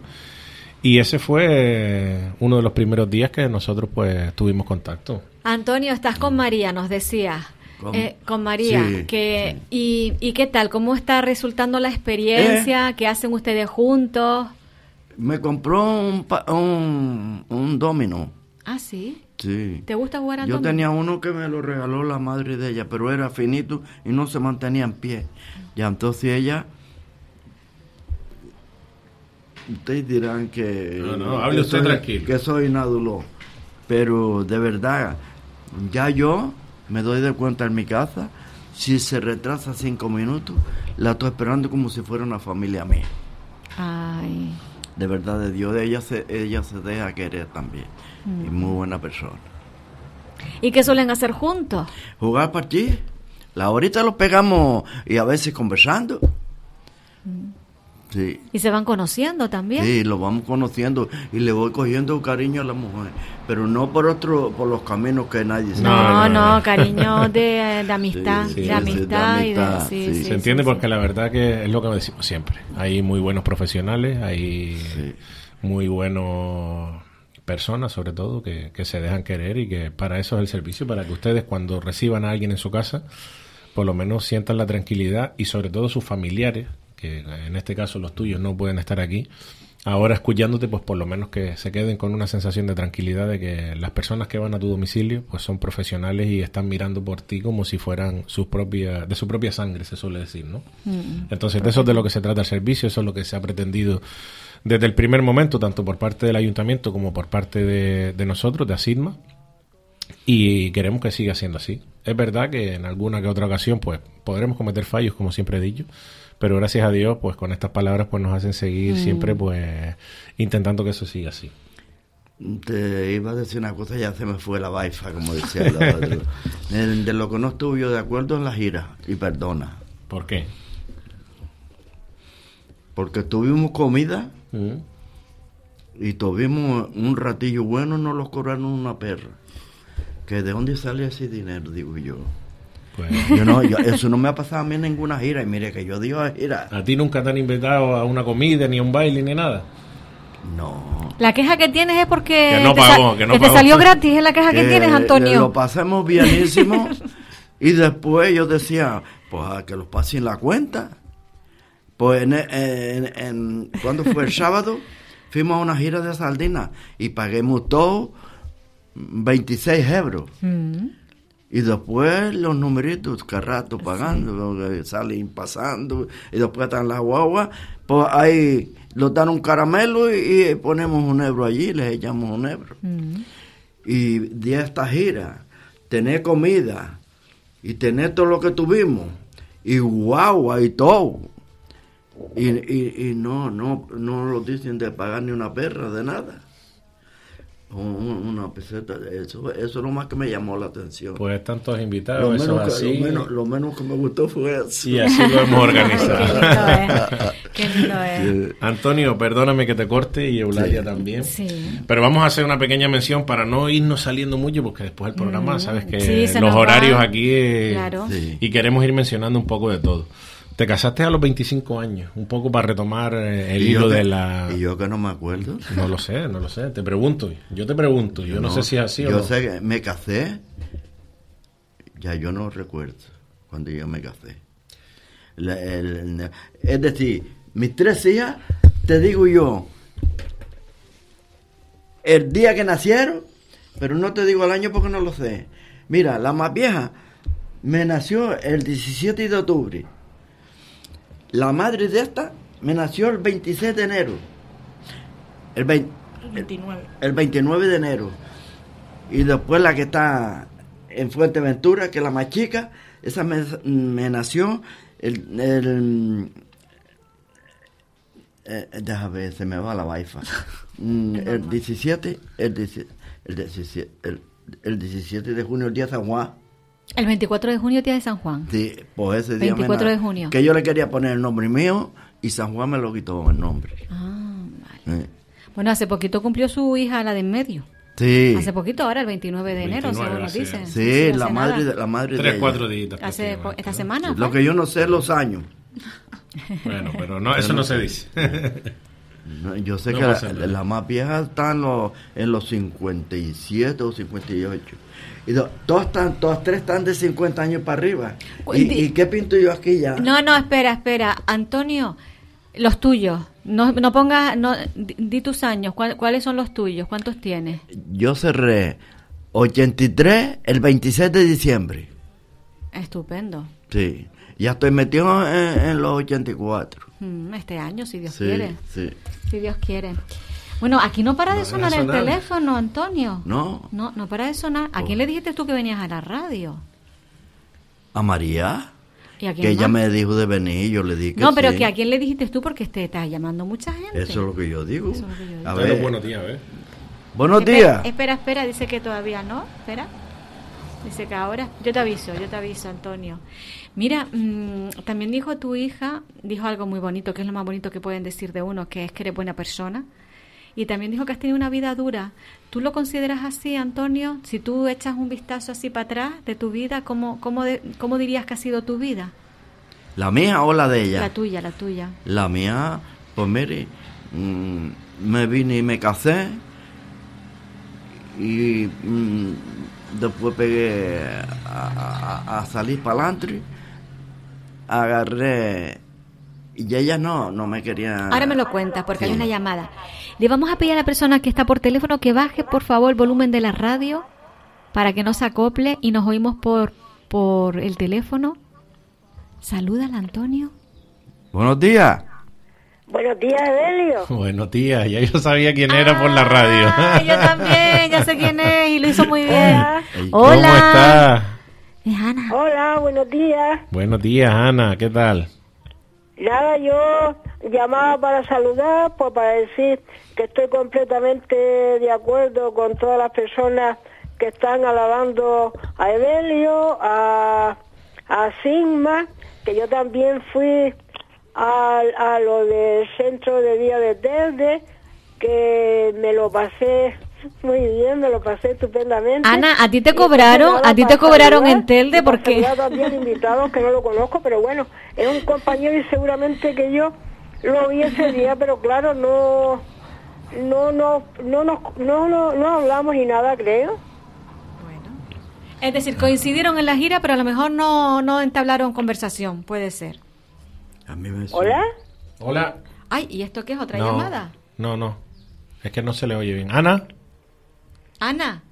[0.85, 5.19] Y ese fue eh, uno de los primeros días que nosotros pues tuvimos contacto.
[5.43, 7.43] Antonio, estás con María, nos decías.
[7.81, 10.69] Con- Eh, con María, Sí, que, y, ¿y qué tal?
[10.69, 12.89] ¿Cómo está resultando la experiencia?
[12.89, 12.93] Eh.
[12.95, 14.47] ¿Qué hacen ustedes juntos?
[15.17, 18.29] Me compró un, pa- un, un domino.
[18.63, 19.23] Ah, sí.
[19.39, 19.81] Sí.
[19.85, 22.85] ¿Te gusta jugar a Yo tenía uno que me lo regaló la madre de ella,
[22.89, 25.25] pero era finito y no se mantenía en pie.
[25.75, 26.67] Ya entonces ella...
[29.71, 31.01] Ustedes dirán que...
[31.03, 32.25] No, no, hable que usted soy- tranquilo.
[32.25, 33.23] Que soy nádulo.
[33.87, 35.15] Pero de verdad,
[35.91, 36.53] ya yo
[36.89, 38.29] me doy de cuenta en mi casa,
[38.75, 40.55] si se retrasa cinco minutos,
[40.97, 43.05] la estoy esperando como si fuera una familia mía.
[43.77, 44.53] Ay,
[44.95, 47.85] De verdad, de Dios, ella se, ella se deja querer también.
[48.25, 49.33] Y muy buena persona.
[50.61, 51.87] ¿Y qué suelen hacer juntos?
[52.19, 52.97] Jugar partidos.
[53.55, 56.19] La horita los pegamos y a veces conversando.
[58.15, 58.39] Sí.
[58.53, 59.83] ¿Y se van conociendo también?
[59.83, 63.11] Sí, lo vamos conociendo y le voy cogiendo cariño a la mujer,
[63.45, 65.83] pero no por otro, por los caminos que nadie sabe.
[65.83, 66.63] No, No, no, no.
[66.63, 69.61] cariño de, de amistad, Sí, sí, de sí, amistad de y de...
[69.61, 70.15] amistad, sí, sí.
[70.15, 70.65] sí, Se entiende sí.
[70.69, 72.55] porque la verdad que es lo que decimos siempre.
[72.77, 75.13] Hay muy buenos profesionales, hay Sí.
[75.61, 77.03] muy buenos
[77.43, 80.87] personas sobre todo que, que se dejan querer y que para eso es el servicio,
[80.87, 83.03] para que ustedes cuando reciban a alguien en su casa,
[83.75, 86.67] por lo menos sientan la tranquilidad y sobre todo sus familiares,
[87.05, 89.27] que en este caso los tuyos no pueden estar aquí,
[89.85, 93.39] ahora escuchándote, pues por lo menos que se queden con una sensación de tranquilidad de
[93.39, 97.21] que las personas que van a tu domicilio pues son profesionales y están mirando por
[97.21, 100.63] ti como si fueran sus propias, de su propia sangre, se suele decir, ¿no?
[101.29, 103.23] Entonces, de eso es de lo que se trata el servicio, eso es lo que
[103.23, 104.01] se ha pretendido
[104.63, 108.67] desde el primer momento, tanto por parte del ayuntamiento como por parte de, de nosotros,
[108.67, 109.15] de Asigma,
[110.25, 111.81] y queremos que siga siendo así.
[112.03, 115.61] Es verdad que en alguna que otra ocasión, pues, podremos cometer fallos, como siempre he
[115.61, 115.85] dicho,
[116.39, 119.95] pero gracias a Dios, pues, con estas palabras, pues, nos hacen seguir siempre, pues,
[120.37, 121.51] intentando que eso siga así.
[122.65, 125.75] Te iba a decir una cosa, ya se me fue la baifa, como decía el
[125.77, 126.21] otro.
[126.69, 129.77] de, de lo que no estuve yo de acuerdo en la gira, y perdona,
[130.09, 130.45] ¿Por qué?
[132.93, 134.75] porque tuvimos comida Mm.
[135.99, 139.31] y tuvimos un ratillo bueno, nos los cobraron una perra.
[140.25, 142.17] Que de dónde sale ese dinero, digo yo.
[142.95, 145.41] Pues, Yo no, yo- eso no me ha pasado a mí en ninguna gira.
[145.41, 146.67] Y mire que yo digo a gira.
[146.71, 149.63] ¿A ti nunca te han invitado a una comida, ni a un baile, ni nada?
[150.55, 151.13] No.
[151.19, 153.53] La queja que tienes es porque Que no te, pagó, que no te pagó.
[153.53, 155.51] salió gratis, es la queja que, tienes, Lo Antonio.
[155.53, 156.89] pasemos bienísimo.
[157.59, 160.91] y después yo decía, pues a que los pasen la cuenta.
[161.97, 164.77] Pues en, en, en- ¿cuándo fue el sábado?
[165.31, 168.13] Fuimos a una gira de sardinas y paguemos todo
[168.95, 170.29] 26 euros.
[170.41, 170.87] Mm.
[171.55, 177.47] Y después los numeritos, que rato pagando, salen pasando, y después están las guaguas,
[177.87, 182.45] pues ahí nos dan un caramelo y, y ponemos un euro allí, les echamos un
[182.45, 182.75] euro.
[182.81, 183.21] Mm.
[183.85, 185.45] Y de esta gira,
[185.87, 186.99] tener comida
[187.63, 189.05] y tener todo lo que tuvimos,
[189.63, 191.21] y guagua y todo.
[192.35, 196.41] Y, y, y no, no, no lo dicen de pagar ni una perra, de nada.
[197.73, 201.15] Un- Una peseta, eso, eso es lo más que me llamó la atención.
[201.15, 202.97] Pues están todos Lo invitados, menos, es que, así.
[202.99, 204.89] lo, menos, lo menos que me gustó fue eso.
[204.89, 206.25] Y así lo hemos Qué organizado.
[206.25, 207.51] lindo es.
[207.53, 208.55] Qué lindo es.
[208.61, 210.85] Antonio, perdóname que te corte y Eulalia Sí.
[210.85, 211.23] también.
[211.23, 211.81] Sí.
[211.87, 215.15] Pero vamos a hacer una pequeña mención para no irnos saliendo mucho, porque después el
[215.15, 215.99] programa, sabes que.
[216.27, 216.59] Sí, los va.
[216.59, 218.07] horarios aquí eh, Claro.
[218.09, 218.37] Sí.
[218.39, 220.05] y queremos ir mencionando un poco de todo.
[220.55, 224.05] Te casaste a los 25 años, un poco para retomar eh, el yo hilo de
[224.05, 224.49] la...
[224.55, 225.57] Y yo que no me acuerdo.
[225.75, 228.77] No lo sé, no lo sé, te pregunto, yo te pregunto, yo no, sé si
[228.77, 229.23] es así o Yo no.
[229.23, 230.39] sé que me casé,
[231.99, 232.95] ya yo no recuerdo
[233.49, 234.37] cuando yo me casé.
[235.35, 236.29] La- el-
[236.61, 238.37] es decir, mis tres hijas,
[238.85, 239.67] te digo yo,
[242.03, 243.21] el día que nacieron,
[243.77, 245.47] pero no te digo el año porque no lo sé.
[245.89, 246.91] Mira, la más vieja
[247.61, 249.85] me nació el 17 de octubre.
[251.31, 254.13] La madre de esta me nació el 26 de enero.
[255.55, 256.81] El 20 29.
[257.01, 258.11] el 29 de enero.
[259.09, 260.47] Y después la que está
[260.89, 264.61] en Fuerteventura, que es la más chica, esa me, me nació
[264.99, 265.39] el...
[265.39, 266.31] el
[268.47, 270.19] eh, déjame ver, se me va la wifi.
[270.77, 272.91] Mm, el 17, el, 17,
[273.23, 274.21] el, 17, el,
[274.61, 276.33] el 17 de junio, el día de San Juan.
[276.95, 278.47] El 24 de junio, día de San Juan.
[278.49, 280.29] Sí, pues ese día me 24 de junio.
[280.29, 283.39] Que yo le quería poner el nombre mío y San Juan me lo quitó el
[283.39, 283.73] nombre.
[283.89, 284.43] Ah,
[284.85, 285.01] vale.
[285.01, 285.05] Eh,
[285.55, 287.63] Bueno, hace poquito cumplió su hija, la de en medio.
[287.97, 290.67] Sí, Hace poquito, ahora el 29 de enero, 29, según nos dicen.
[290.67, 292.89] sí, la madre, de, la madre de Tres, cuatro días.
[293.01, 293.77] Hace esta ¿no?
[293.77, 294.13] semana.
[294.17, 295.43] Lo que yo no sé los años.
[296.65, 298.07] Bueno, pero no, eso no se dice.
[299.25, 303.81] No, Yo sé No que la, la más vieja está en los, en los 57
[303.83, 304.63] o 58.
[305.27, 308.15] Y do- todas, están, todas tres están de 50 años para arriba.
[308.53, 309.95] ¿Y, qué pinto yo aquí ya?
[309.95, 311.15] No, no, espera, espera.
[311.25, 311.97] Antonio,
[312.53, 313.21] los tuyos.
[313.43, 315.73] No, no pongas, no, di, di tus años.
[315.73, 316.87] ¿Cuál- ¿Cuáles son los tuyos?
[316.87, 317.61] ¿Cuántos tienes?
[317.91, 318.77] Yo cerré
[319.31, 321.89] 83 el 26 de diciembre.
[322.71, 323.47] Estupendo.
[323.69, 324.07] Sí.
[324.37, 326.84] Ya estoy metido en, en los 84.
[327.05, 328.55] Mm, Este año, si Dios sí, quiere.
[328.73, 328.89] sí.
[329.29, 329.93] Si Dios quiere.
[330.59, 333.21] Bueno, aquí no para de sonar el teléfono, Antonio.
[333.25, 333.67] No.
[333.71, 334.69] No, no para de sonar.
[334.73, 334.85] ¿A Oh.
[334.85, 336.55] quién le dijiste tú que venías a la radio?
[337.93, 338.71] ¿A María?
[339.19, 341.51] ¿Y a quién Que ella me dijo de venir, yo le dije que No, pero
[341.51, 341.57] sí.
[341.57, 344.01] que a quién le dijiste tú porque te está llamando mucha gente.
[344.01, 344.91] Eso es lo que yo digo.
[344.91, 345.49] Eso es lo que yo digo.
[345.49, 346.21] A ver, buenos días,
[347.15, 347.85] buenos espera, días.
[347.85, 349.45] Espera, espera, dice que todavía no.
[349.59, 349.87] Espera.
[350.85, 351.49] Dice que ahora.
[351.63, 353.19] Yo te aviso, yo te aviso, Antonio.
[353.75, 357.71] Mira, mm, también dijo tu hija, dijo algo muy bonito, que es lo más bonito
[357.71, 359.83] que pueden decir de uno, que es que eres buena persona.
[360.55, 362.11] Y también dijo que has tenido una vida dura.
[362.49, 364.19] ¿Tú lo consideras así, Antonio?
[364.23, 367.97] Si tú echas un vistazo así para atrás de tu vida, ¿cómo, cómo, de- cómo
[367.97, 369.11] dirías que ha sido tu vida?
[369.97, 371.01] ¿La mía o la de ella?
[371.01, 371.89] La tuya, la tuya.
[372.05, 372.79] La mía,
[373.15, 373.67] pues mire,
[374.13, 374.67] mm,
[375.09, 376.29] me vine y me casé
[378.19, 379.33] y mm,
[379.99, 381.01] después pegué
[381.45, 383.41] a, a- a salir para adelante,
[384.67, 385.79] agarré
[386.55, 388.07] y ella no, no me quería...
[388.07, 389.69] Ahora me lo cuentas porque hay una llamada.
[390.19, 392.89] Le vamos a pedir a la persona que está por teléfono que baje por favor
[392.91, 394.05] el volumen de la radio
[394.71, 396.71] para que no se acople y nos oímos por,
[397.09, 398.37] por el teléfono.
[399.41, 400.51] Saluda al Antonio.
[401.33, 402.03] Buenos días.
[402.87, 404.05] Buenos días, Evelio.
[404.09, 406.67] Buenos días, ya yo sabía quién era por la radio.
[406.67, 409.55] Ah, yo también, ya sé quién es y lo hizo muy bien.
[409.55, 409.83] Hola.
[410.11, 410.47] ¿Cómo Hola.
[410.57, 411.23] estás?
[411.85, 412.29] Es Ana.
[412.33, 413.59] Hola, buenos días.
[413.71, 415.27] Buenos días, Ana, ¿qué tal?
[416.17, 417.15] Nada, yo
[417.51, 419.81] llamaba para saludar, pues para decir
[420.15, 423.77] que estoy completamente de acuerdo con todas las personas
[424.17, 427.57] que están alabando a Evelio, a,
[428.07, 429.07] a Sigma,
[429.43, 430.73] que yo también fui
[431.35, 434.61] a, a lo del centro de día de Telde,
[435.19, 436.95] que me lo pasé
[437.41, 439.27] muy bien, me lo pasé estupendamente.
[439.27, 440.61] Ana, ¿a ti te cobraron?
[440.63, 442.03] ¿A ti te cobraron en Telde?
[442.03, 446.71] Porque- también invitados que no lo conozco, pero bueno, es un compañero y seguramente que
[446.71, 446.91] yo
[447.43, 449.61] lo vi ese día, pero claro, no
[450.41, 453.77] no, no, no, no, no, no, no hablamos y nada, creo.
[455.61, 459.71] Es decir, coincidieron en la gira, pero a lo mejor no, no entablaron conversación, puede
[459.71, 459.99] ser.
[460.87, 461.63] A mí me ¿Hola?
[462.19, 462.57] Hola.
[462.89, 463.59] Ay, ¿y esto qué es?
[463.59, 464.31] ¿Otra No, llamada?
[464.57, 464.97] No, no.
[465.63, 466.51] Es que no se le oye bien.
[466.51, 466.87] Ana.
[467.99, 468.43] Ana.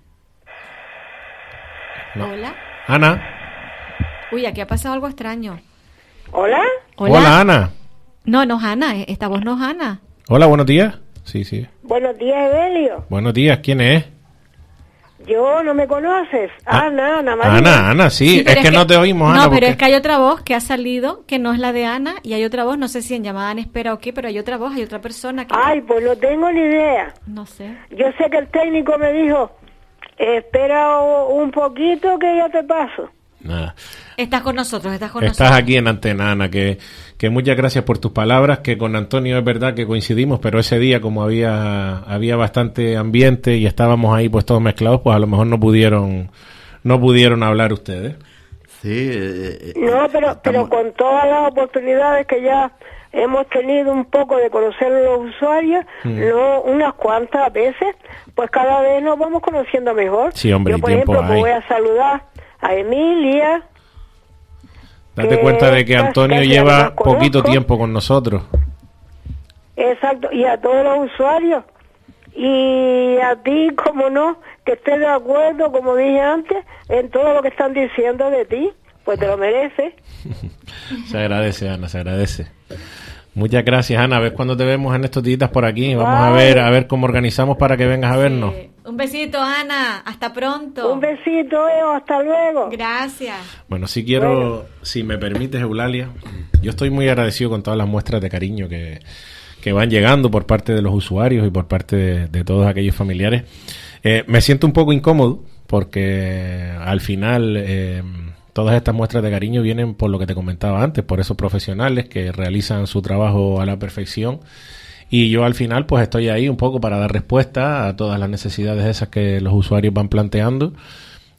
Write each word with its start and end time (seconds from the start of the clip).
No. 2.16 2.30
Hola. 2.30 2.56
Ana. 2.88 3.22
Uy, 4.32 4.46
aquí 4.46 4.62
ha 4.62 4.68
pasado 4.68 4.94
algo 4.96 5.08
extraño. 5.08 5.60
¿Hola? 6.32 6.62
Hola. 6.98 7.40
Ana. 7.40 7.72
No, 8.26 8.46
no 8.46 8.58
es 8.58 8.64
Ana, 8.64 8.96
eh, 8.98 9.06
esta 9.10 9.28
voz 9.28 9.44
no 9.44 9.56
es 9.56 9.62
Ana. 9.62 10.00
Hola, 10.30 10.46
buenos 10.48 10.66
días. 10.66 10.96
Sí, 11.26 11.44
sí. 11.44 11.68
Buenos 11.84 12.18
días, 12.18 12.52
Evelio. 12.52 13.06
Buenos 13.10 13.34
días. 13.34 13.60
¿Quién 13.60 13.82
es? 13.82 14.06
Yo, 15.28 15.64
¿no 15.64 15.74
me 15.74 15.88
conoces? 15.88 16.52
Ah, 16.66 16.86
Ana, 16.88 17.20
Ana 17.20 17.36
María. 17.36 17.58
Ana, 17.58 17.90
Ana, 17.92 18.10
sí. 18.10 18.42
pero 18.46 18.60
es 18.62 18.70
que, 18.70 18.72
no 18.76 18.86
te 18.86 18.98
oímos, 18.98 19.30
Ana. 19.32 19.44
No, 19.44 19.50
pero 19.50 19.54
porque- 19.62 19.68
es 19.70 19.78
que 19.78 19.86
hay 19.86 19.94
otra 19.96 20.18
voz 20.18 20.42
que 20.42 20.54
ha 20.56 20.60
salido, 20.60 21.24
que 21.28 21.40
no 21.40 21.54
es 21.54 21.60
la 21.60 21.72
de 21.74 21.86
Ana, 21.86 22.16
y 22.24 22.34
hay 22.34 22.44
otra 22.46 22.64
voz, 22.64 22.78
no 22.78 22.88
sé 22.88 23.02
si 23.02 23.16
en 23.16 23.24
llamada 23.24 23.52
en 23.52 23.60
espera 23.60 23.94
o 23.94 24.00
qué, 24.00 24.12
pero 24.14 24.28
hay 24.28 24.38
otra 24.40 24.58
voz, 24.58 24.74
hay 24.76 24.84
otra 24.84 25.00
persona 25.00 25.46
que... 25.48 25.56
Ay, 25.58 25.82
pues 25.82 26.04
no 26.04 26.16
tengo 26.16 26.52
ni 26.52 26.62
idea. 26.62 27.14
No 27.28 27.46
sé. 27.46 27.78
Yo 27.92 28.08
sé 28.18 28.30
que 28.30 28.38
el 28.38 28.48
técnico 28.48 28.98
me 28.98 29.14
dijo, 29.14 29.52
espera 30.18 31.00
un 31.00 31.52
poquito 31.52 32.18
que 32.20 32.36
ya 32.38 32.50
te 32.50 32.64
paso. 32.64 33.10
Nada. 33.44 33.76
Estás 34.18 34.42
con 34.42 34.56
nosotros, 34.56 34.94
estás 34.94 35.12
con 35.12 35.24
Estás 35.24 35.40
nosotros. 35.40 35.62
aquí 35.62 35.76
en 35.78 35.88
Antena, 35.88 36.32
Ana, 36.32 36.50
que, 36.50 36.78
que 37.18 37.30
muchas 37.30 37.58
gracias 37.58 37.84
por 37.84 37.98
tus 37.98 38.12
palabras, 38.12 38.60
que 38.60 38.78
con 38.78 38.96
Antonio 38.96 39.38
es 39.38 39.44
verdad 39.44 39.74
que 39.74 39.86
coincidimos, 39.86 40.40
pero 40.40 40.60
ese 40.60 40.80
día 40.80 41.02
como 41.02 41.24
había, 41.24 41.98
había 42.00 42.36
bastante 42.38 42.96
ambiente 42.96 43.58
y 43.58 43.66
estábamos 43.66 44.16
ahí 44.16 44.30
pues 44.30 44.46
todos 44.46 44.62
mezclados, 44.62 45.02
pues 45.04 45.16
a 45.16 45.20
lo 45.20 45.28
mejor 45.28 45.48
no 45.48 45.60
pudieron, 45.60 46.32
no 46.84 47.00
pudieron 47.02 47.44
hablar 47.44 47.74
ustedes. 47.74 48.16
Sí. 48.82 48.90
eh, 49.12 49.58
eh, 49.62 49.74
No, 49.78 50.08
pero, 50.12 50.40
pero 50.44 50.70
con 50.70 50.92
todas 50.94 51.26
las 51.28 51.50
oportunidades 51.52 52.26
que 52.28 52.42
ya 52.42 52.72
hemos 53.14 53.48
tenido 53.48 53.92
un 53.92 54.06
poco 54.06 54.38
de 54.38 54.50
conocer 54.50 54.90
los 54.92 55.30
usuarios, 55.36 55.86
Mm. 56.04 56.30
no 56.30 56.62
unas 56.64 56.94
cuantas 56.96 57.52
veces, 57.54 57.96
pues 58.36 58.50
cada 58.50 58.82
vez 58.82 59.04
nos 59.04 59.18
vamos 59.20 59.42
conociendo 59.42 59.94
mejor. 59.94 60.32
Sí, 60.34 60.52
hombre, 60.52 60.72
Yo, 60.74 60.78
y 60.78 60.82
por 60.82 60.90
tiempo 60.90 61.14
ejemplo, 61.14 61.28
pues 61.28 61.32
hay. 61.36 61.42
voy 61.42 61.50
a 61.52 61.68
saludar 61.68 62.24
a 62.64 62.74
Emilia, 62.76 63.64
Date 65.16 65.30
Que 65.30 65.40
cuenta 65.42 65.70
de 65.70 65.86
que 65.86 65.96
Antonio 65.96 66.42
lleva 66.42 66.96
poquito 66.96 67.44
tiempo 67.44 67.78
con 67.78 67.94
nosotros. 67.94 68.44
exacto, 69.76 70.32
y 70.32 70.44
a 70.46 70.60
todos 70.60 70.84
los 70.84 71.12
usuarios. 71.12 71.64
Y 72.36 73.18
a 73.20 73.36
ti, 73.44 73.70
como 73.76 74.10
no, 74.10 74.40
que 74.66 74.74
estés 74.74 75.00
de 75.00 75.06
acuerdo, 75.06 75.72
como 75.72 75.96
dije 75.96 76.20
antes, 76.20 76.66
en 76.90 77.12
todo 77.12 77.32
lo 77.32 77.44
que 77.44 77.50
están 77.50 77.76
diciendo 77.76 78.28
de 78.32 78.46
ti, 78.46 78.72
pues 79.06 79.20
te 79.20 79.28
lo 79.28 79.38
mereces. 79.38 79.94
Se 81.08 81.18
agradece, 81.20 81.70
Ana, 81.70 81.90
se 81.90 82.00
agradece. 82.00 82.48
Muchas 83.36 83.64
gracias, 83.64 84.02
Ana. 84.02 84.18
A 84.18 84.20
ver 84.20 84.34
cuándo 84.34 84.58
te 84.58 84.66
vemos 84.66 84.96
en 84.96 85.04
estos 85.04 85.22
días 85.22 85.50
por 85.50 85.66
aquí. 85.66 85.94
Vamos 85.94 86.20
a 86.20 86.32
ver, 86.32 86.60
a 86.60 86.70
ver 86.70 86.88
cómo 86.88 87.06
organizamos 87.06 87.58
para 87.58 87.78
que 87.78 87.86
vengas 87.86 88.14
a 88.14 88.18
vernos. 88.18 88.54
Sí. 88.56 88.73
Un 88.86 88.98
besito, 88.98 89.40
Ana. 89.40 90.00
Hasta 90.00 90.34
pronto. 90.34 90.94
Un 90.94 91.00
besito, 91.00 91.68
Eo, 91.70 91.92
hasta 91.94 92.22
luego. 92.22 92.70
Gracias. 92.70 93.38
Bueno, 93.70 93.88
si 93.88 94.04
quiero, 94.04 94.66
si 94.82 95.04
me 95.04 95.18
permites, 95.18 95.62
Eulalia, 95.62 96.10
yo 96.62 96.72
estoy 96.72 96.90
muy 96.90 97.08
agradecido 97.08 97.50
con 97.50 97.64
todas 97.64 97.78
las 97.78 97.88
muestras 97.88 98.22
de 98.22 98.30
cariño 98.30 98.68
que, 98.68 99.00
que 99.62 99.72
van 99.72 99.90
llegando 99.90 100.30
por 100.30 100.46
parte 100.46 100.74
de 100.74 100.82
los 100.82 100.94
usuarios 100.94 101.48
y 101.48 101.50
por 101.50 101.68
parte 101.68 101.96
de, 101.96 102.28
de 102.28 102.44
todos 102.44 102.68
aquellos 102.68 102.96
familiares. 102.96 103.44
Eh, 104.04 104.26
me 104.28 104.42
siento 104.42 104.68
un 104.68 104.74
poco 104.74 104.92
incómodo 104.92 105.44
porque 105.66 106.72
al 106.78 107.00
final 107.00 107.56
eh, 107.58 108.04
todas 108.52 108.76
estas 108.76 108.94
muestras 108.94 109.24
de 109.24 109.32
cariño 109.32 109.62
vienen 109.62 109.96
por 109.96 110.10
lo 110.10 110.20
que 110.20 110.28
te 110.28 110.36
comentaba 110.36 110.84
antes, 110.84 111.04
por 111.06 111.20
esos 111.20 111.38
profesionales 111.38 112.10
que 112.10 112.32
realizan 112.32 112.86
su 112.86 113.02
trabajo 113.02 113.62
a 113.62 113.66
la 113.66 113.80
perfección. 113.80 114.42
Y 115.16 115.30
yo 115.30 115.46
al 115.46 115.54
final 115.54 115.86
pues 115.86 116.02
estoy 116.02 116.30
ahí 116.30 116.50
un 116.50 116.58
poco 116.58 116.82
para 116.82 116.98
dar 116.98 117.14
respuesta 117.14 117.88
a 117.88 117.96
todas 117.96 118.20
las 118.20 118.28
necesidades 118.28 118.84
esas 118.84 119.10
que 119.10 119.40
los 119.42 119.54
usuarios 119.54 119.94
van 119.94 120.10
planteando. 120.10 120.74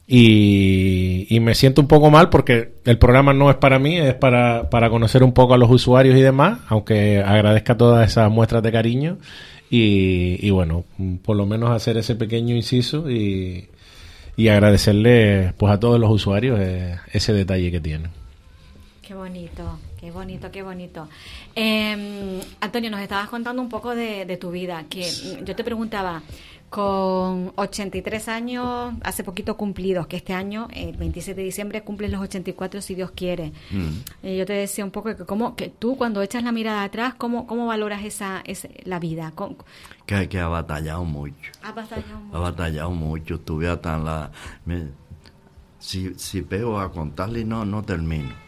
Y, 0.07 1.27
me 1.41 1.55
siento 1.55 1.81
un 1.81 1.89
poco 1.89 2.09
mal 2.09 2.29
porque 2.29 2.75
el 2.85 2.97
programa 2.97 3.33
no 3.33 3.49
es 3.49 3.57
para 3.57 3.77
mí, 3.77 3.97
es 3.97 4.13
para, 4.13 4.69
para 4.69 4.89
conocer 4.89 5.23
un 5.23 5.33
poco 5.33 5.55
a 5.55 5.57
los 5.57 5.69
usuarios 5.69 6.15
y 6.15 6.21
demás, 6.21 6.59
aunque 6.69 7.21
agradezca 7.21 7.75
todas 7.75 8.09
esas 8.09 8.31
muestras 8.31 8.63
de 8.63 8.71
cariño. 8.71 9.17
Y, 9.69 10.37
y 10.39 10.51
bueno, 10.51 10.85
por 11.25 11.35
lo 11.35 11.45
menos 11.45 11.71
hacer 11.71 11.97
ese 11.97 12.15
pequeño 12.15 12.55
inciso 12.55 13.11
y, 13.11 13.67
y 14.37 14.47
agradecerle 14.47 15.53
pues 15.57 15.73
a 15.73 15.81
todos 15.81 15.99
los 15.99 16.09
usuarios 16.11 16.61
eh, 16.61 16.95
ese 17.11 17.33
detalle 17.33 17.71
que 17.71 17.81
tienen. 17.81 18.09
Qué 19.01 19.13
bonito, 19.13 19.79
qué 20.05 20.11
bonito, 20.11 20.51
qué 20.51 20.61
bonito. 20.61 21.07
Eh, 21.55 22.39
Antonio, 22.61 22.91
nos 22.91 22.99
estabas 22.99 23.27
contando 23.29 23.59
un 23.61 23.69
poco 23.69 23.95
de, 23.95 24.25
de 24.25 24.37
tu 24.37 24.51
vida, 24.51 24.85
que 24.87 25.03
yo 25.43 25.55
te 25.55 25.63
preguntaba, 25.63 26.21
con 26.69 27.53
83 27.55 28.27
años, 28.27 28.93
hace 29.03 29.23
poquito 29.23 29.55
cumplidos, 29.57 30.05
que 30.07 30.17
este 30.17 30.33
año, 30.33 30.67
el 30.73 30.95
27 30.97 31.39
de 31.39 31.45
diciembre, 31.45 31.81
cumples 31.83 32.11
los 32.11 32.21
84 32.21 32.81
si 32.81 32.93
Dios 32.95 33.11
quiere. 33.11 33.51
Mm. 33.71 33.87
Eh, 34.23 34.37
yo 34.37 34.45
te 34.45 34.53
decía 34.53 34.83
un 34.85 34.91
poco 34.91 35.15
que, 35.15 35.25
cómo, 35.25 35.55
que 35.55 35.69
tú 35.69 35.95
cuando 35.97 36.21
echas 36.21 36.43
la 36.43 36.51
mirada 36.51 36.83
atrás, 36.83 37.13
¿cómo, 37.15 37.47
cómo 37.47 37.65
valoras 37.67 38.03
esa, 38.03 38.41
esa- 38.45 38.67
la 38.83 38.99
vida? 38.99 39.31
¿Cómo- 39.33 39.55
que, 40.05 40.27
que 40.29 40.39
ha 40.39 40.47
batallado 40.47 41.03
mucho. 41.05 41.51
has 41.63 41.73
batallado 41.73 42.19
mucho? 42.19 42.37
Ha 42.37 42.39
batallado 42.41 42.91
mucho. 42.91 43.35
Estuve 43.35 43.69
hasta 43.69 43.95
en 43.95 44.05
la. 44.05 44.31
me- 44.65 44.89
si, 45.79 46.13
si 46.15 46.41
pego 46.41 46.79
a 46.79 46.91
contarle, 46.91 47.43
no, 47.45 47.63
no 47.65 47.83
termino. 47.83 48.44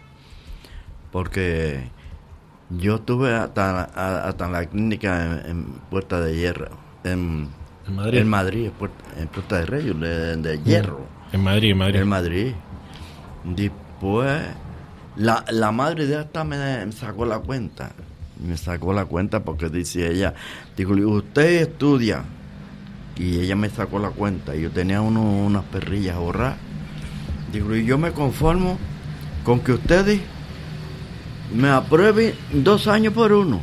Porque 1.12 1.90
yo 2.70 2.96
estuve 2.96 3.34
hasta, 3.34 3.84
hasta 4.28 4.50
la 4.50 4.66
clínica 4.66 5.42
en, 5.46 5.50
en 5.50 5.64
Puerta 5.90 6.20
de 6.22 6.36
Hierro. 6.36 6.70
En, 7.04 7.50
En 7.88 7.96
Madrid. 7.96 8.20
En 8.20 8.28
Madrid, 8.28 8.66
en 8.66 8.72
Puerta, 8.72 9.04
en 9.18 9.28
Puerta 9.28 9.58
de 9.60 9.66
Reyes, 9.66 10.00
de, 10.00 10.36
de 10.38 10.64
Hierro. 10.64 11.06
En 11.32 11.44
Madrid, 11.44 11.72
en 11.72 11.78
Madrid. 11.78 12.00
En 12.02 12.08
Madrid. 12.10 12.54
Después, 13.46 14.42
la, 15.16 15.46
la 15.50 15.72
madre 15.72 16.06
de 16.06 16.22
esta 16.22 16.44
me, 16.44 16.86
me 16.86 16.92
sacó 16.92 17.26
la 17.26 17.40
cuenta. 17.40 17.92
Me 18.46 18.58
sacó 18.58 18.94
la 18.94 19.06
cuenta 19.06 19.44
porque 19.44 19.70
dice 19.70 20.12
ella, 20.12 20.34
digo, 20.76 20.94
usted 21.10 21.62
estudia. 21.62 22.24
Y 23.16 23.40
ella 23.40 23.56
me 23.56 23.70
sacó 23.70 23.98
la 23.98 24.12
cuenta. 24.12 24.56
Y 24.56 24.62
yo 24.62 24.70
tenía 24.72 25.02
uno, 25.02 25.22
unas 25.22 25.64
perrillas 25.66 26.18
ahorradas. 26.18 26.58
Digo, 27.52 27.76
y 27.76 27.86
yo 27.86 27.98
me 27.98 28.12
conformo 28.12 28.78
con 29.44 29.62
que 29.62 29.72
ustedes 29.72 30.22
me 31.54 31.70
aprueben 31.70 32.34
dos 32.52 32.88
años 32.88 33.14
por 33.14 33.32
uno. 33.32 33.62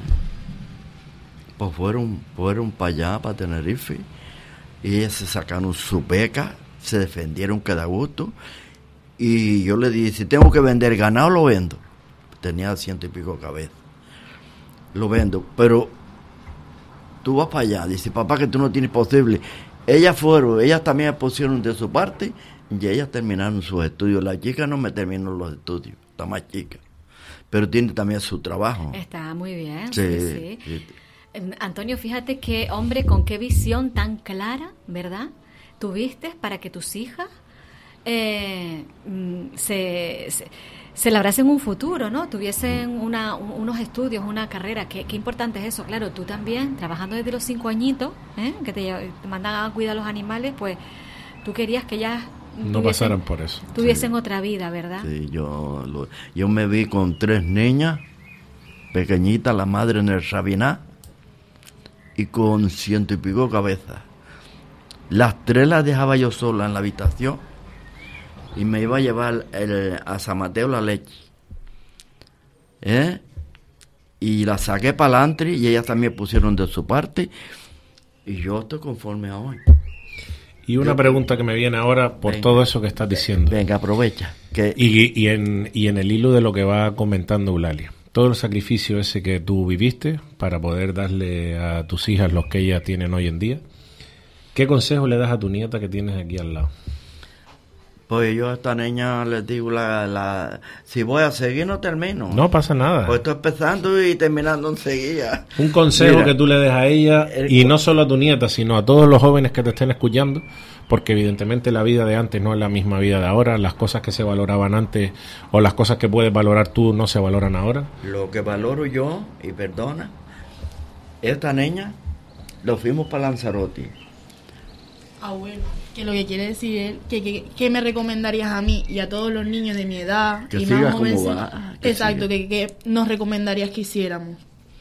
Pues 1.59 1.75
fueron, 1.75 2.21
fueron 2.37 2.71
para 2.71 2.89
allá, 2.89 3.23
para 3.23 3.37
Tenerife. 3.37 4.01
Y 4.83 4.97
ellas 4.97 5.13
se 5.15 5.27
sacaron 5.27 5.73
su 5.73 6.05
beca, 6.05 6.57
se 6.81 6.99
defendieron 6.99 7.61
cada 7.61 7.85
gusto. 7.85 8.33
Y 9.17 9.65
yo 9.65 9.77
le 9.77 9.91
dije, 9.91 10.13
si 10.13 10.25
tengo 10.25 10.51
que 10.51 10.61
vender 10.61 10.97
ganado, 10.97 11.31
lo 11.31 11.45
vendo. 11.45 11.77
Tenía 12.41 12.77
ciento 12.77 13.07
y 13.07 13.09
pico 13.09 13.39
cabezas. 13.39 13.73
Lo 14.93 15.09
vendo, 15.09 15.45
pero 15.57 15.89
tú 17.23 17.37
vas 17.37 17.49
para 17.49 17.61
allá. 17.61 17.87
Dice, 17.87 18.11
papá, 18.11 18.37
que 18.37 18.47
tú 18.47 18.59
no 18.59 18.71
tienes 18.71 18.91
posible. 18.91 19.41
Ellas 19.87 20.19
fueron, 20.19 20.61
ellas 20.61 20.83
también 20.83 21.15
pusieron 21.17 21.61
de 21.63 21.75
su 21.75 21.91
parte 21.91 22.33
y 22.71 22.87
ellas 22.87 23.11
terminaron 23.11 23.63
sus 23.63 23.85
estudios. 23.85 24.25
La 24.25 24.39
chica 24.39 24.67
no 24.67 24.77
me 24.77 24.91
terminó 24.91 25.31
los 25.31 25.53
estudios, 25.53 25.97
está 26.11 26.27
más 26.27 26.47
chica. 26.49 26.79
Pero 27.55 27.71
tiene 27.71 27.93
también 27.93 28.19
su 28.21 28.41
trabajo. 28.41 28.91
Está 28.95 29.33
muy 29.33 29.55
bien, 29.55 29.93
Sí, 29.95 30.03
sí, 30.19 30.59
sí. 30.59 30.59
sí. 30.65 30.87
Antonio, 31.61 31.97
fíjate 31.97 32.41
qué 32.41 32.67
hombre, 32.73 33.07
con 33.07 33.25
qué 33.25 33.39
visión 33.39 33.91
tan 33.91 34.17
clara, 34.17 34.73
¿verdad? 34.89 35.29
Tuviste 35.79 36.31
para 36.41 36.59
que 36.59 36.69
tus 36.69 36.97
hijas 36.97 37.29
eh, 38.05 38.85
mm, 39.07 39.55
se, 39.55 40.27
se, 40.31 40.49
se 40.95 41.11
labrasen 41.13 41.49
un 41.49 41.61
futuro, 41.61 42.11
¿no? 42.11 42.29
Tuviesen 42.29 42.91
una, 42.91 43.37
un- 43.37 43.53
unos 43.53 43.79
estudios, 43.79 44.25
una 44.27 44.49
carrera. 44.49 44.89
Qué, 44.89 45.05
qué 45.05 45.15
importante 45.15 45.61
es 45.61 45.67
eso. 45.67 45.85
Claro, 45.85 46.11
tú 46.11 46.25
también, 46.25 46.75
trabajando 46.77 47.15
desde 47.15 47.31
los 47.31 47.45
cinco 47.45 47.69
añitos, 47.69 48.11
¿eh? 48.37 48.53
que 48.65 48.73
te, 48.73 48.83
te 49.23 49.29
mandan 49.29 49.55
a 49.65 49.73
cuidar 49.73 49.93
a 49.93 50.01
los 50.01 50.07
animales, 50.09 50.55
pues 50.59 50.77
tú 51.45 51.53
querías 51.53 51.85
que 51.85 51.95
ellas 51.95 52.25
No 52.59 52.83
pasaran 52.83 53.21
por 53.21 53.41
eso. 53.41 53.63
Tuviesen 53.75 54.15
otra 54.15 54.41
vida, 54.41 54.71
¿verdad? 54.71 55.03
Sí, 55.05 55.29
yo, 55.31 55.85
lo- 55.87 56.09
yo 56.35 56.49
me 56.49 56.67
vi 56.67 56.87
con 56.87 57.19
tres 57.19 57.43
niñas, 57.43 58.01
pequeñitas, 58.93 59.55
la 59.55 59.67
madre 59.67 60.01
en 60.01 60.09
el 60.09 60.23
Sabiná, 60.23 60.81
y 62.17 62.27
con 62.27 62.71
ciento 62.71 63.15
y 63.15 63.17
pico 63.17 63.51
cabezas. 63.51 63.99
Las 65.11 65.45
tres 65.45 65.67
las 65.69 65.85
dejaba 65.85 66.17
yo 66.17 66.31
sola 66.31 66.67
en 66.67 66.73
la 66.73 66.79
habitación 66.79 67.39
y 68.57 68.65
me 68.65 68.81
iba 68.83 68.97
a 68.99 69.01
llevar 69.01 69.47
el- 69.53 69.99
a 70.07 70.19
San 70.19 70.39
Mateo 70.39 70.69
la 70.69 70.81
leche. 70.81 71.13
¿Eh? 72.83 73.21
Y 74.21 74.45
la 74.45 74.59
saqué 74.59 74.93
para 74.93 75.19
adelante 75.19 75.51
y 75.51 75.67
ellas 75.67 75.87
también 75.87 76.15
pusieron 76.15 76.55
de 76.57 76.67
su 76.67 76.87
parte. 76.87 77.29
Y 78.27 78.37
yo 78.37 78.61
estoy 78.61 78.79
conforme 78.79 79.29
a 79.29 79.39
hoy. 79.39 79.57
Y 80.67 80.77
una 80.79 80.97
pregunta 80.97 81.37
que 81.37 81.43
me 81.43 81.55
viene 81.55 81.77
ahora 81.77 82.17
por 82.17 82.33
Venga. 82.33 82.43
todo 82.43 82.63
eso 82.63 82.81
que 82.81 82.87
estás 82.87 83.09
diciendo. 83.09 83.51
Venga, 83.51 83.77
aprovecha. 83.77 84.35
Que 84.53 84.73
Y, 84.77 85.19
y 85.21 85.29
en, 85.29 85.71
y 85.75 85.89
en 85.89 85.99
el 85.99 86.11
hilo 86.11 86.33
de 86.33 86.41
lo 86.41 86.53
que 86.53 86.65
va 86.65 86.95
comentando 86.95 87.51
Eulalia. 87.53 87.93
Todo 88.13 88.29
el 88.29 88.35
sacrificio 88.35 88.99
ese 88.99 89.23
que 89.23 89.41
tú 89.41 89.67
viviste 89.67 90.21
para 90.39 90.61
poder 90.61 90.95
darle 90.95 91.59
a 91.59 91.87
tus 91.87 92.09
hijas 92.09 92.33
los 92.33 92.47
que 92.47 92.59
ellas 92.61 92.83
tienen 92.83 93.13
hoy 93.13 93.27
en 93.27 93.39
día. 93.39 93.61
¿Qué 94.55 94.67
consejo 94.69 95.07
le 95.09 95.17
das 95.17 95.33
a 95.33 95.39
tu 95.39 95.49
nieta 95.49 95.81
que 95.81 95.89
tienes 95.89 96.17
aquí 96.17 96.39
al 96.39 96.55
lado? 96.55 96.71
Pues 98.07 98.35
yo 98.35 98.51
a 98.51 98.55
esta 98.55 98.75
niña 98.75 99.25
les 99.25 99.47
digo, 99.47 99.71
la, 99.71 100.07
la, 100.07 100.61
si 100.85 101.03
voy 101.03 101.23
a 101.23 101.31
seguir 101.31 101.67
no 101.67 101.81
termino. 101.81 102.31
No 102.35 102.51
pasa 102.51 102.75
nada. 102.75 103.07
Pues 103.07 103.19
estoy 103.19 103.35
empezando 103.35 104.03
y 104.03 104.15
terminando 104.15 104.69
enseguida. 104.69 105.47
Un 105.57 105.71
consejo 105.71 106.19
Mira, 106.19 106.25
que 106.27 106.35
tú 106.35 106.47
le 106.47 106.59
des 106.59 106.71
a 106.71 106.87
ella, 106.87 107.23
el 107.23 107.51
y 107.51 107.65
no 107.65 107.79
solo 107.79 108.03
a 108.03 108.09
tu 108.09 108.19
nieta, 108.19 108.49
sino 108.51 108.77
a 108.77 108.85
todos 108.85 109.09
los 109.09 109.23
jóvenes 109.23 109.53
que 109.53 109.63
te 109.63 109.71
estén 109.71 109.91
escuchando, 109.91 110.43
porque 110.89 111.13
evidentemente 111.13 111.73
la 111.73 111.83
vida 111.83 112.05
de 112.05 112.17
antes 112.17 112.43
no 112.43 112.53
es 112.53 112.61
la 112.61 112.69
misma 112.69 112.99
vida 112.99 113.21
de 113.21 113.27
ahora, 113.27 113.57
las 113.57 113.73
cosas 113.73 114.03
que 114.03 114.13
se 114.13 114.23
valoraban 114.23 114.75
antes 114.75 115.13
o 115.51 115.61
las 115.63 115.73
cosas 115.73 115.97
que 115.97 116.09
puedes 116.09 116.33
valorar 116.33 116.69
tú 116.69 116.93
no 116.93 117.07
se 117.07 117.19
valoran 117.19 117.57
ahora. 117.57 117.85
Lo 118.05 118.31
que 118.31 118.43
valoro 118.43 118.85
yo, 118.85 119.23
y 119.43 119.53
perdona, 119.53 120.11
esta 121.23 121.55
niña 121.55 121.95
lo 122.65 122.77
fuimos 122.77 123.07
para 123.07 123.31
Lanzarote. 123.31 123.91
Abuelo, 125.23 125.63
que 125.95 126.05
lo 126.05 126.13
que 126.13 126.27
quiere 126.27 126.49
decir 126.49 126.77
él, 126.79 126.99
que, 127.09 127.23
que, 127.23 127.45
que 127.57 127.71
me 127.71 127.81
recomendarías 127.81 128.51
a 128.53 128.61
mí 128.63 128.85
y 128.89 128.99
a 128.99 129.09
todos 129.09 129.33
los 129.33 129.47
niños 129.47 129.77
de 129.77 129.85
mi 129.85 129.97
edad 129.97 130.49
Que 130.49 130.59
y 130.59 130.67
más 130.67 130.95
que 131.81 131.91
Exacto, 131.91 132.29
que, 132.29 132.49
que 132.49 132.75
nos 132.85 133.09
recomendarías 133.09 133.71
que 133.71 133.83
hiciéramos. 133.83 134.37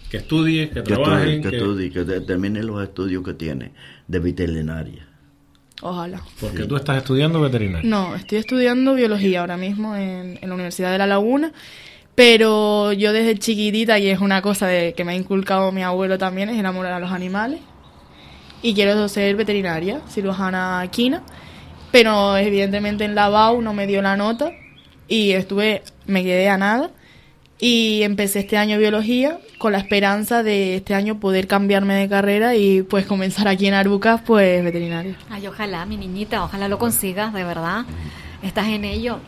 Que 0.10 0.18
estudies, 0.18 0.70
que 0.72 0.80
estudie, 0.80 1.42
que, 1.42 1.50
que- 1.50 1.56
estudie, 1.58 1.92
que 1.92 2.04
te- 2.04 2.22
termine 2.22 2.62
los 2.64 2.82
estudios 2.84 3.24
que 3.24 3.34
tiene 3.34 3.72
de 4.08 4.20
veterinaria. 4.20 5.08
Ojalá. 5.82 6.22
porque 6.40 6.64
tú 6.66 6.76
estás 6.78 6.98
estudiando 6.98 7.42
veterinaria. 7.42 7.90
No, 7.90 8.16
estoy 8.16 8.38
estudiando 8.38 8.94
biología 8.94 9.42
ahora 9.42 9.58
mismo 9.58 9.96
en, 9.96 10.40
en 10.42 10.50
la 10.50 10.56
Universidad 10.56 10.92
de 10.92 10.98
La 10.98 11.08
Laguna, 11.08 11.52
pero 12.16 12.94
yo 12.94 13.12
desde 13.12 13.38
chiquitita, 13.38 14.00
y 14.00 14.08
es 14.10 14.20
una 14.20 14.42
cosa 14.42 14.68
de, 14.68 14.94
que 14.94 15.04
me 15.04 15.14
ha 15.14 15.16
inculcado 15.16 15.72
mi 15.72 15.82
abuelo 15.84 16.18
también, 16.18 16.50
es 16.50 16.58
enamorar 16.58 16.94
a 16.94 17.00
los 17.00 17.12
animales. 17.12 17.60
Y 18.64 18.74
quiero 18.74 19.08
ser 19.10 19.36
veterinaria, 19.36 20.02
cirujana 20.10 20.88
quina, 20.90 21.22
pero 21.92 22.38
evidentemente 22.38 23.04
en 23.04 23.14
la 23.14 23.30
BAU 23.30 23.62
no 23.62 23.74
me 23.74 23.86
dio 23.86 24.02
la 24.02 24.18
nota 24.18 24.52
y 25.08 25.34
estuve, 25.34 25.84
me 26.08 26.24
quedé 26.24 26.50
a 26.50 26.58
nada. 26.58 26.90
Y 27.60 28.04
empecé 28.04 28.40
este 28.40 28.58
año 28.58 28.78
biología 28.78 29.38
con 29.58 29.74
la 29.74 29.78
esperanza 29.78 30.44
de 30.44 30.78
este 30.78 30.96
año 30.96 31.20
poder 31.20 31.48
cambiarme 31.48 31.94
de 31.94 32.10
carrera 32.10 32.56
y 32.56 32.82
pues 32.82 33.06
comenzar 33.06 33.48
aquí 33.48 33.68
en 33.68 33.74
Arucas 33.74 34.22
pues 34.26 34.64
veterinaria. 34.64 35.16
Ay, 35.30 35.46
ojalá, 35.46 35.86
mi 35.86 35.98
niñita, 35.98 36.44
ojalá 36.44 36.68
lo 36.68 36.80
consigas, 36.80 37.34
de 37.34 37.44
verdad. 37.44 37.86
Estás 38.42 38.68
en 38.68 38.86
ello. 38.86 39.20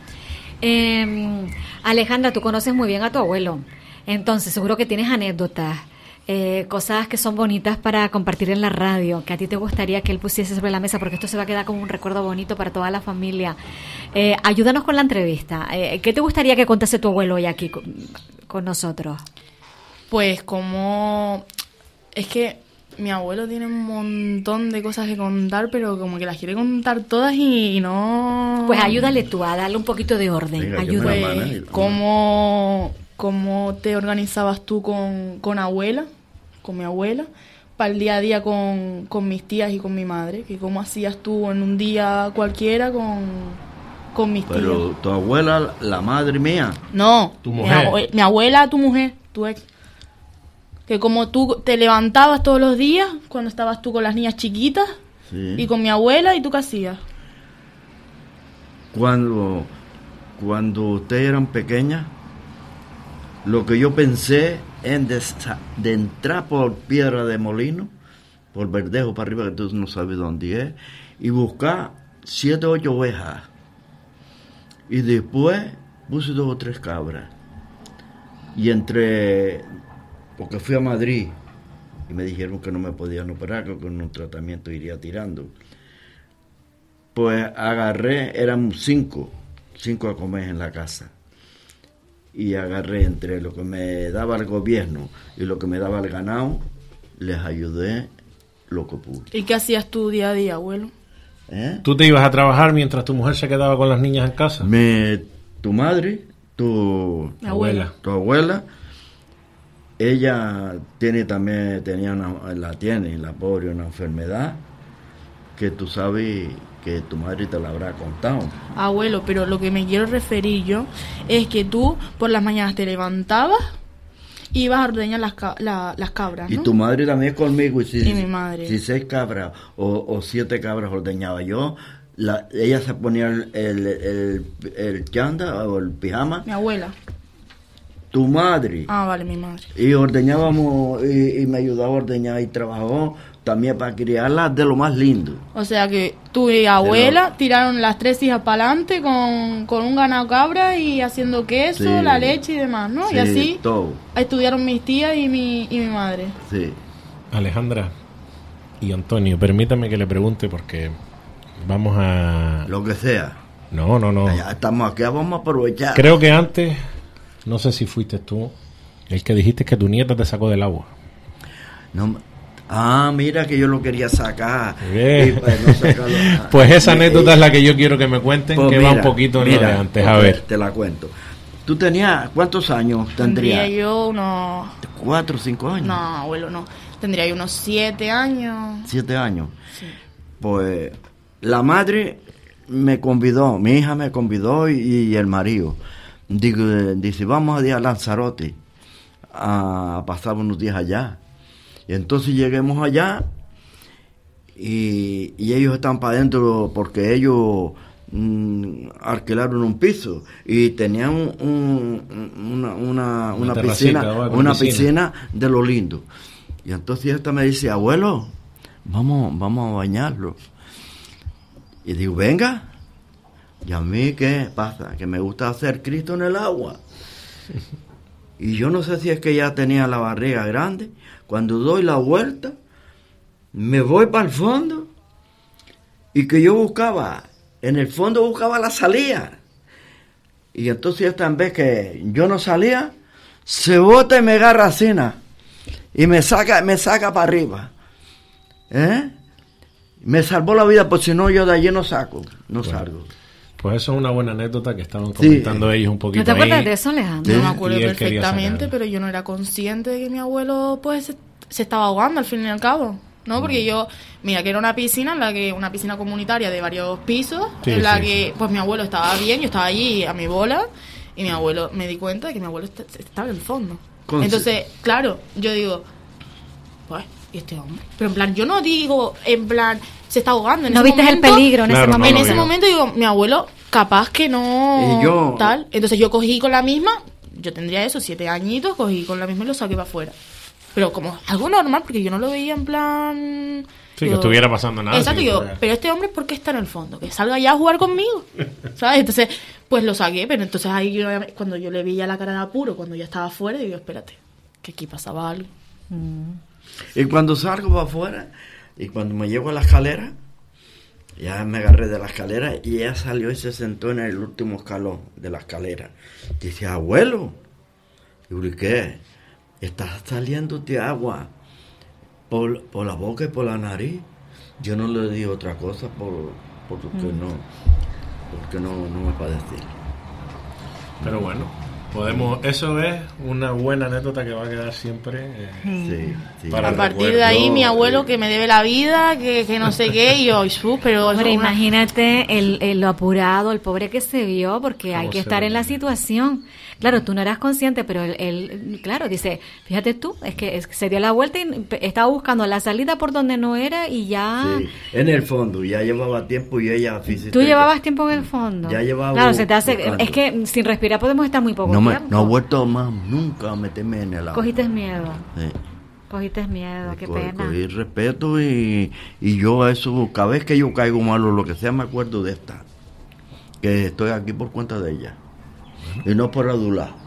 Eh, 0.60 1.46
Alejandra, 1.82 2.32
tú 2.32 2.40
conoces 2.40 2.74
muy 2.74 2.88
bien 2.88 3.02
a 3.02 3.12
tu 3.12 3.18
abuelo. 3.18 3.60
Entonces, 4.06 4.52
seguro 4.52 4.76
que 4.76 4.86
tienes 4.86 5.10
anécdotas, 5.10 5.78
eh, 6.28 6.66
cosas 6.68 7.06
que 7.06 7.16
son 7.16 7.36
bonitas 7.36 7.76
para 7.76 8.08
compartir 8.08 8.50
en 8.50 8.60
la 8.60 8.68
radio, 8.68 9.22
que 9.24 9.32
a 9.32 9.36
ti 9.36 9.46
te 9.46 9.56
gustaría 9.56 10.00
que 10.00 10.10
él 10.10 10.18
pusiese 10.18 10.56
sobre 10.56 10.70
la 10.70 10.80
mesa, 10.80 10.98
porque 10.98 11.14
esto 11.14 11.28
se 11.28 11.36
va 11.36 11.44
a 11.44 11.46
quedar 11.46 11.64
como 11.64 11.80
un 11.80 11.88
recuerdo 11.88 12.22
bonito 12.22 12.56
para 12.56 12.72
toda 12.72 12.90
la 12.90 13.00
familia. 13.00 13.56
Eh, 14.14 14.36
ayúdanos 14.42 14.82
con 14.84 14.96
la 14.96 15.02
entrevista. 15.02 15.68
Eh, 15.72 16.00
¿Qué 16.00 16.12
te 16.12 16.20
gustaría 16.20 16.56
que 16.56 16.66
contase 16.66 16.98
tu 16.98 17.08
abuelo 17.08 17.36
hoy 17.36 17.46
aquí 17.46 17.68
con, 17.68 17.84
con 18.48 18.64
nosotros? 18.64 19.20
Pues 20.10 20.42
como 20.42 21.44
es 22.14 22.26
que 22.26 22.56
mi 22.98 23.10
abuelo 23.10 23.46
tiene 23.46 23.66
un 23.66 23.84
montón 23.84 24.70
de 24.70 24.82
cosas 24.82 25.06
que 25.06 25.16
contar, 25.16 25.68
pero 25.70 25.98
como 25.98 26.18
que 26.18 26.26
las 26.26 26.38
quiere 26.38 26.54
contar 26.54 27.02
todas 27.02 27.34
y, 27.34 27.76
y 27.76 27.80
no... 27.80 28.64
Pues 28.66 28.82
ayúdale 28.82 29.22
tú 29.22 29.44
a 29.44 29.56
darle 29.56 29.76
un 29.76 29.84
poquito 29.84 30.18
de 30.18 30.30
orden. 30.30 30.60
Venga, 30.60 30.80
Ayúdale. 30.80 31.60
Pues, 31.60 31.70
¿cómo, 31.70 32.94
¿Cómo 33.16 33.76
te 33.82 33.96
organizabas 33.96 34.64
tú 34.64 34.82
con, 34.82 35.38
con 35.40 35.58
abuela, 35.58 36.06
con 36.66 36.76
mi 36.76 36.84
abuela, 36.84 37.24
para 37.78 37.90
el 37.92 37.98
día 37.98 38.16
a 38.16 38.20
día 38.20 38.42
con, 38.42 39.06
con 39.08 39.26
mis 39.28 39.42
tías 39.42 39.72
y 39.72 39.78
con 39.78 39.94
mi 39.94 40.04
madre? 40.04 40.42
Que 40.42 40.58
¿Cómo 40.58 40.80
hacías 40.80 41.16
tú 41.22 41.50
en 41.50 41.62
un 41.62 41.78
día 41.78 42.30
cualquiera 42.34 42.90
con, 42.92 43.24
con 44.14 44.32
mis 44.32 44.44
Pero 44.44 44.88
tías? 44.88 45.02
tu 45.02 45.10
abuela, 45.10 45.74
la 45.80 46.00
madre 46.00 46.38
mía, 46.38 46.72
No, 46.92 47.32
Tu 47.42 47.50
mi 47.50 47.62
mujer. 47.62 48.10
mi 48.12 48.20
abuela, 48.20 48.68
tu 48.68 48.78
mujer, 48.78 49.14
tu 49.32 49.46
ex. 49.46 49.62
Que 50.86 50.98
como 51.00 51.28
tú 51.28 51.62
te 51.64 51.76
levantabas 51.76 52.42
todos 52.42 52.60
los 52.60 52.76
días, 52.78 53.08
cuando 53.28 53.48
estabas 53.48 53.82
tú 53.82 53.92
con 53.92 54.02
las 54.04 54.14
niñas 54.14 54.36
chiquitas, 54.36 54.88
sí, 55.30 55.54
y 55.58 55.66
con 55.66 55.82
mi 55.82 55.88
abuela, 55.90 56.34
¿y 56.36 56.42
tú 56.42 56.50
qué 56.50 56.58
hacías? 56.58 56.98
cuando, 58.96 59.64
cuando 60.42 60.82
ustedes 60.90 61.28
eran 61.28 61.46
pequeñas, 61.48 62.06
lo 63.44 63.66
que 63.66 63.78
yo 63.78 63.94
pensé 63.94 64.58
de 64.86 65.92
entrar 65.92 66.46
por 66.46 66.74
Piedra 66.74 67.24
de 67.24 67.38
Molino, 67.38 67.88
por 68.54 68.70
Verdejo 68.70 69.14
para 69.14 69.28
arriba, 69.28 69.44
que 69.46 69.56
tú 69.56 69.74
no 69.74 69.86
sabes 69.86 70.16
dónde 70.16 70.62
es, 70.62 70.74
y 71.18 71.30
buscar 71.30 71.90
siete 72.22 72.66
o 72.66 72.70
ocho 72.70 72.92
ovejas. 72.92 73.42
Y 74.88 75.00
después 75.02 75.60
puse 76.08 76.32
dos 76.32 76.46
o 76.48 76.56
tres 76.56 76.78
cabras. 76.78 77.28
Y 78.56 78.70
entre, 78.70 79.64
porque 80.38 80.60
fui 80.60 80.76
a 80.76 80.80
Madrid 80.80 81.28
y 82.08 82.14
me 82.14 82.22
dijeron 82.22 82.60
que 82.60 82.70
no 82.70 82.78
me 82.78 82.92
podían 82.92 83.30
operar, 83.30 83.64
que 83.64 83.76
con 83.76 84.00
un 84.00 84.10
tratamiento 84.12 84.70
iría 84.70 85.00
tirando. 85.00 85.48
Pues 87.12 87.44
agarré, 87.56 88.40
eran 88.40 88.70
cinco, 88.72 89.30
cinco 89.74 90.08
a 90.08 90.16
comer 90.16 90.48
en 90.48 90.58
la 90.58 90.70
casa. 90.70 91.10
Y 92.36 92.54
agarré 92.54 93.04
entre 93.04 93.40
lo 93.40 93.54
que 93.54 93.64
me 93.64 94.10
daba 94.10 94.36
el 94.36 94.44
gobierno 94.44 95.08
y 95.36 95.44
lo 95.44 95.58
que 95.58 95.66
me 95.66 95.78
daba 95.78 96.00
el 96.00 96.10
ganado, 96.10 96.60
les 97.18 97.38
ayudé 97.38 98.08
lo 98.68 98.86
que 98.86 98.96
pude. 98.96 99.22
¿Y 99.32 99.44
qué 99.44 99.54
hacías 99.54 99.90
tú 99.90 100.10
día 100.10 100.30
a 100.30 100.32
día, 100.34 100.54
abuelo? 100.54 100.90
¿Eh? 101.48 101.80
¿Tú 101.82 101.96
te 101.96 102.06
ibas 102.06 102.24
a 102.24 102.30
trabajar 102.30 102.72
mientras 102.72 103.04
tu 103.04 103.14
mujer 103.14 103.36
se 103.36 103.48
quedaba 103.48 103.76
con 103.76 103.88
las 103.88 104.00
niñas 104.00 104.28
en 104.30 104.36
casa? 104.36 104.64
Me, 104.64 105.22
tu 105.60 105.72
madre, 105.72 106.24
tu, 106.56 107.32
abuela. 107.46 107.92
tu 108.02 108.10
abuela, 108.10 108.64
ella 109.98 110.74
tiene 110.98 111.24
también, 111.24 111.82
tenía 111.84 112.12
una, 112.12 112.54
la 112.54 112.72
tiene, 112.72 113.16
la 113.16 113.32
pobre, 113.32 113.70
una 113.70 113.86
enfermedad 113.86 114.56
que 115.56 115.70
tú 115.70 115.86
sabes 115.86 116.48
que 116.86 117.00
tu 117.02 117.16
madre 117.16 117.46
te 117.46 117.58
la 117.58 117.68
habrá 117.70 117.92
contado. 117.92 118.38
Abuelo, 118.76 119.22
pero 119.26 119.44
lo 119.44 119.58
que 119.58 119.70
me 119.72 119.84
quiero 119.84 120.06
referir 120.06 120.64
yo 120.64 120.86
es 121.28 121.48
que 121.48 121.64
tú 121.64 121.96
por 122.18 122.30
las 122.30 122.42
mañanas 122.42 122.76
te 122.76 122.86
levantabas 122.86 123.58
y 124.52 124.62
ibas 124.66 124.78
a 124.80 124.84
ordeñar 124.84 125.18
las, 125.20 125.34
la- 125.58 125.94
las 125.98 126.10
cabras, 126.12 126.48
Y 126.50 126.58
tu 126.58 126.72
madre 126.72 127.04
también 127.04 127.34
conmigo. 127.34 127.80
Y, 127.82 127.84
si, 127.86 128.08
Y 128.08 128.14
mi 128.14 128.24
madre. 128.26 128.68
Si 128.68 128.78
seis 128.78 129.04
cabras 129.06 129.52
o, 129.76 130.04
o 130.08 130.22
siete 130.22 130.60
cabras 130.60 130.90
ordeñaba 130.92 131.42
yo, 131.42 131.74
la, 132.14 132.48
ella 132.52 132.80
se 132.80 132.94
ponía 132.94 133.26
el, 133.28 133.50
el, 133.52 133.86
el, 133.86 134.46
el 134.76 135.04
chanda 135.06 135.68
o 135.68 135.78
el 135.78 135.90
pijama. 135.90 136.44
Mi 136.46 136.52
abuela. 136.52 136.88
Tu 138.10 138.26
madre. 138.28 138.86
Ah, 138.88 139.04
vale, 139.06 139.24
mi 139.24 139.36
madre. 139.36 139.64
Y 139.76 139.92
ordeñábamos 139.92 141.02
y, 141.04 141.40
y 141.42 141.46
me 141.46 141.58
ayudaba 141.58 141.88
a 141.88 141.96
ordeñar 141.96 142.40
y 142.40 142.46
trabajó 142.46 143.16
también 143.46 143.78
para 143.78 143.94
criarlas 143.94 144.52
de 144.56 144.64
lo 144.64 144.74
más 144.74 144.96
lindo. 144.96 145.34
O 145.54 145.64
sea 145.64 145.86
que 145.86 146.16
tu 146.32 146.50
abuela 146.68 147.36
tiraron 147.38 147.80
las 147.80 147.96
tres 147.96 148.20
hijas 148.24 148.40
para 148.42 148.64
adelante 148.66 149.00
con, 149.00 149.66
con 149.66 149.84
un 149.84 149.94
ganado 149.94 150.26
cabra 150.26 150.76
y 150.76 151.00
haciendo 151.00 151.46
queso, 151.46 151.84
Sí. 151.84 152.02
la 152.02 152.18
leche 152.18 152.54
y 152.54 152.56
demás, 152.56 152.90
¿no? 152.90 153.06
y 153.08 153.12
Sí, 153.12 153.18
así 153.20 153.60
Todo, 153.62 153.92
estudiaron 154.16 154.64
mis 154.64 154.82
tías 154.84 155.14
y 155.16 155.28
mi, 155.28 155.68
y 155.70 155.78
mi 155.78 155.86
madre. 155.86 156.26
sí. 156.50 156.72
Alejandra 157.32 157.90
y 158.80 158.90
Antonio, 158.92 159.38
permítame 159.38 159.88
que 159.88 159.96
le 159.96 160.06
pregunte 160.08 160.48
porque 160.48 160.90
vamos 161.68 161.96
a... 161.98 162.64
Lo 162.66 162.82
que 162.82 162.94
sea. 162.94 163.36
No, 163.70 163.98
no, 164.00 164.10
no. 164.10 164.26
Ya 164.34 164.50
estamos 164.50 164.90
aquí, 164.90 165.02
vamos 165.04 165.32
a 165.38 165.42
aprovechar. 165.42 165.94
Creo 165.94 166.18
que 166.18 166.32
antes, 166.32 166.76
no 167.44 167.58
sé 167.60 167.70
si 167.70 167.86
fuiste 167.86 168.18
tú, 168.18 168.50
el 169.08 169.22
que 169.22 169.34
dijiste 169.34 169.64
que 169.64 169.76
tu 169.76 169.88
nieta 169.88 170.16
te 170.16 170.24
sacó 170.24 170.50
del 170.50 170.64
agua. 170.64 170.86
No 171.92 172.16
ah, 172.68 173.12
mira 173.14 173.46
que 173.46 173.58
yo 173.58 173.68
lo 173.68 173.82
quería 173.82 174.08
sacar. 174.08 174.76
Y, 174.92 175.32
pues, 175.32 175.66
no 175.66 175.74
sacarlo. 175.74 176.16
Pues 176.50 176.70
esa 176.70 176.92
anécdota 176.92 177.34
es 177.34 177.38
la 177.38 177.50
que 177.50 177.62
yo 177.62 177.74
quiero 177.76 177.98
que 177.98 178.06
me 178.06 178.20
cuenten, 178.20 178.56
Pues 178.56 178.70
que 178.70 178.78
va 178.78 178.92
un 178.92 179.00
poquito 179.00 179.42
en 179.42 179.48
lo 179.48 179.54
mira, 179.54 179.68
de 179.68 179.74
antes. 179.74 180.06
A 180.06 180.12
pues, 180.14 180.22
ver. 180.22 180.40
Te 180.42 180.56
la 180.56 180.70
cuento. 180.70 181.10
¿Tú 181.64 181.76
tenías 181.76 182.30
cuántos 182.30 182.70
años 182.70 183.08
tendría? 183.16 183.62
Tendría 183.62 183.82
yo 183.82 184.08
unos... 184.08 184.68
¿Cuatro 184.98 185.36
o 185.36 185.38
cinco 185.38 185.68
años? 185.68 185.88
No, 185.88 185.94
abuelo, 185.94 186.48
no. 186.48 186.64
Tendría 187.00 187.26
yo 187.26 187.34
unos 187.34 187.50
siete 187.50 188.10
años. 188.10 188.80
Siete 188.86 189.16
años. 189.16 189.48
Pues 190.40 190.92
la 191.40 191.62
madre 191.62 192.20
me 192.68 193.00
convidó, 193.00 193.58
mi 193.58 193.72
hija 193.78 193.94
me 193.94 194.10
convidó 194.10 194.68
y, 194.68 194.78
y 194.78 195.16
el 195.16 195.26
marido. 195.26 195.76
Digo, 196.28 196.64
eh, 196.64 196.94
dice, 196.96 197.24
vamos 197.24 197.60
a 197.60 197.66
ir 197.66 197.74
a 197.74 197.80
Lanzarote 197.80 198.54
a 199.32 200.02
pasar 200.06 200.34
unos 200.34 200.58
días 200.58 200.74
allá. 200.74 201.18
Y 201.88 201.94
entonces 201.94 202.34
lleguemos 202.34 202.82
allá 202.84 203.24
y, 204.56 205.34
y 205.36 205.52
ellos 205.52 205.74
están 205.74 206.00
para 206.00 206.16
adentro 206.16 206.72
porque 206.74 207.14
ellos 207.14 207.72
mm, 208.10 208.88
alquilaron 209.00 209.62
un 209.62 209.78
piso 209.78 210.24
y 210.44 210.70
tenían 210.70 211.10
un- 211.10 211.34
un- 211.40 212.64
una, 212.64 212.74
una, 213.34 213.54
piscina, 213.62 214.00
una 214.38 214.52
piscina. 214.52 215.12
piscina 215.12 215.12
de 215.32 215.48
lo 215.48 215.62
lindo. 215.62 216.04
Y 216.64 216.72
entonces 216.72 217.14
esta 217.14 217.32
me 217.32 217.44
dice, 217.44 217.70
abuelo, 217.70 218.28
vamos, 218.84 219.38
vamos 219.38 219.72
a 219.72 219.76
bañarlo. 219.76 220.36
Y 221.84 221.92
digo, 221.92 222.14
venga. 222.16 222.70
¿Y 223.66 223.72
a 223.72 223.80
mí 223.80 224.12
qué 224.14 224.48
pasa? 224.54 224.96
Que 224.96 225.06
me 225.06 225.18
gusta 225.18 225.48
hacer 225.48 225.82
Cristo 225.82 226.14
en 226.14 226.22
el 226.22 226.36
agua. 226.36 226.80
Y 228.38 228.54
yo 228.58 228.68
no 228.68 228.82
sé 228.82 229.00
si 229.00 229.08
es 229.08 229.18
que 229.18 229.34
ya 229.34 229.54
tenía 229.54 229.86
la 229.86 229.96
barriga 229.96 230.44
grande. 230.46 230.90
Cuando 231.26 231.58
doy 231.58 231.82
la 231.82 231.96
vuelta, 231.96 232.52
me 233.52 233.80
voy 233.80 234.06
para 234.06 234.26
el 234.26 234.30
fondo. 234.30 234.88
Y 236.14 236.26
que 236.28 236.40
yo 236.40 236.54
buscaba, 236.54 237.24
en 237.62 237.76
el 237.76 237.88
fondo 237.88 238.26
buscaba 238.26 238.58
la 238.58 238.70
salida. 238.70 239.38
Y 240.54 240.68
entonces 240.68 241.08
esta 241.08 241.28
vez 241.28 241.52
que 241.52 242.02
yo 242.06 242.28
no 242.28 242.38
salía, 242.38 242.92
se 243.44 243.78
bota 243.78 244.18
y 244.18 244.22
me 244.22 244.32
agarra 244.32 244.66
así, 244.66 244.94
na, 244.94 245.16
Y 245.92 246.06
me 246.06 246.22
saca, 246.22 246.62
me 246.62 246.78
saca 246.78 247.12
para 247.12 247.24
arriba. 247.24 247.70
¿Eh? 248.70 249.10
Me 250.00 250.22
salvó 250.22 250.54
la 250.54 250.64
vida, 250.64 250.88
porque 250.88 251.06
si 251.06 251.14
no 251.14 251.28
yo 251.30 251.44
de 251.44 251.54
allí 251.54 251.70
no 251.70 251.84
saco, 251.84 252.22
no 252.48 252.64
salgo. 252.64 253.04
Pues 253.66 253.82
eso 253.82 253.92
es 253.92 253.98
una 253.98 254.10
buena 254.10 254.30
anécdota 254.30 254.76
que 254.76 254.82
estaban 254.82 255.12
comentando 255.12 255.72
ellos 255.72 255.90
un 255.90 255.98
poquito 255.98 256.20
¿No 256.20 256.24
te 256.24 256.30
acuerdas 256.30 256.58
ahí. 256.60 256.64
de 256.64 256.72
eso, 256.72 256.90
Alejandro? 256.90 257.32
Yo 257.34 257.40
me 257.40 257.48
acuerdo 257.48 257.78
perfectamente, 257.80 258.68
pero 258.68 258.84
yo 258.84 259.00
no 259.00 259.08
era 259.08 259.24
consciente 259.24 259.90
de 259.90 259.98
que 260.04 260.08
mi 260.10 260.18
abuelo 260.20 260.78
pues 260.80 261.06
se, 261.06 261.16
se 261.48 261.62
estaba 261.64 261.86
ahogando 261.86 262.20
al 262.20 262.26
fin 262.26 262.44
y 262.44 262.48
al 262.48 262.60
cabo. 262.60 262.96
¿no? 263.24 263.40
Porque 263.40 263.62
Mm. 263.62 263.66
yo, 263.66 263.88
mira, 264.22 264.44
que 264.44 264.50
era 264.50 264.58
una 264.60 264.72
piscina 264.76 265.14
en 265.14 265.18
la 265.18 265.32
que, 265.32 265.52
una 265.52 265.72
piscina 265.72 265.96
comunitaria 265.96 266.48
de 266.48 266.60
varios 266.60 267.00
pisos, 267.00 267.42
Sí, 267.64 267.72
en 267.72 267.82
la 267.82 267.96
sí, 267.96 268.02
que, 268.02 268.26
sí. 268.28 268.32
pues 268.38 268.52
mi 268.52 268.58
abuelo 268.58 268.84
estaba 268.84 269.16
bien, 269.16 269.40
yo 269.40 269.46
estaba 269.46 269.64
allí 269.64 270.04
a 270.04 270.12
mi 270.12 270.28
bola, 270.28 270.68
y 271.16 271.24
mi 271.24 271.30
abuelo, 271.30 271.70
me 271.74 271.88
di 271.88 271.96
cuenta 271.96 272.28
de 272.28 272.34
que 272.34 272.38
mi 272.38 272.46
abuelo 272.46 272.68
est- 272.68 272.96
estaba 273.00 273.28
en 273.28 273.34
el 273.34 273.40
fondo. 273.42 273.78
Con- 274.06 274.22
Entonces, 274.22 274.66
claro, 274.80 275.18
yo 275.34 275.52
digo, 275.52 275.82
pues, 276.88 277.04
¿y 277.32 277.38
este 277.38 277.58
hombre? 277.58 277.82
Pero 277.98 278.10
en 278.10 278.14
plan, 278.14 278.32
yo 278.36 278.46
no 278.46 278.60
digo, 278.60 279.14
en 279.24 279.48
plan, 279.48 279.80
se 280.06 280.20
está 280.20 280.30
ahogando. 280.30 280.68
En 280.68 280.74
No 280.74 280.82
ese 280.84 280.92
viste 280.94 281.10
el 281.10 281.18
peligro 281.18 281.64
en 281.64 281.70
Claro, 281.70 281.82
ese 281.86 281.90
no 281.92 281.98
momento. 281.98 282.20
en 282.20 282.24
ese 282.26 282.34
momento 282.36 282.66
digo, 282.66 282.86
mi 282.94 283.04
abuelo, 283.04 283.48
capaz 283.70 284.10
que 284.10 284.28
no 284.28 284.98
Y 285.00 285.04
yo- 285.04 285.34
tal. 285.38 285.66
Entonces 285.70 285.98
yo 285.98 286.10
cogí 286.10 286.38
con 286.38 286.50
la 286.50 286.62
misma, 286.62 286.90
yo 287.38 287.52
tendría 287.52 287.84
eso, 287.84 288.00
siete 288.00 288.28
añitos, 288.28 288.74
cogí 288.76 289.04
con 289.04 289.20
la 289.20 289.26
misma 289.26 289.44
y 289.44 289.48
lo 289.48 289.54
saqué 289.54 289.74
para 289.74 289.88
afuera. 289.88 290.12
Pero 290.74 290.92
como 290.92 291.18
algo 291.28 291.48
normal, 291.48 291.82
porque 291.82 292.02
yo 292.02 292.10
no 292.10 292.18
lo 292.18 292.30
veía 292.30 292.54
en 292.54 292.64
plan... 292.64 293.66
Sí, 293.96 294.04
que 294.06 294.12
estuviera 294.12 294.50
pasando 294.50 294.82
nada, 294.82 294.98
Exacto, 294.98 295.22
fuera. 295.22 295.56
pero 295.58 295.72
este 295.72 295.90
hombre, 295.90 296.08
¿por 296.10 296.26
qué 296.26 296.34
está 296.34 296.50
en 296.50 296.58
el 296.58 296.66
fondo? 296.66 296.98
Que 296.98 297.10
salga 297.10 297.38
ya 297.38 297.52
a 297.52 297.56
jugar 297.56 297.78
conmigo, 297.78 298.24
¿sabes? 298.76 299.00
Entonces, 299.00 299.28
pues 299.70 299.84
lo 299.84 299.94
saqué, 299.94 300.26
pero 300.26 300.42
entonces 300.42 300.70
ahí 300.70 300.92
yo, 300.92 301.08
cuando 301.34 301.56
yo 301.56 301.70
le 301.70 301.82
vi 301.82 301.94
ya 301.94 302.06
la 302.06 302.18
cara 302.18 302.32
de 302.32 302.38
apuro, 302.40 302.76
cuando 302.76 302.94
ya 302.94 303.04
estaba 303.04 303.24
afuera, 303.26 303.58
digo, 303.58 303.74
espérate, 303.74 304.12
que 304.60 304.72
aquí 304.72 304.86
pasaba 304.86 305.30
algo. 305.30 305.48
Y 306.94 307.04
cuando 307.06 307.36
salgo 307.36 307.70
para 307.70 307.82
afuera, 307.84 308.26
y 308.76 308.88
cuando 308.88 309.14
me 309.14 309.30
llego 309.30 309.48
a 309.48 309.52
la 309.54 309.62
escalera, 309.62 310.12
ya 311.18 311.44
me 311.44 311.58
agarré 311.58 311.88
de 311.88 311.98
la 311.98 312.06
escalera 312.06 312.54
y 312.62 312.76
ella 312.78 312.94
salió 312.94 313.30
y 313.30 313.36
se 313.36 313.52
sentó 313.52 313.90
en 313.90 314.00
el 314.00 314.18
último 314.18 314.56
escalón 314.56 315.00
de 315.16 315.30
la 315.30 315.38
escalera. 315.38 315.90
Dice, 316.40 316.66
abuelo, 316.66 317.32
¿y 318.30 318.50
qué? 318.52 318.98
Está 319.60 319.86
saliéndote 320.04 320.78
agua 320.78 321.28
por, 322.28 322.62
por 322.64 322.86
la 322.86 322.94
boca 322.94 323.24
y 323.24 323.28
por 323.28 323.46
la 323.46 323.56
nariz. 323.56 324.00
Yo 324.62 324.76
no 324.76 324.88
le 324.88 325.10
di 325.10 325.24
otra 325.24 325.56
cosa 325.56 325.88
por, 325.88 326.30
porque 326.68 326.88
no, 327.12 327.28
porque 328.30 328.60
no, 328.60 328.88
no 328.88 329.00
me 329.06 329.12
puede 329.12 329.34
decir. 329.34 329.64
Pero 331.02 331.20
bueno, 331.20 331.46
podemos, 331.96 332.38
eso 332.44 332.78
es 332.80 332.94
una 333.26 333.50
buena 333.52 333.86
anécdota 333.86 334.24
que 334.24 334.32
va 334.32 334.44
a 334.44 334.48
quedar 334.48 334.72
siempre. 334.72 335.26
eh, 335.26 335.48
Sí, 335.64 336.14
sí. 336.42 336.48
Para 336.50 336.68
A 336.68 336.76
partir 336.76 336.96
recuerdo, 336.98 337.16
de 337.18 337.24
ahí, 337.24 337.50
mi 337.50 337.64
abuelo 337.64 338.04
que 338.06 338.18
me 338.18 338.28
debe 338.28 338.46
la 338.46 338.62
vida, 338.62 339.16
que, 339.18 339.44
que 339.46 339.58
no 339.58 339.72
sé 339.72 339.90
qué, 339.90 340.16
y 340.18 340.26
yo, 340.26 340.40
"Ay, 340.42 340.50
su, 340.50 340.78
pero... 340.82 341.00
eso 341.00 341.10
Hombre, 341.10 341.32
es 341.32 341.38
una- 341.38 341.50
imagínate 341.50 342.38
el, 342.38 342.58
el- 342.60 342.80
lo 342.80 342.88
apurado, 342.88 343.50
el 343.52 343.60
pobre 343.60 343.90
que 343.90 344.00
se 344.00 344.24
vio, 344.24 344.60
porque 344.60 344.94
hay 344.94 345.02
¿Cómo 345.06 345.10
que 345.12 345.18
estar 345.20 345.40
ve? 345.40 345.46
en 345.48 345.52
la 345.54 345.64
situación. 345.64 346.44
Claro, 346.78 347.02
tú 347.02 347.14
no 347.14 347.22
eras 347.22 347.38
consciente, 347.38 347.84
pero 347.84 348.02
él, 348.02 348.16
él, 348.18 348.80
claro, 348.82 349.08
dice, 349.08 349.40
fíjate 349.64 349.94
tú, 349.94 350.14
es 350.22 350.34
que, 350.34 350.56
es 350.58 350.66
que 350.66 350.74
se 350.74 350.90
dio 350.90 351.00
la 351.00 351.10
vuelta 351.12 351.38
y 351.38 351.66
estaba 351.80 352.06
buscando 352.08 352.46
la 352.46 352.60
salida 352.60 352.98
por 352.98 353.12
donde 353.12 353.38
no 353.38 353.56
era 353.56 353.88
y 353.88 354.08
ya... 354.08 354.44
Sí, 354.58 354.68
en 354.92 355.08
el 355.08 355.22
fondo, 355.22 355.64
ya 355.64 355.82
llevaba 355.82 356.26
tiempo 356.28 356.60
y 356.60 356.68
ella 356.68 357.00
física. 357.00 357.30
Tú 357.32 357.40
llevabas 357.40 357.80
tiempo 357.80 358.08
en 358.10 358.18
el 358.18 358.24
fondo. 358.24 358.68
Ya 358.70 358.82
llevaba 358.82 359.14
Claro, 359.14 359.32
se 359.32 359.46
te 359.46 359.54
hace... 359.54 359.74
buscando. 359.76 360.04
Es 360.04 360.10
que 360.10 360.46
sin 360.46 360.64
respirar 360.66 361.00
podemos 361.00 361.24
estar 361.24 361.40
muy 361.42 361.54
poco 361.54 361.72
No, 361.72 361.80
me, 361.80 361.92
tiempo. 361.92 362.08
no 362.10 362.22
he 362.22 362.26
vuelto 362.26 362.66
más 362.66 362.92
nunca 362.92 363.50
a 363.52 363.56
meterme 363.56 364.02
en 364.02 364.12
el 364.12 364.20
agua. 364.28 364.34
Cogiste 364.34 364.68
miedo, 364.68 365.12
Sí. 365.36 365.46
cogiste 366.10 366.46
miedo, 366.46 366.94
qué 366.98 367.06
Co- 367.06 367.14
pena. 367.14 367.46
Cogí 367.46 367.66
respeto 367.68 368.38
y, 368.40 368.92
y 369.22 369.38
yo 369.38 369.62
a 369.62 369.70
eso, 369.72 370.10
cada 370.12 370.28
vez 370.28 370.44
que 370.44 370.58
yo 370.58 370.74
caigo 370.74 371.00
malo, 371.00 371.32
lo 371.32 371.42
que 371.44 371.54
sea, 371.54 371.72
me 371.72 371.84
acuerdo 371.84 372.22
de 372.22 372.32
esta. 372.32 372.64
Que 373.62 373.86
estoy 373.86 374.10
aquí 374.10 374.34
por 374.34 374.50
cuenta 374.52 374.78
de 374.78 374.92
ella. 374.92 375.14
Y 376.04 376.14
no 376.14 376.30
por 376.30 376.48
adular. 376.50 377.06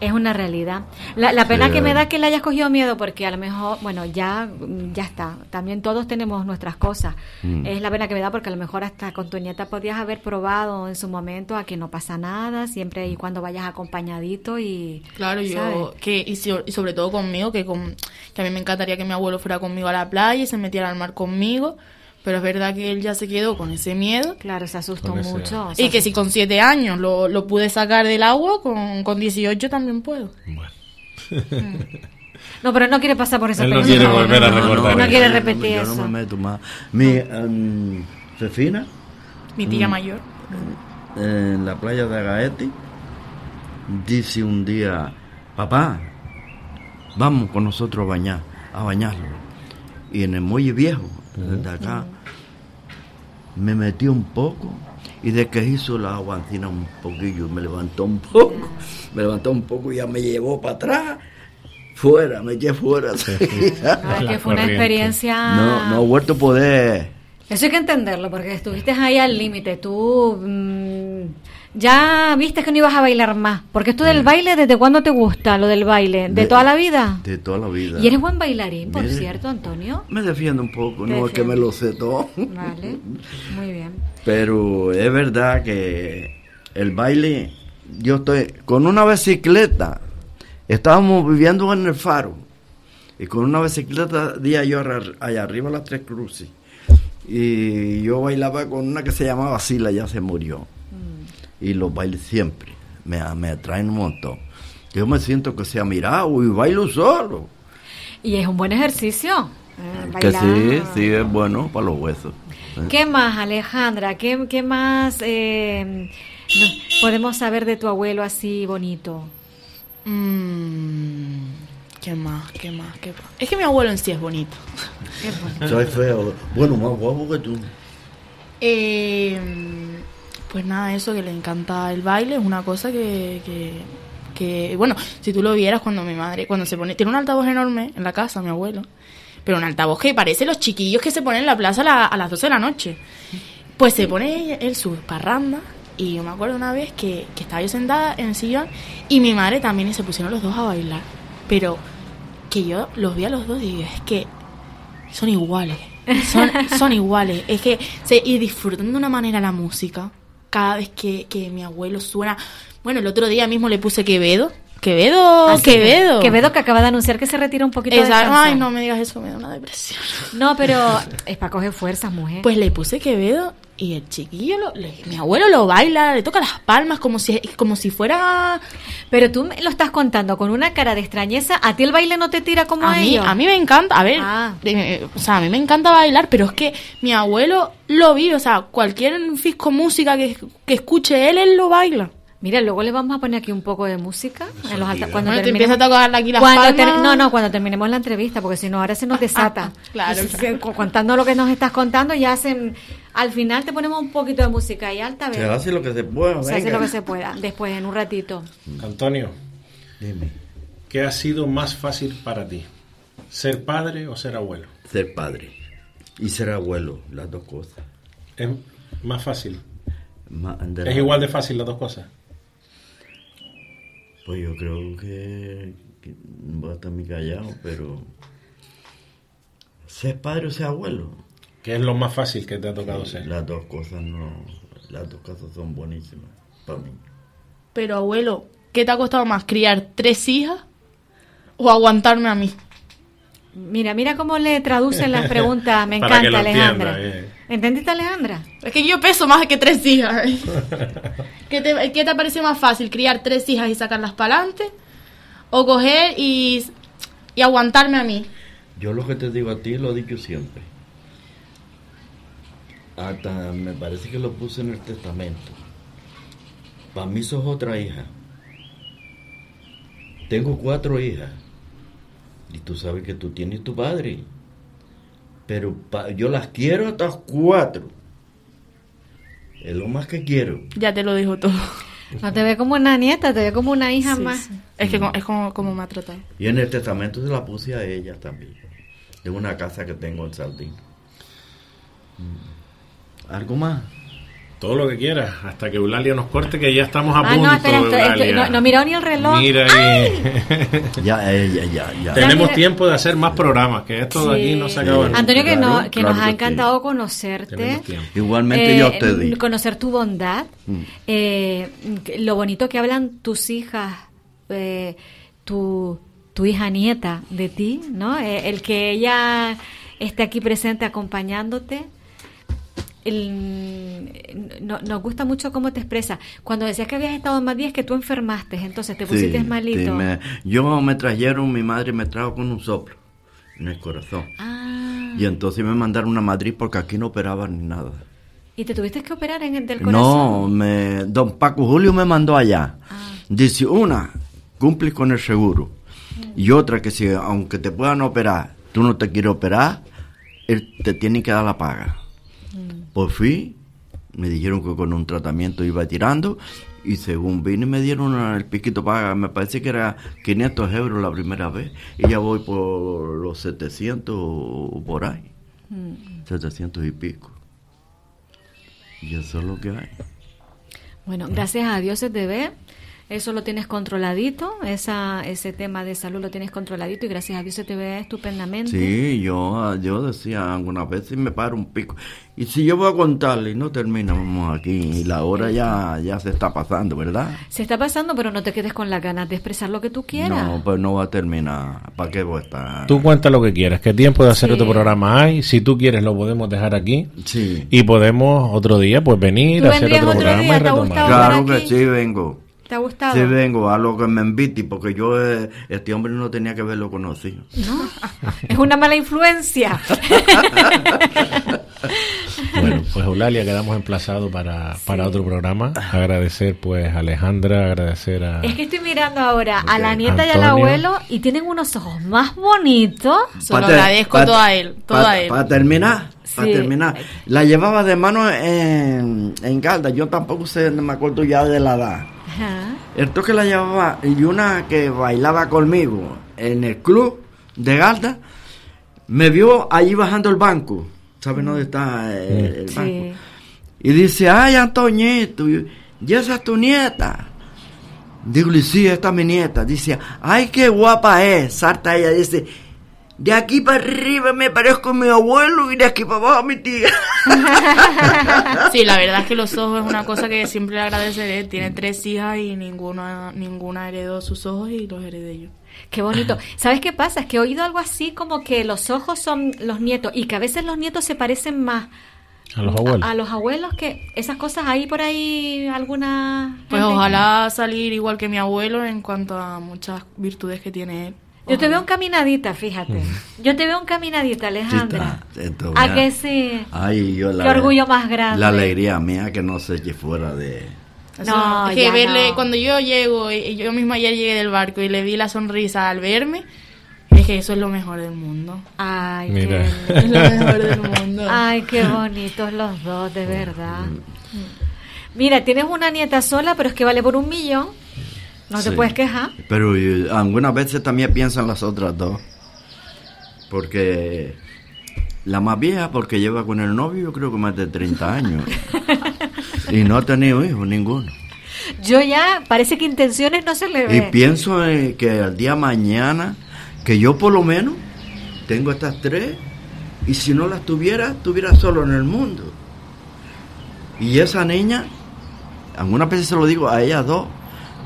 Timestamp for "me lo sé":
81.44-81.92